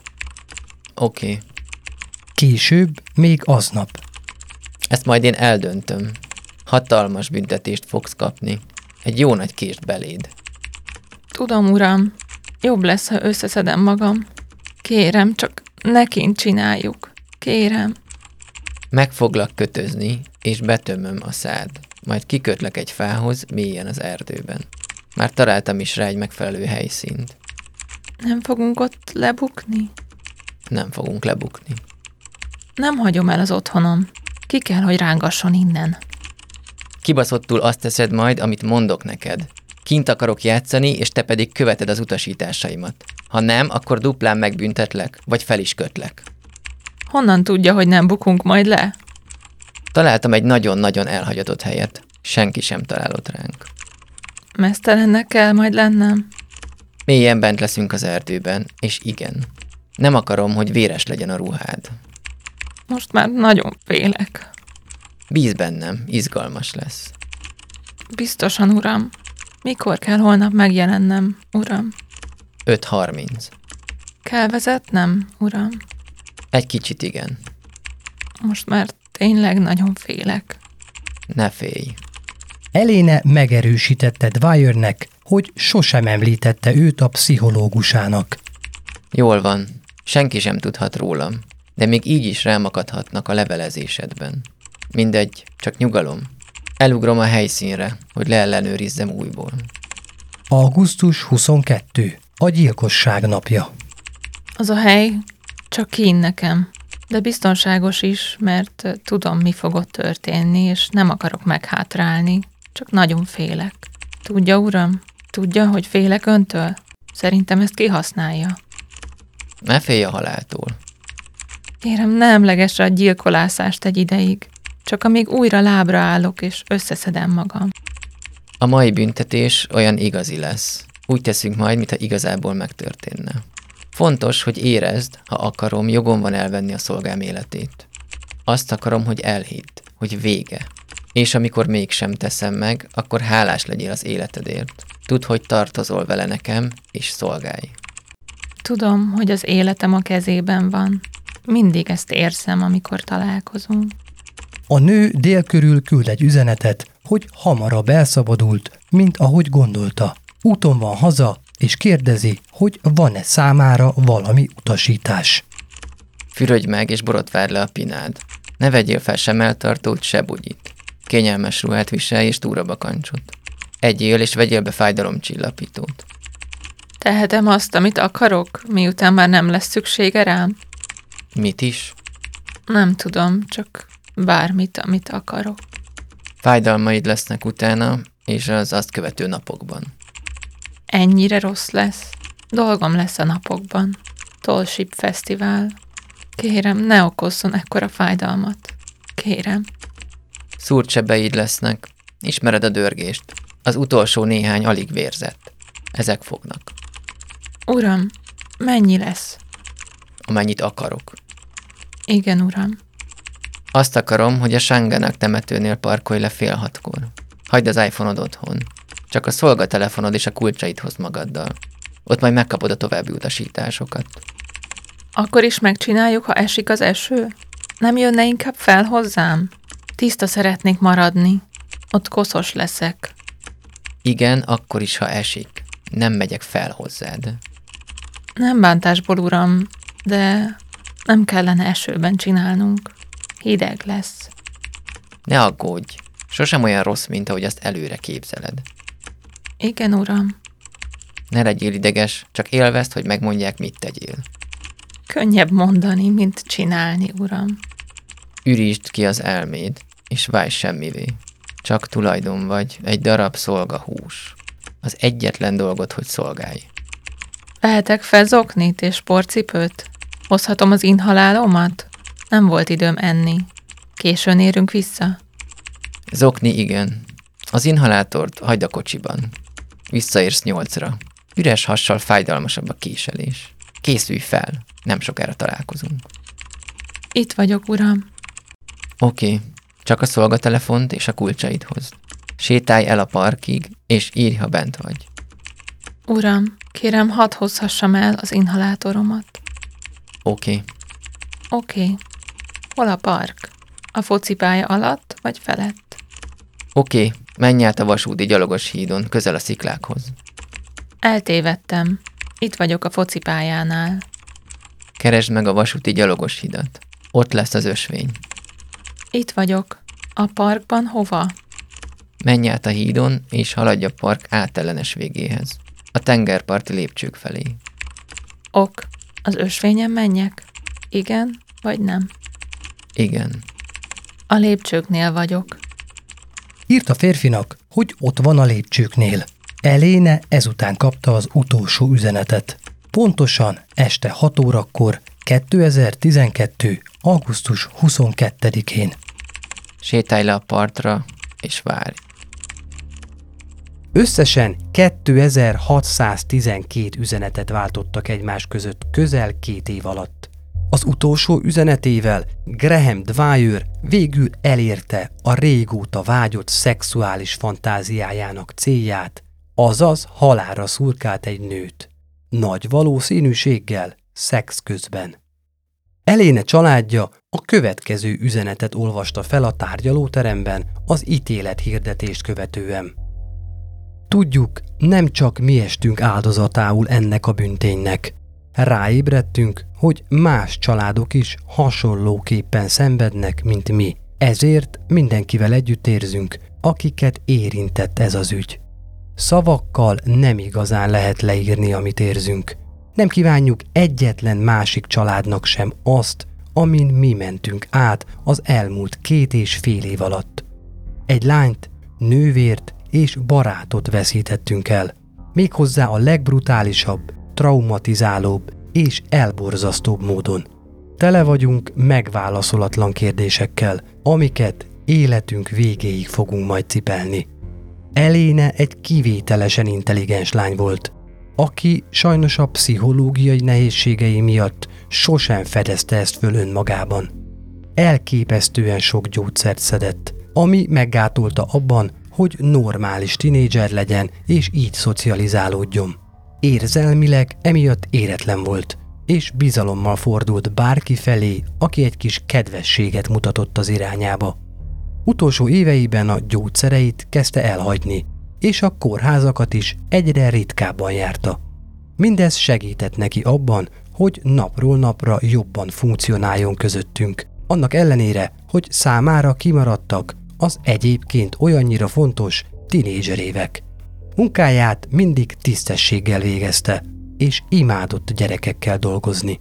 Oké, 0.94 1.26
okay. 1.26 1.38
Később, 2.34 2.88
még 3.14 3.40
aznap. 3.44 3.90
ezt 4.88 5.06
majd 5.06 5.24
én 5.24 5.34
eldöntöm. 5.34 6.10
Hatalmas 6.66 7.28
büntetést 7.28 7.84
fogsz 7.86 8.14
kapni. 8.16 8.60
Egy 9.02 9.18
jó 9.18 9.34
nagy 9.34 9.54
kést 9.54 9.86
beléd. 9.86 10.28
Tudom, 11.28 11.70
uram, 11.70 12.14
jobb 12.60 12.82
lesz, 12.82 13.08
ha 13.08 13.24
összeszedem 13.24 13.80
magam. 13.80 14.26
Kérem, 14.80 15.34
csak 15.34 15.62
nekint 15.82 16.38
csináljuk. 16.38 17.12
Kérem. 17.38 17.94
Meg 18.90 19.12
foglak 19.12 19.50
kötözni, 19.54 20.20
és 20.42 20.60
betömöm 20.60 21.18
a 21.20 21.32
szád. 21.32 21.70
Majd 22.06 22.26
kikötlek 22.26 22.76
egy 22.76 22.90
fához, 22.90 23.44
mélyen 23.54 23.86
az 23.86 24.00
erdőben. 24.00 24.64
Már 25.16 25.30
találtam 25.30 25.80
is 25.80 25.96
rá 25.96 26.06
egy 26.06 26.16
megfelelő 26.16 26.64
helyszínt. 26.64 27.36
Nem 28.18 28.40
fogunk 28.40 28.80
ott 28.80 29.10
lebukni? 29.12 29.90
Nem 30.68 30.90
fogunk 30.90 31.24
lebukni. 31.24 31.74
Nem 32.74 32.96
hagyom 32.96 33.28
el 33.28 33.40
az 33.40 33.50
otthonom. 33.50 34.08
Ki 34.46 34.58
kell, 34.58 34.80
hogy 34.80 34.96
rángasson 34.96 35.54
innen. 35.54 35.96
Kibaszottul 37.06 37.60
azt 37.60 37.80
teszed 37.80 38.12
majd, 38.12 38.40
amit 38.40 38.62
mondok 38.62 39.04
neked. 39.04 39.46
Kint 39.82 40.08
akarok 40.08 40.42
játszani, 40.42 40.90
és 40.90 41.08
te 41.08 41.22
pedig 41.22 41.52
követed 41.52 41.88
az 41.88 41.98
utasításaimat. 41.98 42.94
Ha 43.28 43.40
nem, 43.40 43.66
akkor 43.70 43.98
duplán 43.98 44.38
megbüntetlek, 44.38 45.18
vagy 45.24 45.42
fel 45.42 45.58
is 45.58 45.74
kötlek. 45.74 46.22
Honnan 47.10 47.44
tudja, 47.44 47.74
hogy 47.74 47.88
nem 47.88 48.06
bukunk 48.06 48.42
majd 48.42 48.66
le? 48.66 48.94
Találtam 49.92 50.32
egy 50.32 50.42
nagyon-nagyon 50.42 51.06
elhagyatott 51.06 51.62
helyet. 51.62 52.02
Senki 52.20 52.60
sem 52.60 52.82
találott 52.82 53.28
ránk. 53.28 53.66
Mesztelennek 54.58 55.26
kell 55.26 55.52
majd 55.52 55.74
lennem. 55.74 56.28
Mélyen 57.04 57.40
bent 57.40 57.60
leszünk 57.60 57.92
az 57.92 58.02
erdőben, 58.02 58.66
és 58.80 59.00
igen. 59.02 59.44
Nem 59.96 60.14
akarom, 60.14 60.54
hogy 60.54 60.72
véres 60.72 61.06
legyen 61.06 61.30
a 61.30 61.36
ruhád. 61.36 61.90
Most 62.86 63.12
már 63.12 63.30
nagyon 63.30 63.76
félek. 63.84 64.54
Bíz 65.28 65.52
bennem, 65.52 66.04
izgalmas 66.06 66.74
lesz. 66.74 67.10
Biztosan, 68.14 68.70
uram. 68.70 69.10
Mikor 69.62 69.98
kell 69.98 70.18
holnap 70.18 70.52
megjelennem, 70.52 71.38
uram? 71.52 71.92
5.30. 72.64 73.26
Kell 74.22 74.48
vezetnem, 74.48 75.28
uram? 75.38 75.68
Egy 76.50 76.66
kicsit 76.66 77.02
igen. 77.02 77.38
Most 78.42 78.66
már 78.66 78.88
tényleg 79.12 79.58
nagyon 79.58 79.94
félek. 79.94 80.58
Ne 81.26 81.50
félj. 81.50 81.94
Eléne 82.72 83.20
megerősítette 83.24 84.28
Dwyernek, 84.28 85.08
hogy 85.22 85.52
sosem 85.54 86.06
említette 86.06 86.74
őt 86.74 87.00
a 87.00 87.08
pszichológusának. 87.08 88.38
Jól 89.10 89.40
van. 89.40 89.66
Senki 90.04 90.38
sem 90.38 90.58
tudhat 90.58 90.96
rólam. 90.96 91.40
De 91.74 91.86
még 91.86 92.06
így 92.06 92.24
is 92.24 92.44
rámakadhatnak 92.44 93.28
a 93.28 93.32
levelezésedben. 93.32 94.42
Mindegy, 94.94 95.44
csak 95.56 95.76
nyugalom. 95.76 96.20
Elugrom 96.76 97.18
a 97.18 97.24
helyszínre, 97.24 97.98
hogy 98.12 98.28
leellenőrizzem 98.28 99.10
újból. 99.10 99.50
Augusztus 100.48 101.22
22. 101.22 102.18
A 102.36 102.48
gyilkosság 102.48 103.26
napja. 103.26 103.70
Az 104.56 104.70
a 104.70 104.76
hely 104.76 105.12
csak 105.68 105.90
kín 105.90 106.16
nekem, 106.16 106.70
de 107.08 107.20
biztonságos 107.20 108.02
is, 108.02 108.36
mert 108.40 109.00
tudom, 109.04 109.38
mi 109.38 109.52
fog 109.52 109.74
ott 109.74 109.90
történni, 109.90 110.62
és 110.62 110.88
nem 110.90 111.10
akarok 111.10 111.44
meghátrálni, 111.44 112.40
csak 112.72 112.90
nagyon 112.90 113.24
félek. 113.24 113.74
Tudja, 114.22 114.58
uram? 114.58 115.00
Tudja, 115.30 115.68
hogy 115.68 115.86
félek 115.86 116.26
öntől? 116.26 116.74
Szerintem 117.12 117.60
ezt 117.60 117.74
kihasználja. 117.74 118.56
Ne 119.60 119.80
félj 119.80 120.02
a 120.02 120.10
haláltól. 120.10 120.66
Kérem, 121.80 122.10
ne 122.10 122.26
emlegesse 122.26 122.84
a 122.84 122.88
gyilkolászást 122.88 123.84
egy 123.84 123.96
ideig, 123.96 124.48
csak 124.86 125.04
amíg 125.04 125.28
újra 125.28 125.60
lábra 125.60 125.98
állok, 125.98 126.42
és 126.42 126.62
összeszedem 126.70 127.30
magam. 127.30 127.68
A 128.58 128.66
mai 128.66 128.90
büntetés 128.90 129.66
olyan 129.74 129.98
igazi 129.98 130.38
lesz. 130.38 130.84
Úgy 131.06 131.20
teszünk 131.20 131.56
majd, 131.56 131.76
mintha 131.76 131.96
igazából 131.98 132.54
megtörténne. 132.54 133.32
Fontos, 133.90 134.42
hogy 134.42 134.64
érezd, 134.64 135.18
ha 135.26 135.36
akarom, 135.36 135.88
jogom 135.88 136.20
van 136.20 136.34
elvenni 136.34 136.72
a 136.72 136.78
szolgám 136.78 137.20
életét. 137.20 137.88
Azt 138.44 138.72
akarom, 138.72 139.04
hogy 139.04 139.20
elhidd, 139.20 139.82
hogy 139.94 140.20
vége. 140.20 140.66
És 141.12 141.34
amikor 141.34 141.66
mégsem 141.66 142.12
teszem 142.12 142.54
meg, 142.54 142.88
akkor 142.92 143.20
hálás 143.20 143.66
legyél 143.66 143.90
az 143.90 144.04
életedért. 144.04 144.84
Tudd, 145.06 145.26
hogy 145.26 145.40
tartozol 145.46 146.04
vele 146.04 146.26
nekem, 146.26 146.68
és 146.90 147.08
szolgálj. 147.08 147.70
Tudom, 148.62 149.12
hogy 149.12 149.30
az 149.30 149.46
életem 149.46 149.94
a 149.94 150.00
kezében 150.00 150.70
van. 150.70 151.00
Mindig 151.44 151.90
ezt 151.90 152.10
érzem, 152.10 152.62
amikor 152.62 153.00
találkozunk. 153.00 153.90
A 154.66 154.78
nő 154.78 155.10
dél 155.14 155.42
körül 155.42 155.82
küld 155.82 156.08
egy 156.08 156.22
üzenetet, 156.22 156.90
hogy 157.04 157.28
hamarabb 157.32 157.88
elszabadult, 157.88 158.78
mint 158.90 159.16
ahogy 159.16 159.48
gondolta. 159.48 160.16
Úton 160.42 160.78
van 160.78 160.96
haza, 160.96 161.40
és 161.58 161.76
kérdezi, 161.76 162.40
hogy 162.50 162.80
van-e 162.82 163.22
számára 163.22 163.92
valami 163.94 164.48
utasítás. 164.56 165.44
Fürödj 166.32 166.66
meg, 166.66 166.90
és 166.90 167.02
borotvárd 167.02 167.50
le 167.50 167.60
a 167.60 167.68
pinád. 167.72 168.16
Ne 168.56 168.70
vegyél 168.70 169.00
fel 169.00 169.16
sem 169.16 169.40
eltartót, 169.40 170.02
se 170.02 170.22
bugyit. 170.22 170.74
Kényelmes 171.04 171.62
ruhát 171.62 171.90
viselj, 171.90 172.26
és 172.26 172.38
túrabakancsot. 172.38 173.22
Egyél, 173.80 174.20
és 174.20 174.34
vegyél 174.34 174.60
be 174.60 174.70
fájdalomcsillapítót. 174.70 176.04
Tehetem 176.98 177.46
azt, 177.46 177.74
amit 177.74 177.98
akarok, 177.98 178.62
miután 178.68 179.14
már 179.14 179.28
nem 179.28 179.50
lesz 179.50 179.68
szüksége 179.68 180.22
rám? 180.22 180.56
Mit 181.34 181.60
is? 181.60 181.94
Nem 182.66 182.94
tudom, 182.94 183.42
csak 183.46 183.86
bármit, 184.16 184.78
amit 184.78 185.08
akarok. 185.08 185.58
Fájdalmaid 186.36 187.06
lesznek 187.06 187.44
utána, 187.44 187.98
és 188.24 188.48
az 188.48 188.72
azt 188.72 188.90
követő 188.90 189.26
napokban. 189.26 189.82
Ennyire 190.86 191.38
rossz 191.38 191.70
lesz. 191.70 192.10
Dolgom 192.48 192.94
lesz 192.94 193.18
a 193.18 193.24
napokban. 193.24 193.96
Tollship 194.40 194.94
Fesztivál. 194.94 195.70
Kérem, 196.30 196.78
ne 196.78 197.02
okozzon 197.02 197.54
ekkora 197.54 197.88
fájdalmat. 197.88 198.74
Kérem. 199.14 199.62
Szúrt 200.58 200.90
sebeid 200.90 201.34
lesznek. 201.34 201.88
Ismered 202.20 202.64
a 202.64 202.68
dörgést. 202.68 203.32
Az 203.62 203.76
utolsó 203.76 204.24
néhány 204.24 204.66
alig 204.66 204.92
vérzett. 204.92 205.52
Ezek 205.92 206.22
fognak. 206.22 206.72
Uram, 207.66 208.06
mennyi 208.58 208.98
lesz? 208.98 209.36
Amennyit 210.18 210.60
akarok. 210.60 211.12
Igen, 212.04 212.40
uram. 212.40 212.78
Azt 213.76 213.96
akarom, 213.96 214.40
hogy 214.40 214.54
a 214.54 214.58
Sanganak 214.58 215.16
temetőnél 215.16 215.74
parkolj 215.74 216.20
le 216.20 216.28
fél 216.28 216.54
hatkor. 216.54 216.98
Hagyd 217.48 217.66
az 217.66 217.76
iPhone-od 217.76 218.18
otthon. 218.18 218.58
Csak 219.08 219.26
a 219.26 219.30
szolgatelefonod 219.30 220.14
és 220.14 220.26
a 220.26 220.30
kulcsait 220.30 220.80
hoz 220.80 220.96
magaddal. 220.96 221.48
Ott 222.04 222.20
majd 222.20 222.32
megkapod 222.32 222.70
a 222.70 222.74
további 222.74 223.12
utasításokat. 223.12 224.06
Akkor 225.12 225.44
is 225.44 225.58
megcsináljuk, 225.58 226.24
ha 226.24 226.32
esik 226.32 226.70
az 226.70 226.80
eső? 226.80 227.26
Nem 227.78 227.96
jönne 227.96 228.26
inkább 228.26 228.54
fel 228.54 228.84
hozzám? 228.84 229.50
Tiszta 229.94 230.26
szeretnék 230.26 230.78
maradni. 230.78 231.42
Ott 231.90 232.08
koszos 232.08 232.52
leszek. 232.52 233.14
Igen, 234.02 234.40
akkor 234.40 234.82
is, 234.82 234.96
ha 234.96 235.08
esik. 235.08 235.62
Nem 235.90 236.12
megyek 236.12 236.42
fel 236.42 236.70
hozzád. 236.70 237.34
Nem 238.34 238.60
bántásból, 238.60 239.18
uram, 239.18 239.66
de 240.04 240.56
nem 241.04 241.24
kellene 241.24 241.64
esőben 241.64 242.14
csinálnunk. 242.14 242.95
Hideg 243.46 243.82
lesz. 243.84 244.28
Ne 245.24 245.42
aggódj. 245.42 245.96
Sosem 246.28 246.62
olyan 246.62 246.82
rossz, 246.82 247.06
mint 247.06 247.28
ahogy 247.28 247.44
azt 247.44 247.58
előre 247.58 247.96
képzeled. 247.96 248.60
Igen, 249.56 249.94
uram. 249.94 250.40
Ne 251.28 251.42
legyél 251.42 251.72
ideges, 251.72 252.26
csak 252.32 252.50
élvezd, 252.50 252.92
hogy 252.92 253.06
megmondják, 253.06 253.58
mit 253.58 253.78
tegyél. 253.78 254.14
Könnyebb 255.06 255.50
mondani, 255.50 256.08
mint 256.08 256.40
csinálni, 256.40 257.12
uram. 257.18 257.58
Ürítsd 258.44 258.90
ki 258.90 259.06
az 259.06 259.22
elméd, 259.22 259.80
és 260.08 260.26
válj 260.26 260.48
semmivé. 260.48 261.06
Csak 261.62 261.88
tulajdon 261.88 262.46
vagy, 262.46 262.78
egy 262.82 263.00
darab 263.00 263.36
szolga 263.36 263.78
hús. 263.78 264.34
Az 264.80 264.96
egyetlen 265.00 265.56
dolgot, 265.56 265.92
hogy 265.92 266.06
szolgálj. 266.06 266.62
Vehetek 267.60 268.02
fel 268.02 268.24
zoknit 268.24 268.82
és 268.82 269.00
porcipőt? 269.00 269.90
Hozhatom 270.28 270.70
az 270.70 270.82
inhalálomat? 270.82 271.88
Nem 272.28 272.46
volt 272.46 272.68
időm 272.68 272.94
enni. 272.98 273.36
Későn 273.94 274.40
érünk 274.40 274.70
vissza? 274.70 275.18
Zokni 276.12 276.58
igen. 276.58 277.04
Az 277.50 277.64
inhalátort 277.64 278.38
hagyd 278.38 278.62
a 278.62 278.68
kocsiban. 278.68 279.18
Visszaérsz 279.90 280.42
nyolcra. 280.42 280.96
Üres 281.34 281.64
hassal 281.64 281.98
fájdalmasabb 281.98 282.68
a 282.68 282.74
késelés. 282.74 283.54
Készülj 283.80 284.18
fel, 284.18 284.64
nem 284.84 285.00
sokára 285.00 285.34
találkozunk. 285.34 286.00
Itt 287.12 287.32
vagyok, 287.32 287.68
uram. 287.68 288.06
Oké, 288.98 289.26
okay. 289.26 289.40
csak 289.82 290.00
a 290.00 290.06
szolgatelefont 290.06 290.92
és 290.92 291.08
a 291.08 291.12
kulcsaidhoz. 291.12 291.90
Sétálj 292.36 292.86
el 292.86 292.98
a 292.98 293.04
parkig, 293.04 293.70
és 293.86 294.10
írj, 294.14 294.34
ha 294.34 294.46
bent 294.46 294.76
vagy. 294.76 295.08
Uram, 296.06 296.56
kérem, 296.72 297.08
hadd 297.08 297.34
hozhassam 297.34 297.94
el 297.94 298.14
az 298.14 298.32
inhalátoromat. 298.32 299.40
Oké, 300.22 300.50
okay. 300.50 300.64
Oké. 301.48 301.82
Okay. 301.82 301.96
Hol 302.76 302.88
a 302.88 302.96
park? 302.96 303.50
A 303.92 304.02
focipálya 304.02 304.66
alatt 304.66 305.16
vagy 305.22 305.38
felett? 305.38 305.96
oké, 306.72 307.04
okay. 307.04 307.18
menj 307.38 307.64
át 307.64 307.78
a 307.78 307.84
vasúti 307.84 308.26
gyalogos 308.26 308.70
hídon, 308.70 309.08
közel 309.08 309.34
a 309.34 309.38
sziklákhoz. 309.38 310.02
Eltévedtem. 311.00 312.00
Itt 312.38 312.54
vagyok 312.54 312.84
a 312.84 312.90
focipályánál. 312.90 313.98
Keresd 314.98 315.30
meg 315.30 315.46
a 315.46 315.52
vasúti 315.52 315.92
gyalogos 315.92 316.40
hidat. 316.40 316.78
Ott 317.10 317.32
lesz 317.32 317.54
az 317.54 317.64
ösvény. 317.64 318.10
Itt 319.10 319.30
vagyok. 319.30 319.82
A 320.14 320.26
parkban 320.26 320.86
hova? 320.86 321.26
Menj 322.24 322.48
át 322.48 322.66
a 322.66 322.70
hídon, 322.70 323.24
és 323.30 323.52
haladj 323.52 323.84
a 323.84 323.90
park 323.90 324.26
átellenes 324.28 324.94
végéhez. 324.94 325.56
A 325.92 325.98
tengerparti 325.98 326.72
lépcsők 326.72 327.14
felé. 327.14 327.42
Ok. 328.50 328.82
Az 329.22 329.34
ösvényen 329.34 329.90
menjek? 329.90 330.42
Igen 330.88 331.44
vagy 331.66 331.80
nem? 331.80 332.08
Igen. 332.96 333.42
A 334.26 334.34
lépcsőknél 334.34 335.12
vagyok. 335.12 335.58
Írt 336.66 336.88
a 336.88 336.94
férfinak, 336.94 337.56
hogy 337.70 337.94
ott 337.98 338.18
van 338.18 338.38
a 338.38 338.44
lépcsőknél. 338.44 339.24
Eléne 339.60 340.20
ezután 340.28 340.76
kapta 340.76 341.14
az 341.14 341.28
utolsó 341.32 341.92
üzenetet. 341.92 342.58
Pontosan 342.90 343.58
este 343.74 344.08
6 344.08 344.38
órakor 344.38 345.00
2012. 345.18 346.82
augusztus 347.00 347.68
22-én. 347.80 348.92
Sétálj 349.80 350.24
le 350.24 350.34
a 350.34 350.38
partra, 350.38 351.04
és 351.40 351.60
várj. 351.60 351.94
Összesen 353.92 354.56
2612 354.70 356.98
üzenetet 356.98 357.48
váltottak 357.48 358.08
egymás 358.08 358.46
között 358.46 358.86
közel 358.90 359.38
két 359.38 359.68
év 359.68 359.86
alatt. 359.86 360.26
Az 360.70 360.84
utolsó 360.84 361.40
üzenetével 361.42 362.24
Graham 362.44 363.02
Dwyer 363.02 363.66
végül 363.80 364.28
elérte 364.40 365.10
a 365.22 365.34
régóta 365.34 366.02
vágyott 366.02 366.48
szexuális 366.48 367.34
fantáziájának 367.34 368.50
célját, 368.50 369.24
azaz 369.54 370.06
halára 370.10 370.66
szurkált 370.66 371.26
egy 371.26 371.40
nőt. 371.40 371.90
Nagy 372.28 372.68
valószínűséggel 372.68 373.96
szex 374.12 374.58
közben. 374.58 375.24
Eléne 376.04 376.42
családja 376.42 377.10
a 377.28 377.40
következő 377.40 378.18
üzenetet 378.20 378.74
olvasta 378.74 379.22
fel 379.22 379.44
a 379.44 379.50
tárgyalóteremben 379.50 380.64
az 380.86 381.08
ítélet 381.08 381.60
hirdetést 381.60 382.22
követően. 382.22 382.94
Tudjuk, 384.08 384.60
nem 384.78 385.08
csak 385.08 385.38
mi 385.38 385.60
estünk 385.60 386.00
áldozatául 386.00 386.88
ennek 386.88 387.26
a 387.26 387.32
bünténynek. 387.32 388.14
Ráébredtünk, 388.56 389.64
hogy 389.74 390.02
más 390.08 390.58
családok 390.58 391.14
is 391.14 391.36
hasonlóképpen 391.46 392.68
szenvednek, 392.68 393.44
mint 393.44 393.72
mi. 393.72 393.96
Ezért 394.18 394.80
mindenkivel 394.88 395.52
együtt 395.52 395.86
érzünk, 395.86 396.38
akiket 396.60 397.20
érintett 397.24 397.98
ez 397.98 398.14
az 398.14 398.32
ügy. 398.32 398.60
Szavakkal 399.14 399.96
nem 400.04 400.38
igazán 400.38 400.90
lehet 400.90 401.22
leírni, 401.22 401.72
amit 401.72 402.00
érzünk. 402.00 402.56
Nem 402.94 403.08
kívánjuk 403.08 403.60
egyetlen 403.72 404.36
másik 404.36 404.86
családnak 404.86 405.44
sem 405.44 405.72
azt, 405.82 406.26
amin 406.52 406.86
mi 406.86 407.12
mentünk 407.12 407.66
át 407.70 408.06
az 408.24 408.40
elmúlt 408.44 408.98
két 409.00 409.34
és 409.34 409.56
fél 409.56 409.84
év 409.84 410.02
alatt. 410.02 410.44
Egy 411.06 411.22
lányt, 411.22 411.70
nővért 411.98 412.74
és 412.90 413.16
barátot 413.16 413.90
veszítettünk 413.90 414.68
el. 414.68 414.94
Méghozzá 415.32 415.86
a 415.86 415.96
legbrutálisabb, 415.96 417.12
traumatizálóbb 417.36 418.52
és 418.72 419.02
elborzasztóbb 419.08 420.02
módon. 420.02 420.46
Tele 420.96 421.22
vagyunk 421.22 421.70
megválaszolatlan 421.74 422.92
kérdésekkel, 422.92 423.80
amiket 424.02 424.66
életünk 424.84 425.48
végéig 425.48 426.06
fogunk 426.08 426.46
majd 426.46 426.68
cipelni. 426.68 427.26
Eléne 427.92 428.50
egy 428.50 428.80
kivételesen 428.80 429.66
intelligens 429.66 430.32
lány 430.32 430.56
volt, 430.56 430.92
aki 431.36 431.84
sajnos 431.90 432.38
a 432.38 432.46
pszichológiai 432.46 433.40
nehézségei 433.40 434.20
miatt 434.20 434.68
sosem 434.88 435.44
fedezte 435.44 435.96
ezt 435.96 436.16
föl 436.16 436.34
önmagában. 436.34 437.10
Elképesztően 437.74 438.78
sok 438.78 439.06
gyógyszert 439.06 439.58
szedett, 439.58 440.14
ami 440.32 440.66
meggátolta 440.68 441.42
abban, 441.42 441.90
hogy 442.10 442.34
normális 442.38 443.16
tinédzser 443.16 443.70
legyen 443.70 444.10
és 444.26 444.50
így 444.52 444.72
szocializálódjon. 444.72 446.04
Érzelmileg 446.40 447.36
emiatt 447.42 447.86
éretlen 447.90 448.42
volt, 448.42 448.78
és 449.06 449.32
bizalommal 449.36 449.96
fordult 449.96 450.54
bárki 450.54 450.94
felé, 450.94 451.42
aki 451.58 451.84
egy 451.84 451.96
kis 451.96 452.22
kedvességet 452.26 453.08
mutatott 453.08 453.58
az 453.58 453.68
irányába. 453.68 454.38
Utolsó 455.04 455.48
éveiben 455.48 456.08
a 456.08 456.18
gyógyszereit 456.28 457.06
kezdte 457.08 457.44
elhagyni, 457.44 458.04
és 458.38 458.62
a 458.62 458.70
kórházakat 458.70 459.54
is 459.54 459.76
egyre 459.88 460.28
ritkábban 460.28 460.92
járta. 460.92 461.40
Mindez 461.96 462.36
segített 462.36 462.96
neki 462.96 463.20
abban, 463.20 463.68
hogy 463.92 464.20
napról 464.22 464.78
napra 464.78 465.18
jobban 465.20 465.68
funkcionáljon 465.68 466.54
közöttünk, 466.54 467.26
annak 467.46 467.74
ellenére, 467.74 468.32
hogy 468.48 468.66
számára 468.70 469.32
kimaradtak 469.32 470.16
az 470.36 470.58
egyébként 470.62 471.36
olyannyira 471.38 471.88
fontos 471.88 472.44
tinédzserévek. 472.66 473.62
Munkáját 474.16 474.88
mindig 474.90 475.32
tisztességgel 475.32 476.20
végezte, 476.20 476.82
és 477.16 477.42
imádott 477.48 478.12
gyerekekkel 478.12 478.78
dolgozni. 478.78 479.40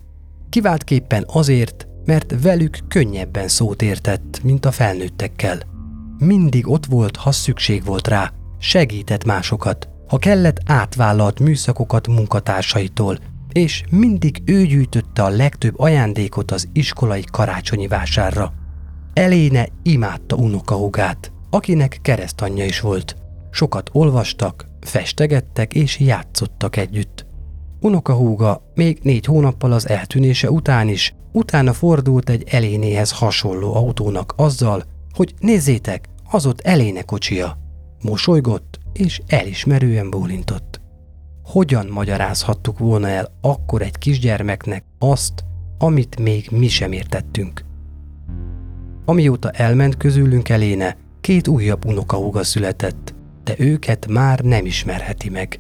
Kiváltképpen 0.50 1.24
azért, 1.28 1.88
mert 2.06 2.36
velük 2.42 2.78
könnyebben 2.88 3.48
szót 3.48 3.82
értett, 3.82 4.40
mint 4.44 4.66
a 4.66 4.72
felnőttekkel. 4.72 5.60
Mindig 6.18 6.68
ott 6.70 6.86
volt, 6.86 7.16
ha 7.16 7.32
szükség 7.32 7.86
volt 7.86 8.08
rá, 8.08 8.32
segített 8.58 9.26
másokat, 9.26 9.90
ha 10.08 10.18
kellett 10.18 10.60
átvállalt 10.66 11.40
műszakokat 11.40 12.08
munkatársaitól, 12.08 13.18
és 13.52 13.84
mindig 13.90 14.42
ő 14.46 14.66
gyűjtötte 14.66 15.24
a 15.24 15.30
legtöbb 15.30 15.80
ajándékot 15.80 16.52
az 16.52 16.70
iskolai 16.74 17.24
karácsonyi 17.32 17.88
vásárra. 17.88 18.54
Eléne 19.14 19.68
imádta 19.84 20.36
unokahúgát, 20.36 21.32
akinek 21.50 22.00
keresztanyja 22.02 22.66
is 22.66 22.80
volt. 22.80 23.16
Sokat 23.56 23.90
olvastak, 23.94 24.66
festegettek 24.82 25.74
és 25.74 26.00
játszottak 26.00 26.76
együtt. 26.76 27.26
Unokahúga 27.80 28.72
még 28.74 29.00
négy 29.04 29.26
hónappal 29.26 29.72
az 29.72 29.90
eltűnése 29.90 30.52
után 30.52 30.88
is 30.88 31.16
utána 31.32 31.74
fordult 31.74 32.30
egy 32.30 32.44
elénéhez 32.48 33.12
hasonló 33.12 33.76
autónak 33.76 34.34
azzal, 34.38 34.84
hogy 35.14 35.34
nézzétek, 35.40 36.10
az 36.32 36.46
ott 36.46 36.62
eléne 36.62 37.02
kocsia. 37.02 37.58
Mosolygott 38.02 38.80
és 38.94 39.22
elismerően 39.28 40.10
bólintott. 40.10 40.82
Hogyan 41.44 41.88
magyarázhattuk 41.88 42.80
volna 42.80 43.08
el 43.08 43.38
akkor 43.42 43.82
egy 43.82 43.98
kisgyermeknek 43.98 44.84
azt, 45.00 45.44
amit 45.78 46.20
még 46.20 46.48
mi 46.52 46.68
sem 46.68 46.92
értettünk? 46.92 47.66
Amióta 49.06 49.50
elment 49.50 49.98
közülünk 49.98 50.50
eléne, 50.50 50.98
két 51.22 51.48
újabb 51.48 51.86
unokahúga 51.86 52.44
született, 52.44 53.15
de 53.46 53.54
őket 53.58 54.08
már 54.08 54.40
nem 54.40 54.66
ismerheti 54.66 55.30
meg. 55.30 55.60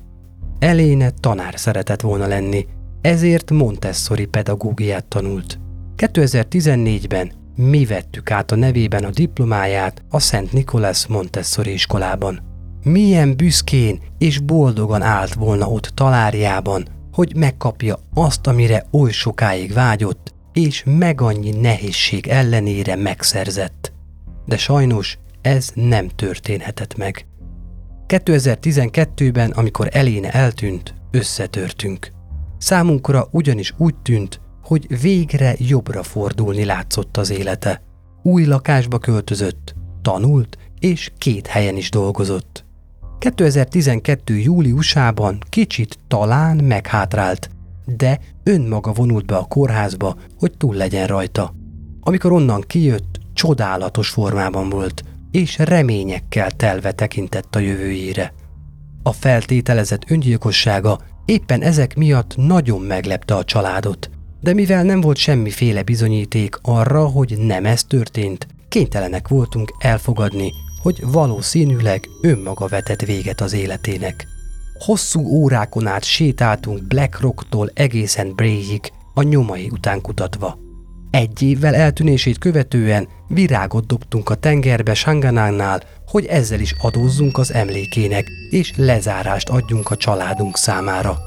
Eléne 0.59 1.09
tanár 1.09 1.53
szeretett 1.59 2.01
volna 2.01 2.27
lenni, 2.27 2.65
ezért 3.01 3.51
Montessori 3.51 4.25
pedagógiát 4.25 5.05
tanult. 5.05 5.59
2014-ben 5.97 7.31
mi 7.55 7.85
vettük 7.85 8.31
át 8.31 8.51
a 8.51 8.55
nevében 8.55 9.03
a 9.03 9.09
diplomáját 9.09 10.03
a 10.09 10.19
Szent 10.19 10.51
Nikolás 10.51 11.07
Montessori 11.07 11.71
iskolában. 11.71 12.39
Milyen 12.83 13.35
büszkén 13.37 13.99
és 14.17 14.39
boldogan 14.39 15.01
állt 15.01 15.33
volna 15.33 15.67
ott 15.67 15.91
talárjában, 15.93 16.87
hogy 17.11 17.35
megkapja 17.35 17.99
azt, 18.13 18.47
amire 18.47 18.85
oly 18.91 19.11
sokáig 19.11 19.73
vágyott, 19.73 20.33
és 20.53 20.83
meg 20.85 21.21
annyi 21.21 21.51
nehézség 21.51 22.27
ellenére 22.27 22.95
megszerzett. 22.95 23.93
De 24.45 24.57
sajnos 24.57 25.17
ez 25.41 25.71
nem 25.73 26.07
történhetett 26.07 26.97
meg. 26.97 27.25
2012-ben, 28.07 29.51
amikor 29.51 29.89
Eléne 29.91 30.31
eltűnt, 30.31 30.93
összetörtünk. 31.11 32.11
Számunkra 32.57 33.27
ugyanis 33.31 33.73
úgy 33.77 33.95
tűnt, 33.95 34.41
hogy 34.63 35.01
végre 35.01 35.55
jobbra 35.57 36.03
fordulni 36.03 36.65
látszott 36.65 37.17
az 37.17 37.29
élete. 37.29 37.81
Új 38.23 38.45
lakásba 38.45 38.97
költözött, 38.97 39.75
tanult, 40.01 40.57
és 40.79 41.11
két 41.17 41.47
helyen 41.47 41.77
is 41.77 41.89
dolgozott. 41.89 42.65
2012. 43.19 44.37
júliusában 44.37 45.37
kicsit 45.49 45.99
talán 46.07 46.57
meghátrált, 46.57 47.49
de 47.85 48.19
önmaga 48.43 48.93
vonult 48.93 49.25
be 49.25 49.35
a 49.35 49.45
kórházba, 49.45 50.15
hogy 50.37 50.51
túl 50.57 50.75
legyen 50.75 51.07
rajta. 51.07 51.53
Amikor 52.01 52.31
onnan 52.31 52.61
kijött, 52.67 53.19
csodálatos 53.33 54.09
formában 54.09 54.69
volt, 54.69 55.03
és 55.35 55.57
reményekkel 55.57 56.51
telve 56.51 56.91
tekintett 56.91 57.55
a 57.55 57.59
jövőjére. 57.59 58.33
A 59.03 59.11
feltételezett 59.11 60.11
öngyilkossága 60.11 60.99
éppen 61.25 61.61
ezek 61.61 61.95
miatt 61.95 62.35
nagyon 62.35 62.81
meglepte 62.81 63.35
a 63.35 63.43
családot, 63.43 64.09
de 64.41 64.53
mivel 64.53 64.83
nem 64.83 65.01
volt 65.01 65.17
semmiféle 65.17 65.83
bizonyíték 65.83 66.55
arra, 66.61 67.05
hogy 67.05 67.37
nem 67.37 67.65
ez 67.65 67.83
történt, 67.83 68.47
kénytelenek 68.67 69.27
voltunk 69.27 69.73
elfogadni, 69.79 70.51
hogy 70.81 71.03
valószínűleg 71.05 72.07
önmaga 72.21 72.67
vetett 72.67 73.01
véget 73.01 73.41
az 73.41 73.53
életének. 73.53 74.27
Hosszú 74.79 75.21
órákon 75.21 75.87
át 75.87 76.03
sétáltunk 76.03 76.83
Black 76.83 77.19
Rocktól 77.19 77.71
egészen 77.73 78.35
Brayig, 78.35 78.91
a 79.13 79.21
nyomai 79.21 79.69
után 79.71 80.01
kutatva. 80.01 80.64
Egy 81.15 81.41
évvel 81.41 81.75
eltűnését 81.75 82.37
követően 82.37 83.07
virágot 83.27 83.85
dobtunk 83.85 84.29
a 84.29 84.35
tengerbe 84.35 84.93
Sanganánál, 84.93 85.81
hogy 86.07 86.25
ezzel 86.25 86.59
is 86.59 86.75
adózzunk 86.81 87.37
az 87.37 87.53
emlékének, 87.53 88.27
és 88.49 88.73
lezárást 88.75 89.49
adjunk 89.49 89.91
a 89.91 89.95
családunk 89.95 90.57
számára. 90.57 91.17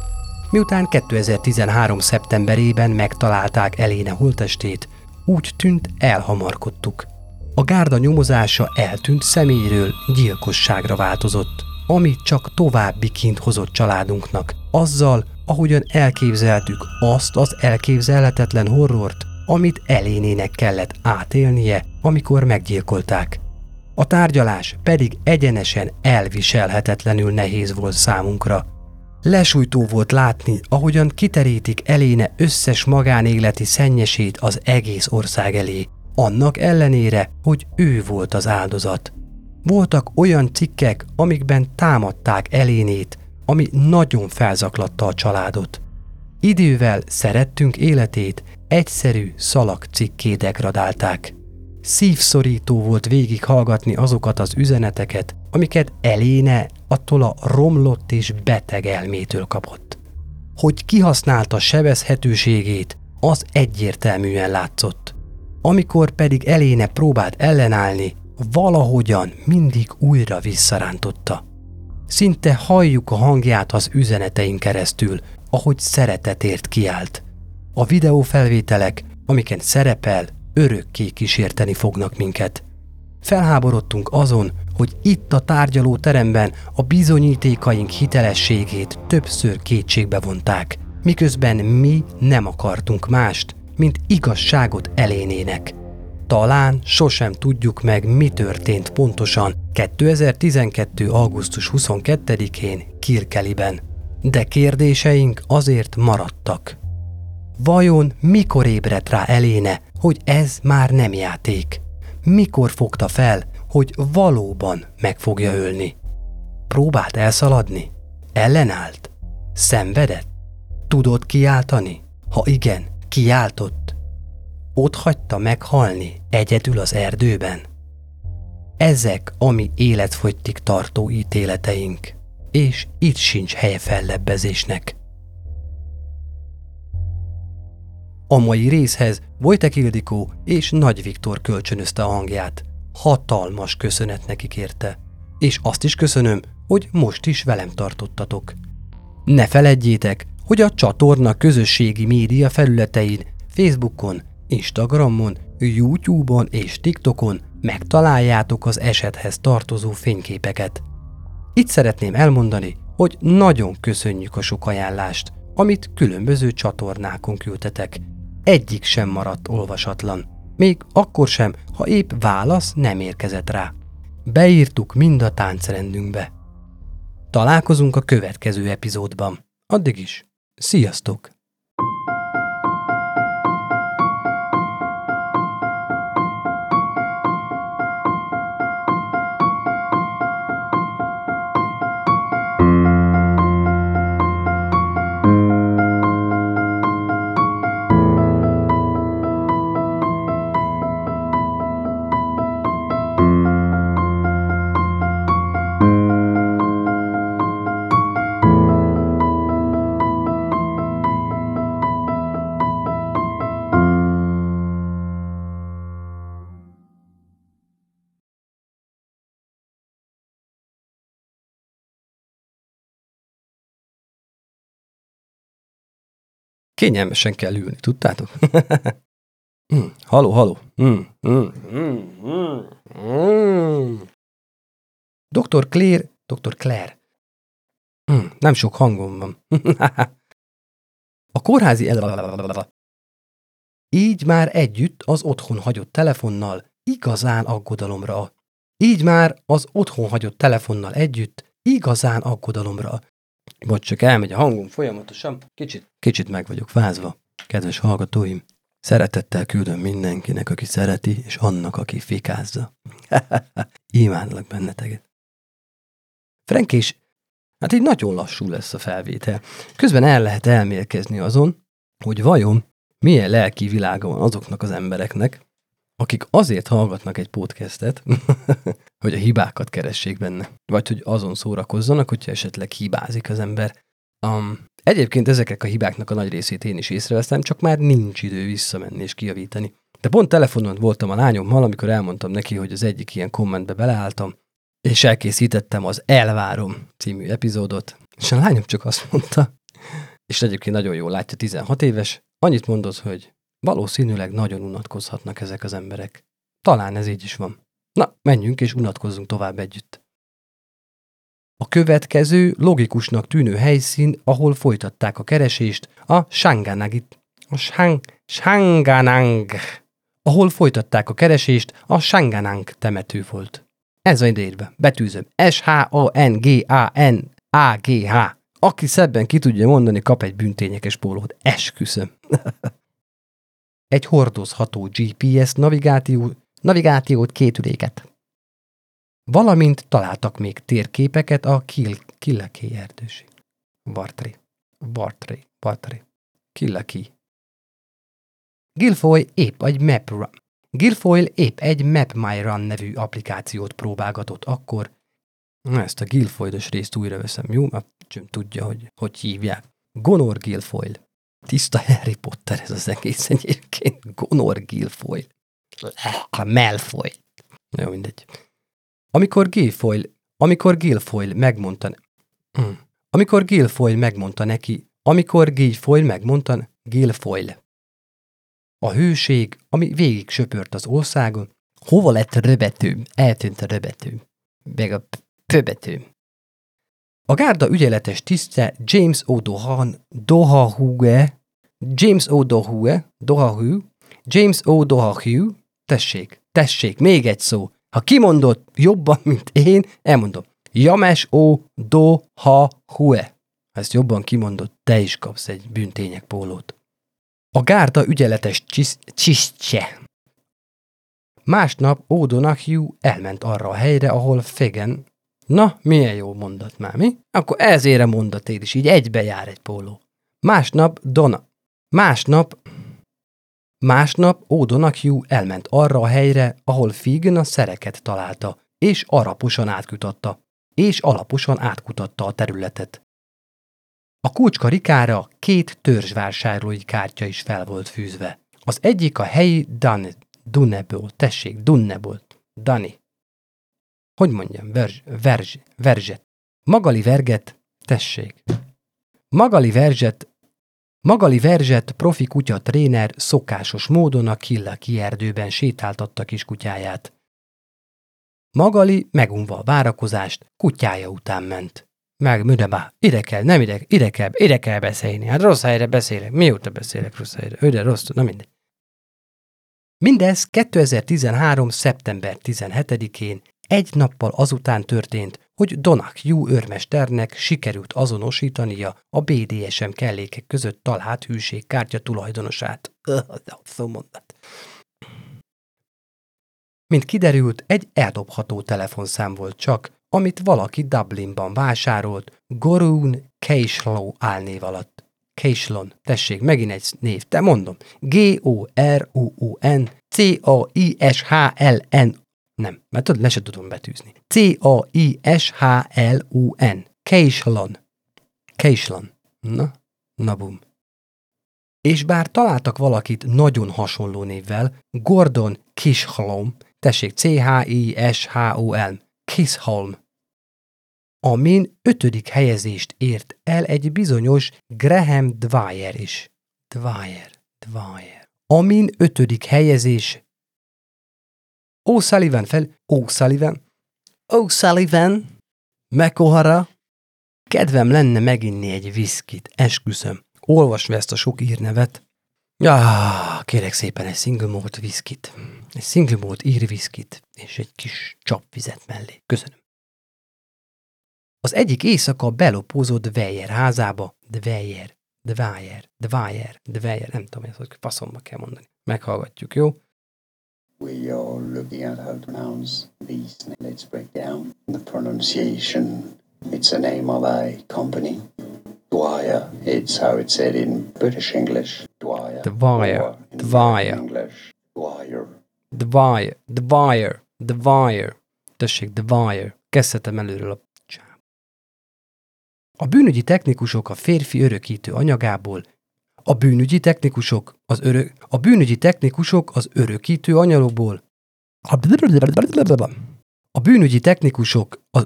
Miután 0.51 0.89
2013. 0.89 1.99
szeptemberében 1.99 2.91
megtalálták 2.91 3.79
Eléne 3.79 4.11
holtestét, 4.11 4.89
úgy 5.25 5.51
tűnt 5.57 5.89
elhamarkodtuk. 5.99 7.07
A 7.55 7.63
gárda 7.65 7.99
nyomozása 7.99 8.73
eltűnt 8.75 9.23
személyről 9.23 9.95
gyilkosságra 10.15 10.97
változott, 10.97 11.65
ami 11.87 12.15
csak 12.25 12.55
további 12.55 13.09
kint 13.09 13.39
hozott 13.39 13.73
családunknak, 13.73 14.55
azzal, 14.71 15.25
ahogyan 15.47 15.83
elképzeltük 15.93 16.85
azt 17.01 17.37
az 17.37 17.57
elképzelhetetlen 17.61 18.69
horrort, 18.69 19.27
amit 19.49 19.83
elénének 19.87 20.51
kellett 20.51 20.95
átélnie, 21.03 21.85
amikor 22.03 22.45
meggyilkolták. 22.45 23.41
A 23.95 24.05
tárgyalás 24.05 24.79
pedig 24.83 25.19
egyenesen 25.23 25.91
elviselhetetlenül 26.03 27.33
nehéz 27.33 27.75
volt 27.75 27.93
számunkra. 27.93 28.67
Lesújtó 29.23 29.85
volt 29.85 30.13
látni, 30.13 30.61
ahogyan 30.69 31.09
kiterítik 31.15 31.89
eléne 31.89 32.33
összes 32.37 32.85
magánéleti 32.85 33.65
szennyesét 33.65 34.37
az 34.37 34.61
egész 34.65 35.07
ország 35.11 35.55
elé, 35.55 35.89
annak 36.15 36.59
ellenére, 36.59 37.31
hogy 37.43 37.67
ő 37.77 38.03
volt 38.07 38.35
az 38.35 38.47
áldozat. 38.47 39.13
Voltak 39.63 40.11
olyan 40.15 40.55
cikkek, 40.55 41.05
amikben 41.17 41.67
támadták 41.75 42.53
elénét, 42.53 43.19
ami 43.45 43.67
nagyon 43.71 44.29
felzaklatta 44.29 45.07
a 45.07 45.15
családot. 45.15 45.81
Idővel 46.41 47.01
szerettünk 47.07 47.77
életét 47.77 48.43
egyszerű 48.69 49.33
szalagcikké 49.37 50.35
degradálták. 50.35 51.35
Szívszorító 51.81 52.83
volt 52.83 53.07
végig 53.07 53.45
hallgatni 53.45 53.95
azokat 53.95 54.39
az 54.39 54.55
üzeneteket, 54.57 55.37
amiket 55.51 55.93
Eléne 56.01 56.69
attól 56.89 57.23
a 57.23 57.35
romlott 57.43 58.13
és 58.13 58.35
beteg 58.45 58.87
elmétől 58.87 59.45
kapott. 59.45 59.99
Hogy 60.57 60.85
kihasználta 60.85 61.59
sebezhetőségét, 61.59 62.99
az 63.21 63.45
egyértelműen 63.53 64.51
látszott. 64.51 65.15
Amikor 65.63 66.11
pedig 66.11 66.45
Eléne 66.45 66.87
próbált 66.87 67.35
ellenállni, 67.39 68.17
valahogyan 68.53 69.33
mindig 69.45 69.91
újra 69.99 70.41
visszarántotta. 70.41 71.45
Szinte 72.07 72.55
halljuk 72.55 73.11
a 73.11 73.17
hangját 73.17 73.73
az 73.73 73.91
üzenetein 73.93 74.59
keresztül, 74.59 75.19
ahogy 75.51 75.79
szeretetért 75.79 76.69
kiált. 76.69 77.23
A 77.79 77.85
videófelvételek, 77.85 79.05
amiken 79.27 79.59
szerepel, 79.59 80.27
örökké 80.55 81.09
kísérteni 81.09 81.75
fognak 81.75 82.17
minket. 82.17 82.65
Felháborodtunk 83.21 84.09
azon, 84.13 84.53
hogy 84.77 84.97
itt 85.03 85.33
a 85.33 85.39
tárgyaló 85.39 85.97
teremben 85.97 86.53
a 86.75 86.83
bizonyítékaink 86.83 87.91
hitelességét 87.91 88.99
többször 89.07 89.63
kétségbe 89.63 90.21
vonták, 90.21 90.79
miközben 91.03 91.57
mi 91.57 92.05
nem 92.19 92.47
akartunk 92.47 93.09
mást, 93.09 93.57
mint 93.77 93.99
igazságot 94.07 94.91
elénének. 94.95 95.75
Talán 96.27 96.79
sosem 96.85 97.33
tudjuk 97.33 97.83
meg, 97.83 98.17
mi 98.17 98.29
történt 98.29 98.91
pontosan 98.91 99.55
2012. 99.73 101.11
augusztus 101.11 101.71
22-én 101.77 102.83
Kirkeliben, 102.99 103.81
de 104.21 104.45
kérdéseink 104.45 105.43
azért 105.47 105.97
maradtak. 105.97 106.87
Vajon 107.65 108.13
mikor 108.21 108.67
ébredt 108.67 109.09
rá 109.09 109.25
eléne, 109.25 109.81
hogy 110.01 110.21
ez 110.25 110.59
már 110.63 110.91
nem 110.91 111.13
játék? 111.13 111.81
Mikor 112.25 112.71
fogta 112.71 113.09
fel, 113.09 113.43
hogy 113.69 113.95
valóban 114.13 114.85
meg 115.01 115.19
fogja 115.19 115.55
ölni? 115.55 115.97
Próbált 116.69 117.17
elszaladni? 117.17 117.91
Ellenállt? 118.33 119.11
Szenvedett? 119.53 120.29
Tudott 120.89 121.27
kiáltani? 121.27 122.01
Ha 122.31 122.43
igen, 122.45 122.85
kiáltott? 123.09 123.95
Ott 124.75 124.95
hagyta 124.95 125.39
meghalni 125.39 126.13
egyedül 126.31 126.79
az 126.79 126.95
erdőben? 126.95 127.61
Ezek 128.77 129.33
a 129.39 129.51
mi 129.51 129.71
életfogytig 129.75 130.59
tartó 130.59 131.11
ítéleteink, 131.11 132.15
és 132.51 132.87
itt 132.99 133.17
sincs 133.17 133.55
helye 133.55 133.79
fellebbezésnek. 133.79 134.98
A 138.31 138.39
mai 138.39 138.69
részhez 138.69 139.21
Vojtek 139.39 139.77
Ildikó 139.77 140.33
és 140.45 140.71
Nagy 140.71 141.03
Viktor 141.03 141.41
kölcsönözte 141.41 142.03
a 142.03 142.09
hangját. 142.09 142.65
Hatalmas 142.95 143.77
köszönet 143.77 144.27
nekik 144.27 144.57
érte. 144.57 144.99
És 145.39 145.59
azt 145.63 145.85
is 145.85 145.95
köszönöm, 145.95 146.41
hogy 146.67 146.89
most 146.93 147.27
is 147.27 147.43
velem 147.43 147.69
tartottatok. 147.69 148.53
Ne 149.25 149.47
feledjétek, 149.47 150.27
hogy 150.45 150.61
a 150.61 150.71
csatorna 150.71 151.35
közösségi 151.35 152.07
média 152.07 152.49
felületein, 152.49 153.21
Facebookon, 153.49 154.23
Instagramon, 154.47 155.37
YouTube-on 155.59 156.47
és 156.51 156.81
TikTokon 156.81 157.41
megtaláljátok 157.61 158.67
az 158.67 158.81
esethez 158.81 159.39
tartozó 159.39 159.91
fényképeket. 159.91 160.83
Itt 161.55 161.69
szeretném 161.69 162.15
elmondani, 162.15 162.77
hogy 162.97 163.17
nagyon 163.21 163.77
köszönjük 163.81 164.37
a 164.37 164.41
sok 164.41 164.67
ajánlást, 164.67 165.33
amit 165.55 165.91
különböző 165.95 166.53
csatornákon 166.53 167.37
küldtetek, 167.37 168.01
egyik 168.49 168.85
sem 168.85 169.09
maradt 169.09 169.49
olvasatlan. 169.49 170.27
Még 170.57 170.77
akkor 170.93 171.29
sem, 171.29 171.55
ha 171.75 171.87
épp 171.87 172.11
válasz 172.21 172.73
nem 172.75 173.01
érkezett 173.01 173.51
rá. 173.51 173.75
Beírtuk 174.25 174.95
mind 174.95 175.23
a 175.23 175.35
táncrendünkbe. 175.35 176.33
Találkozunk 177.31 177.97
a 177.97 178.01
következő 178.01 178.71
epizódban. 178.71 179.39
Addig 179.67 179.99
is, 179.99 180.27
sziasztok! 180.55 181.38
Kényelmesen 226.79 227.35
kell 227.35 227.55
ülni, 227.55 227.77
tudtátok? 227.81 228.31
mm, 229.75 229.87
haló, 230.01 230.31
haló. 230.31 230.59
Mm, 230.83 231.01
mm, 231.29 231.53
mm, 231.73 232.21
mm, 232.23 232.69
mm. 232.99 234.01
Dr. 235.29 235.69
Claire, 235.69 236.11
Dr. 236.27 236.55
Claire. 236.55 237.01
Mm, 238.13 238.27
nem 238.39 238.55
sok 238.55 238.75
hangom 238.75 239.19
van. 239.19 239.45
a 241.39 241.43
kórházi 241.43 241.89
el... 241.89 242.71
Így 243.89 244.27
már 244.27 244.57
együtt 244.57 245.03
az 245.03 245.23
otthon 245.23 245.61
hagyott 245.61 245.93
telefonnal 245.93 246.67
igazán 246.83 247.45
aggodalomra. 247.45 248.33
Így 248.77 249.03
már 249.03 249.43
az 249.47 249.67
otthon 249.73 250.09
hagyott 250.09 250.39
telefonnal 250.39 250.93
együtt 250.93 251.45
igazán 251.63 252.21
aggodalomra. 252.21 253.01
Vagy 253.67 253.81
csak 253.81 254.03
elmegy 254.03 254.33
a 254.33 254.37
hangom 254.37 254.69
folyamatosan. 254.69 255.39
Kicsit, 255.55 255.91
kicsit 255.99 256.29
meg 256.29 256.47
vagyok 256.47 256.73
vázva. 256.73 257.17
Kedves 257.47 257.79
hallgatóim, 257.79 258.43
szeretettel 258.81 259.47
küldöm 259.47 259.81
mindenkinek, 259.81 260.51
aki 260.51 260.65
szereti, 260.65 261.23
és 261.25 261.37
annak, 261.37 261.77
aki 261.77 261.99
fikázza. 262.01 262.77
Imádlak 263.93 264.47
benneteket. 264.47 265.11
Frank 266.45 266.73
is, 266.73 266.99
hát 267.59 267.73
így 267.73 267.83
nagyon 267.83 268.15
lassú 268.15 268.49
lesz 268.49 268.75
a 268.75 268.79
felvétel. 268.79 269.41
Közben 269.77 270.05
el 270.05 270.23
lehet 270.23 270.47
elmélkezni 270.47 271.19
azon, 271.19 271.67
hogy 272.05 272.23
vajon 272.23 272.65
milyen 272.99 273.31
lelki 273.31 273.69
világa 273.69 274.09
van 274.09 274.21
azoknak 274.21 274.63
az 274.63 274.71
embereknek, 274.71 275.47
akik 276.03 276.27
azért 276.31 276.69
hallgatnak 276.69 277.19
egy 277.19 277.29
podcastet, 277.29 278.03
hogy 279.05 279.15
a 279.15 279.17
hibákat 279.17 279.71
keressék 279.71 280.19
benne, 280.19 280.51
vagy 280.73 280.89
hogy 280.89 281.03
azon 281.05 281.35
szórakozzanak, 281.35 282.09
hogyha 282.09 282.31
esetleg 282.31 282.71
hibázik 282.71 283.31
az 283.31 283.39
ember. 283.39 283.77
Um, 284.27 284.65
egyébként 284.83 285.29
ezeknek 285.29 285.63
a 285.63 285.67
hibáknak 285.67 286.11
a 286.11 286.15
nagy 286.15 286.29
részét 286.29 286.65
én 286.65 286.77
is 286.77 286.91
észreveszem, 286.91 287.41
csak 287.41 287.61
már 287.61 287.79
nincs 287.79 288.23
idő 288.23 288.45
visszamenni 288.45 289.03
és 289.03 289.15
kijavítani. 289.15 289.75
De 290.01 290.09
pont 290.09 290.29
telefonon 290.29 290.75
voltam 290.75 291.11
a 291.11 291.15
lányommal, 291.15 291.63
amikor 291.63 291.89
elmondtam 291.89 292.31
neki, 292.31 292.55
hogy 292.55 292.73
az 292.73 292.83
egyik 292.83 293.15
ilyen 293.15 293.31
kommentbe 293.31 293.75
beleálltam, 293.75 294.35
és 294.89 295.05
elkészítettem 295.05 295.85
az 295.85 296.03
Elvárom 296.07 296.89
című 296.97 297.29
epizódot, 297.29 297.97
és 298.17 298.33
a 298.33 298.37
lányom 298.37 298.63
csak 298.63 298.85
azt 298.85 299.13
mondta, 299.13 299.55
és 300.27 300.43
egyébként 300.43 300.77
nagyon 300.77 300.95
jól 300.95 301.11
látja, 301.11 301.37
16 301.37 301.83
éves, 301.83 302.21
annyit 302.39 302.67
mondott, 302.67 302.99
hogy 302.99 303.33
Valószínűleg 303.61 304.33
nagyon 304.33 304.61
unatkozhatnak 304.61 305.41
ezek 305.41 305.65
az 305.65 305.73
emberek. 305.73 306.25
Talán 306.61 306.97
ez 306.97 307.07
így 307.07 307.23
is 307.23 307.35
van. 307.35 307.67
Na, 307.93 308.15
menjünk 308.23 308.61
és 308.61 308.75
unatkozzunk 308.75 309.27
tovább 309.27 309.59
együtt. 309.59 310.07
A 311.57 311.69
következő 311.69 312.55
logikusnak 312.59 313.27
tűnő 313.27 313.57
helyszín, 313.57 314.21
ahol 314.25 314.55
folytatták 314.55 315.19
a 315.19 315.25
keresést, 315.25 315.89
a 316.07 316.23
Shanganagit, 316.29 317.19
a 317.49 317.57
Shang, 317.57 318.01
Shanganang, 318.27 319.51
ahol 320.23 320.51
folytatták 320.51 321.09
a 321.09 321.15
keresést, 321.15 321.85
a 321.87 321.99
Shanganang 321.99 322.71
temető 322.71 323.27
volt. 323.31 323.67
Ez 324.03 324.21
van 324.21 324.37
ide 324.37 324.73
betűzöm. 324.77 325.27
S-H-A-N-G-A-N-A-G-H. 325.51 326.77
Aki 328.59 328.87
szebben 328.87 329.27
ki 329.27 329.39
tudja 329.39 329.67
mondani, 329.67 330.01
kap 330.01 330.23
egy 330.23 330.35
büntényekes 330.35 330.97
pólót. 330.97 331.37
Esküszöm. 331.43 332.11
egy 333.89 334.05
hordozható 334.05 334.89
GPS 334.93 335.53
navigáció, 335.53 336.33
navigációt 336.61 337.33
kétüléket. 337.33 338.13
Valamint 339.25 339.89
találtak 339.89 340.39
még 340.39 340.59
térképeket 340.59 341.45
a 341.45 341.63
Kill, 341.65 341.95
Killeké 342.19 342.75
erdőség. 342.75 343.29
Bartri. 343.93 344.37
Bartri. 344.93 345.47
Bartri. 345.59 346.03
Killeki. 346.53 347.13
Gilfoy 348.73 349.27
épp 349.35 349.63
egy 349.63 349.81
map 349.81 350.11
Gilfoyle 350.71 351.29
épp 351.35 351.59
egy 351.59 351.85
Map 351.85 352.13
My 352.13 352.41
Run 352.41 352.61
nevű 352.61 352.95
applikációt 352.95 353.73
próbálgatott 353.73 354.45
akkor. 354.45 354.91
Na, 355.69 355.83
ezt 355.83 356.01
a 356.01 356.05
Gilfoyle-os 356.05 356.69
részt 356.69 356.97
újra 356.97 357.19
veszem, 357.19 357.45
jó? 357.53 357.67
Mert 357.71 357.87
tudja, 358.31 358.65
hogy 358.65 358.93
hogy 359.01 359.19
hívják. 359.19 359.65
Gonor 359.93 360.39
Gilfoyle. 360.39 361.08
Tiszta 361.49 361.79
Harry 361.79 362.15
Potter 362.15 362.61
ez 362.61 362.71
az 362.71 362.89
egész 362.89 363.31
egyébként. 363.31 364.15
Gonor 364.15 364.65
Gilfoyle. 364.65 365.27
A 366.31 366.45
Malfoy. 366.45 367.13
Jó, 367.79 367.91
mindegy. 367.91 368.25
Amikor 369.11 369.49
Gilfoyle, 369.49 370.09
amikor 370.37 370.77
Gilfoyle 370.77 371.35
megmondta, 371.35 371.95
mm. 372.61 372.71
amikor 373.11 373.45
Gilfoyle 373.45 373.97
megmondta 373.97 374.45
neki, 374.45 374.87
amikor 375.03 375.53
Gilfoyle 375.53 376.07
megmondta, 376.07 376.69
Gilfoyle. 376.83 377.63
A 378.79 378.93
hőség, 378.93 379.59
ami 379.69 379.95
végig 379.95 380.31
söpört 380.31 380.75
az 380.75 380.87
országon, 380.87 381.53
hova 381.87 382.11
lett 382.11 382.35
röbető? 382.35 383.03
Eltűnt 383.15 383.61
a 383.61 383.67
röbető. 383.67 384.23
Meg 384.63 384.93
a 384.93 385.09
pöbető. 385.47 386.07
A 387.25 387.35
gárda 387.35 387.69
ügyeletes 387.69 388.23
tisztje 388.23 388.75
James 388.85 389.23
O'Dohan 389.27 389.95
Dohahue, 390.09 391.38
James 391.79 392.27
O'Dohue, 392.29 393.05
Dohahue, 393.25 393.79
James 394.25 394.61
O'Dohahue, 394.65 395.51
tessék, 395.85 396.43
tessék, 396.53 396.99
még 396.99 397.27
egy 397.27 397.41
szó. 397.41 397.71
Ha 397.97 398.01
kimondott 398.01 398.69
jobban, 398.75 399.19
mint 399.23 399.51
én, 399.53 399.85
elmondom. 400.03 400.43
James 400.73 401.29
O'Dohahue. 401.31 403.31
Ha 403.73 403.81
ezt 403.81 403.93
jobban 403.93 404.23
kimondott, 404.23 404.73
te 404.83 404.99
is 404.99 405.17
kapsz 405.17 405.49
egy 405.49 405.71
büntények 405.71 406.25
pólót. 406.25 406.77
A 407.57 407.63
gárda 407.63 408.07
ügyeletes 408.07 408.65
csisztje. 409.15 410.01
Másnap 411.45 412.05
O'Donoghue 412.09 412.89
elment 413.01 413.45
arra 413.45 413.69
a 413.69 413.75
helyre, 413.75 414.09
ahol 414.09 414.43
Fegen 414.43 415.07
Na, 415.49 415.79
milyen 415.83 416.15
jó 416.15 416.35
mondat 416.35 416.79
már, 416.79 416.97
mi? 416.97 417.17
Akkor 417.31 417.57
ezére 417.61 418.07
mondatéd 418.07 418.63
is, 418.63 418.75
így 418.75 418.87
egybe 418.87 419.23
jár 419.23 419.49
egy 419.49 419.59
póló. 419.59 420.01
Másnap 420.47 421.01
Dona. 421.03 421.48
Másnap 421.89 422.69
Másnap 423.85 424.45
O'Donoghue 424.49 425.25
elment 425.29 425.67
arra 425.71 426.01
a 426.01 426.07
helyre, 426.07 426.57
ahol 426.65 426.91
Figen 426.91 427.37
a 427.37 427.45
szereket 427.45 428.03
találta, 428.03 428.59
és 428.79 429.05
alaposan 429.07 429.69
átkutatta, 429.69 430.41
és 430.75 431.01
alaposan 431.01 431.61
átkutatta 431.61 432.27
a 432.27 432.33
területet. 432.33 433.03
A 434.21 434.33
kulcskarikára 434.33 435.29
két 435.39 435.79
törzsvásárlói 435.81 436.79
kártya 436.79 437.25
is 437.25 437.41
fel 437.41 437.65
volt 437.65 437.89
fűzve. 437.89 438.41
Az 438.61 438.79
egyik 438.83 439.19
a 439.19 439.23
helyi 439.25 439.67
Dan 439.79 440.07
Dunneból, 440.45 441.11
tessék, 441.11 441.59
Dunneból, 441.59 442.21
Dani 442.61 442.99
hogy 444.19 444.31
mondjam, 444.31 444.73
verzs, 444.73 445.03
verzs, 445.05 445.57
verzset. 445.77 446.23
Magali 446.71 447.03
verget, 447.03 447.59
tessék. 447.85 448.43
Magali 449.29 449.71
verzset, 449.71 450.28
Magali 451.01 451.39
verzset 451.39 451.93
profi 451.93 452.27
kutya 452.27 452.63
tréner 452.63 453.15
szokásos 453.17 453.87
módon 453.87 454.27
a 454.27 454.37
Killaki 454.37 455.01
erdőben 455.01 455.51
sétáltatta 455.51 456.25
kis 456.25 456.45
kutyáját. 456.45 457.13
Magali 458.57 459.09
megunva 459.11 459.59
a 459.59 459.63
várakozást, 459.63 460.53
kutyája 460.57 461.09
után 461.09 461.43
ment. 461.43 461.89
Meg, 462.17 462.45
müdebá, 462.45 462.93
ide 462.99 463.21
kell, 463.21 463.43
nem 463.43 463.61
ide, 463.61 463.81
ide 463.87 464.11
kell, 464.11 464.31
ide 464.33 464.59
kell 464.59 464.79
beszélni. 464.79 465.27
Hát 465.27 465.43
rossz 465.43 465.63
helyre 465.63 465.87
beszélek. 465.87 466.31
Mióta 466.31 466.71
beszélek 466.71 467.17
rossz 467.17 467.35
helyre? 467.35 467.57
Őre 467.61 467.83
rossz, 467.83 468.07
na 468.07 468.23
mindegy. 468.23 468.49
Mindez 470.05 470.45
2013. 470.45 471.69
szeptember 471.69 472.37
17-én 472.43 473.43
egy 473.69 473.95
nappal 473.95 474.31
azután 474.31 474.85
történt, 474.85 475.48
hogy 475.59 475.81
Donak 475.81 476.23
Jú 476.25 476.49
őrmesternek 476.49 477.35
sikerült 477.35 477.93
azonosítania 477.93 478.97
a 479.11 479.21
BDSM 479.21 479.91
kellékek 479.91 480.47
között 480.47 480.83
talált 480.83 481.25
hűségkártya 481.25 481.99
tulajdonosát. 481.99 482.93
Mondat. 483.77 484.35
Mint 486.87 487.05
kiderült, 487.05 487.65
egy 487.67 487.89
eldobható 487.93 488.63
telefonszám 488.63 489.35
volt 489.35 489.57
csak, 489.57 489.91
amit 490.09 490.41
valaki 490.45 490.83
Dublinban 490.83 491.55
vásárolt, 491.55 492.43
Gorun 492.47 493.31
Keislow 493.39 494.13
álnév 494.19 494.63
alatt. 494.63 495.05
Keislon, 495.35 495.93
tessék, 496.03 496.41
megint 496.41 496.71
egy 496.71 496.85
név, 497.01 497.23
te 497.23 497.41
mondom. 497.41 497.77
G-O-R-U-U-N 498.01 499.91
C-A-I-S-H-L-N 500.09 501.07
nem, 502.59 502.83
mert 502.89 503.05
tudod, 503.05 503.21
le 503.21 503.29
se 503.29 503.43
tudom 503.43 503.69
betűzni. 503.69 504.13
C-A-I-S-H-L-U-N. 504.27 505.57
Keislon. 507.03 507.79
Keislon. 508.57 509.11
Na, 509.41 509.73
na 510.15 510.35
bum. 510.37 510.61
És 511.81 512.05
bár 512.05 512.27
találtak 512.27 512.79
valakit 512.79 513.27
nagyon 513.27 513.71
hasonló 513.71 514.23
névvel, 514.23 514.75
Gordon 514.91 515.59
Kisholm, 515.75 516.57
tessék, 516.79 517.13
C-H-I-S-H-O-L, 517.13 519.01
Kisholm, 519.25 519.97
amin 521.21 521.79
ötödik 521.83 522.29
helyezést 522.29 522.95
ért 522.99 523.39
el 523.43 523.65
egy 523.65 523.93
bizonyos 523.93 524.51
Graham 524.67 525.39
Dwyer 525.39 526.01
is. 526.01 526.31
Dwyer, 526.75 527.31
Dwyer. 527.67 528.29
Amin 528.47 528.91
ötödik 528.97 529.45
helyezés 529.45 530.23
O'Sullivan 531.89 532.45
fel, 532.45 532.65
O'Sullivan, 532.93 533.61
O'Sullivan, 534.33 535.23
McOhara, 535.95 536.69
kedvem 537.51 537.91
lenne 537.91 538.21
meginni 538.21 538.71
egy 538.71 538.93
viszkit, 538.93 539.51
esküszöm. 539.55 540.25
Olvasva 540.41 540.95
ezt 540.95 541.13
a 541.13 541.17
sok 541.17 541.41
írnevet. 541.41 542.03
Ja, 542.65 543.41
kérek 543.45 543.73
szépen 543.73 544.07
egy 544.07 544.17
single 544.17 544.47
malt 544.47 544.77
viszkit, 544.77 545.33
egy 545.73 545.83
single 545.83 546.17
malt 546.17 546.43
írviszkit, 546.43 547.23
és 547.33 547.59
egy 547.59 547.73
kis 547.75 548.17
csapvizet 548.21 548.87
mellé. 548.87 549.23
Köszönöm. 549.27 549.59
Az 551.41 551.55
egyik 551.55 551.83
éjszaka 551.83 552.31
belopózott 552.31 553.17
Weyer 553.17 553.49
házába, 553.49 554.17
Dweyer, 554.27 554.97
Dwyer, 555.29 555.91
Dwyer, 555.97 556.61
Dwyer, 556.63 557.09
nem 557.13 557.27
tudom, 557.27 557.53
hogy 557.57 557.77
faszomba 557.81 558.19
kell 558.19 558.39
mondani. 558.39 558.67
Meghallgatjuk, 558.85 559.55
jó? 559.55 559.83
We 560.81 561.11
are 561.11 561.41
looking 561.41 561.83
at 561.83 561.99
how 561.99 562.13
to 562.13 562.19
pronounce 562.19 562.89
these. 563.01 563.37
Let's 563.59 563.85
break 563.85 564.13
down 564.13 564.55
the 564.69 564.79
pronunciation. 564.79 566.19
It's 566.53 566.73
a 566.73 566.79
name 566.79 567.11
of 567.11 567.25
a 567.25 567.59
company. 567.69 568.21
Dwyer. 568.91 569.51
It's 569.65 569.99
how 569.99 570.17
it's 570.19 570.35
said 570.35 570.55
in 570.55 570.93
British 570.93 571.35
English. 571.35 571.87
Dwyer. 571.99 572.43
Dwyer. 572.43 573.17
Dwyer. 573.37 573.97
English. 573.97 574.53
Dwyer. 574.75 575.27
Dwyer, 575.77 576.37
Dwyer, 576.47 577.23
Dwyer. 577.39 578.17
Tessék, 578.57 578.91
Dwyer. 578.93 579.57
Kezdhetem 579.69 580.19
előről 580.19 580.51
a 580.51 580.61
csám. 580.87 581.21
A 582.77 582.87
bűnügyi 582.87 583.23
technikusok 583.23 583.89
a 583.89 583.95
férfi 583.95 584.41
örökítő 584.41 584.93
anyagából 584.93 585.63
a 586.29 586.35
bűnügyi 586.35 586.81
technikusok 586.81 587.59
az 587.67 587.81
örök, 587.81 588.13
a 588.29 588.37
bűnügyi 588.37 588.77
technikusok 588.77 589.57
az 589.57 589.69
örökítő 589.73 590.39
anyagokból 590.39 591.03
a 593.51 593.61
bűnügyi 593.61 594.01
technikusok 594.01 594.83
a, 594.91 595.01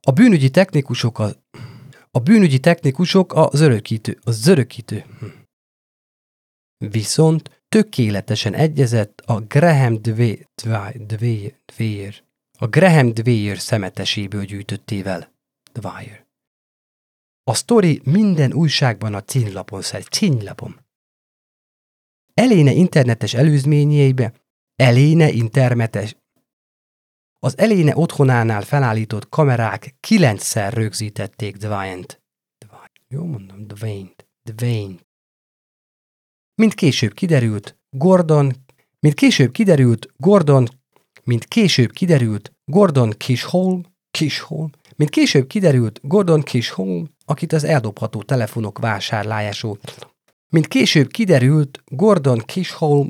a 0.00 0.10
bűnügyi 0.10 0.50
technikusok 0.50 1.18
a, 1.18 1.32
a 2.10 2.18
bűnügyi 2.18 2.60
technikusok 2.60 3.34
az 3.34 3.60
örökítő, 3.60 4.18
az 4.22 4.46
örökítő. 4.46 5.04
Viszont 6.76 7.64
tökéletesen 7.68 8.54
egyezett 8.54 9.20
a 9.20 9.40
Graham 9.40 10.02
Dwyer, 10.02 10.48
Dwyer, 11.06 11.58
Dwyer, 11.76 12.14
a 12.58 12.66
Graham 12.66 13.12
Dwyer 13.12 13.58
szemeteséből 13.58 14.44
gyűjtöttével. 14.44 15.32
Dwyer. 15.72 16.25
A 17.50 17.54
sztori 17.54 18.00
minden 18.04 18.52
újságban 18.52 19.14
a 19.14 19.22
címlapon 19.22 19.82
szerint. 19.82 20.08
Címlapon. 20.08 20.80
Eléne 22.34 22.72
internetes 22.72 23.34
előzményeibe, 23.34 24.32
Eléne 24.76 25.28
internetes, 25.30 26.16
az 27.38 27.58
Eléne 27.58 27.96
otthonánál 27.96 28.62
felállított 28.62 29.28
kamerák 29.28 29.94
kilencszer 30.00 30.72
rögzítették 30.72 31.56
Dwayne-t. 31.56 32.22
Dwayne. 32.66 32.90
Jó 33.08 33.24
mondom, 33.24 33.66
Dwayne-t. 33.66 34.28
Dwayne. 34.42 34.98
Mint 36.54 36.74
később 36.74 37.12
kiderült, 37.12 37.78
Gordon, 37.90 38.52
mint 39.00 39.14
később 39.14 39.50
kiderült, 39.50 40.12
Gordon, 40.16 40.68
mint 41.24 41.44
később 41.44 41.90
kiderült, 41.90 42.52
Gordon 42.64 43.10
Kisholm, 43.10 43.84
Kisholm, 44.10 44.70
mint 44.96 45.10
később 45.10 45.46
kiderült, 45.46 46.00
Gordon 46.02 46.42
Kisholm, 46.42 47.14
akit 47.26 47.52
az 47.52 47.64
eldobható 47.64 48.22
telefonok 48.22 48.78
vásárlású, 48.78 49.76
mint 50.48 50.66
később 50.66 51.10
kiderült, 51.10 51.82
Gordon 51.86 52.38
Kisholm, 52.38 53.08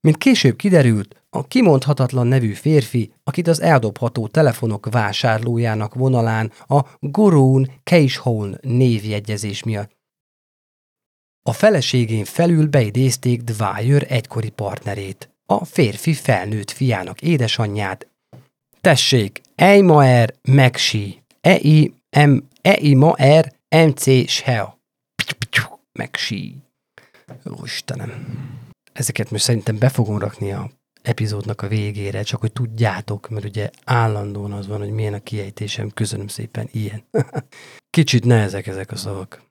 mint 0.00 0.16
később 0.16 0.56
kiderült, 0.56 1.24
a 1.30 1.46
kimondhatatlan 1.46 2.26
nevű 2.26 2.52
férfi, 2.52 3.12
akit 3.24 3.48
az 3.48 3.60
eldobható 3.60 4.26
telefonok 4.26 4.86
vásárlójának 4.90 5.94
vonalán 5.94 6.52
a 6.66 6.80
Gorón 7.00 7.70
Keishholm 7.82 8.54
névjegyezés 8.60 9.62
miatt. 9.62 9.96
A 11.42 11.52
feleségén 11.52 12.24
felül 12.24 12.68
beidézték 12.68 13.42
Dwyer 13.42 14.06
egykori 14.08 14.50
partnerét, 14.50 15.30
a 15.46 15.64
férfi 15.64 16.14
felnőtt 16.14 16.70
fiának 16.70 17.22
édesanyját. 17.22 18.08
Tessék, 18.80 19.40
Eimaer 19.54 20.34
Megsi, 20.42 21.22
E-I 21.40 21.94
M 22.64 22.68
E-I 22.68 22.94
ma 22.94 23.16
R 23.38 23.52
M 23.68 23.90
C 23.94 24.28
Shea. 24.28 24.78
Megsi. 25.92 26.56
Ó, 27.50 27.64
Istenem. 27.64 28.10
Ezeket 28.92 29.30
most 29.30 29.44
szerintem 29.44 29.78
be 29.78 29.88
fogom 29.88 30.18
rakni 30.18 30.52
a 30.52 30.70
epizódnak 31.02 31.62
a 31.62 31.68
végére, 31.68 32.22
csak 32.22 32.40
hogy 32.40 32.52
tudjátok, 32.52 33.28
mert 33.28 33.44
ugye 33.44 33.70
állandóan 33.84 34.52
az 34.52 34.66
van, 34.66 34.78
hogy 34.78 34.90
milyen 34.90 35.14
a 35.14 35.22
kiejtésem, 35.22 35.90
köszönöm 35.90 36.26
szépen, 36.26 36.68
ilyen. 36.72 37.04
Kicsit 37.90 38.24
nehezek 38.24 38.66
ezek 38.66 38.90
a 38.90 38.96
szavak. 38.96 39.42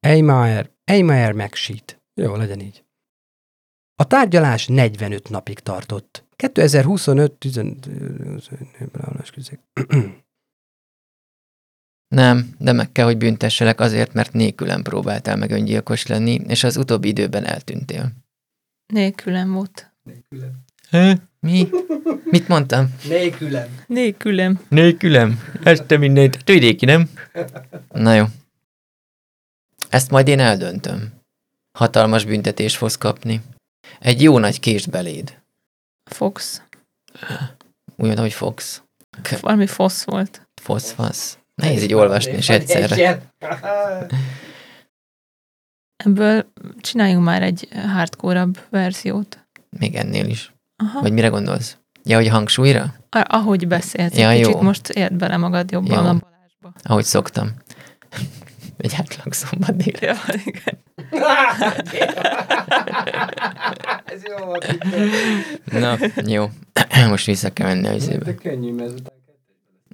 Eimaer, 0.00 0.70
Eimaer 0.84 1.32
megsít. 1.32 2.02
Jó, 2.14 2.36
legyen 2.36 2.60
így. 2.60 2.84
A 3.94 4.06
tárgyalás 4.06 4.66
45 4.66 5.28
napig 5.28 5.58
tartott. 5.58 6.24
2025 6.36 7.32
10 7.32 7.60
Nem, 12.08 12.54
de 12.58 12.72
meg 12.72 12.92
kell, 12.92 13.04
hogy 13.04 13.16
büntesselek 13.16 13.80
azért, 13.80 14.12
mert 14.12 14.32
nélkülem 14.32 14.82
próbáltál 14.82 15.36
meg 15.36 15.50
öngyilkos 15.50 16.06
lenni, 16.06 16.40
és 16.46 16.64
az 16.64 16.76
utóbbi 16.76 17.08
időben 17.08 17.44
eltűntél. 17.44 18.12
Nélkülem 18.86 19.52
volt. 19.52 19.92
Hé? 20.90 21.14
Mi? 21.40 21.68
Mit 22.24 22.48
mondtam? 22.48 22.94
Nélkülem. 23.08 23.84
Nélkülem. 23.86 24.60
Nélkülem? 24.68 25.40
Ezt 25.62 25.84
te 25.84 25.96
mindent. 25.96 26.38
Vidéki, 26.44 26.84
nem? 26.84 27.10
Na 27.92 28.14
jó. 28.14 28.24
Ezt 29.88 30.10
majd 30.10 30.28
én 30.28 30.40
eldöntöm. 30.40 31.12
Hatalmas 31.78 32.24
büntetés 32.24 32.76
fogsz 32.76 32.96
kapni. 32.96 33.42
Egy 34.00 34.22
jó 34.22 34.38
nagy 34.38 34.60
kést 34.60 34.90
beléd. 34.90 35.40
Fox. 36.04 36.62
Úgy, 37.96 38.18
hogy 38.18 38.32
fogsz. 38.32 38.82
Valami 39.40 39.66
fosz 39.66 40.02
volt. 40.02 40.48
Foszfasz. 40.62 41.38
Nehéz 41.58 41.82
így 41.82 41.94
olvasni, 41.94 42.32
és 42.32 42.48
egyszerre. 42.48 43.20
Ebből 45.96 46.52
csináljunk 46.80 47.24
már 47.24 47.42
egy 47.42 47.68
hardcore 47.92 48.46
verziót. 48.70 49.46
Még 49.78 49.94
ennél 49.94 50.26
is. 50.26 50.52
Aha. 50.76 51.00
Vagy 51.00 51.12
mire 51.12 51.28
gondolsz? 51.28 51.76
Ja, 52.04 52.16
hogy 52.16 52.28
hangsúlyra? 52.28 52.94
A- 53.10 53.24
ahogy 53.28 53.66
beszélsz, 53.68 54.16
Ja, 54.16 54.30
kicsit 54.30 54.46
jó. 54.46 54.60
most 54.60 54.88
érd 54.88 55.14
bele 55.14 55.36
magad 55.36 55.70
jobban 55.70 55.90
Jó. 55.90 55.98
a 55.98 56.02
Balázsba. 56.02 56.72
Ahogy 56.82 57.04
szoktam. 57.04 57.50
Egy 58.76 58.94
átlag 58.98 59.32
szombat 59.32 59.76
dél. 59.76 59.94
Ja, 60.00 60.14
igen. 60.44 60.78
Ez 64.04 64.22
jó 64.38 64.44
volt. 64.44 64.76
Na, 65.72 65.96
jó. 66.26 66.50
Most 67.08 67.26
vissza 67.26 67.52
kell 67.52 67.66
menni 67.66 67.86
a 67.86 67.92
izébe. 67.92 68.34
könnyű, 68.34 68.72
mert 68.72 69.12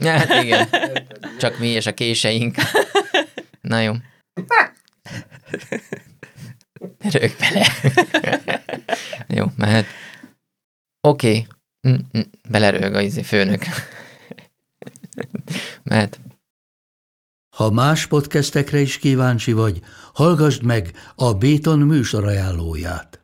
Hát 0.00 0.28
igen. 0.44 0.68
Csak 1.38 1.58
mi 1.58 1.66
és 1.66 1.86
a 1.86 1.94
késeink. 1.94 2.56
Na 3.60 3.80
jó. 3.80 3.92
Rög 6.98 7.36
bele. 7.38 7.66
Jó, 9.28 9.46
mehet. 9.56 9.86
Oké. 11.00 11.28
Okay. 11.28 11.46
Mm, 11.88 12.18
mm, 12.18 12.22
belerög 12.48 12.94
a 12.94 13.00
izé 13.00 13.22
főnök. 13.22 13.62
mehet. 15.82 16.20
Ha 17.56 17.70
más 17.70 18.06
podcastekre 18.06 18.80
is 18.80 18.98
kíváncsi 18.98 19.52
vagy, 19.52 19.82
hallgassd 20.12 20.62
meg 20.62 20.92
a 21.14 21.34
Béton 21.34 21.78
műsor 21.78 22.24
ajánlóját. 22.24 23.23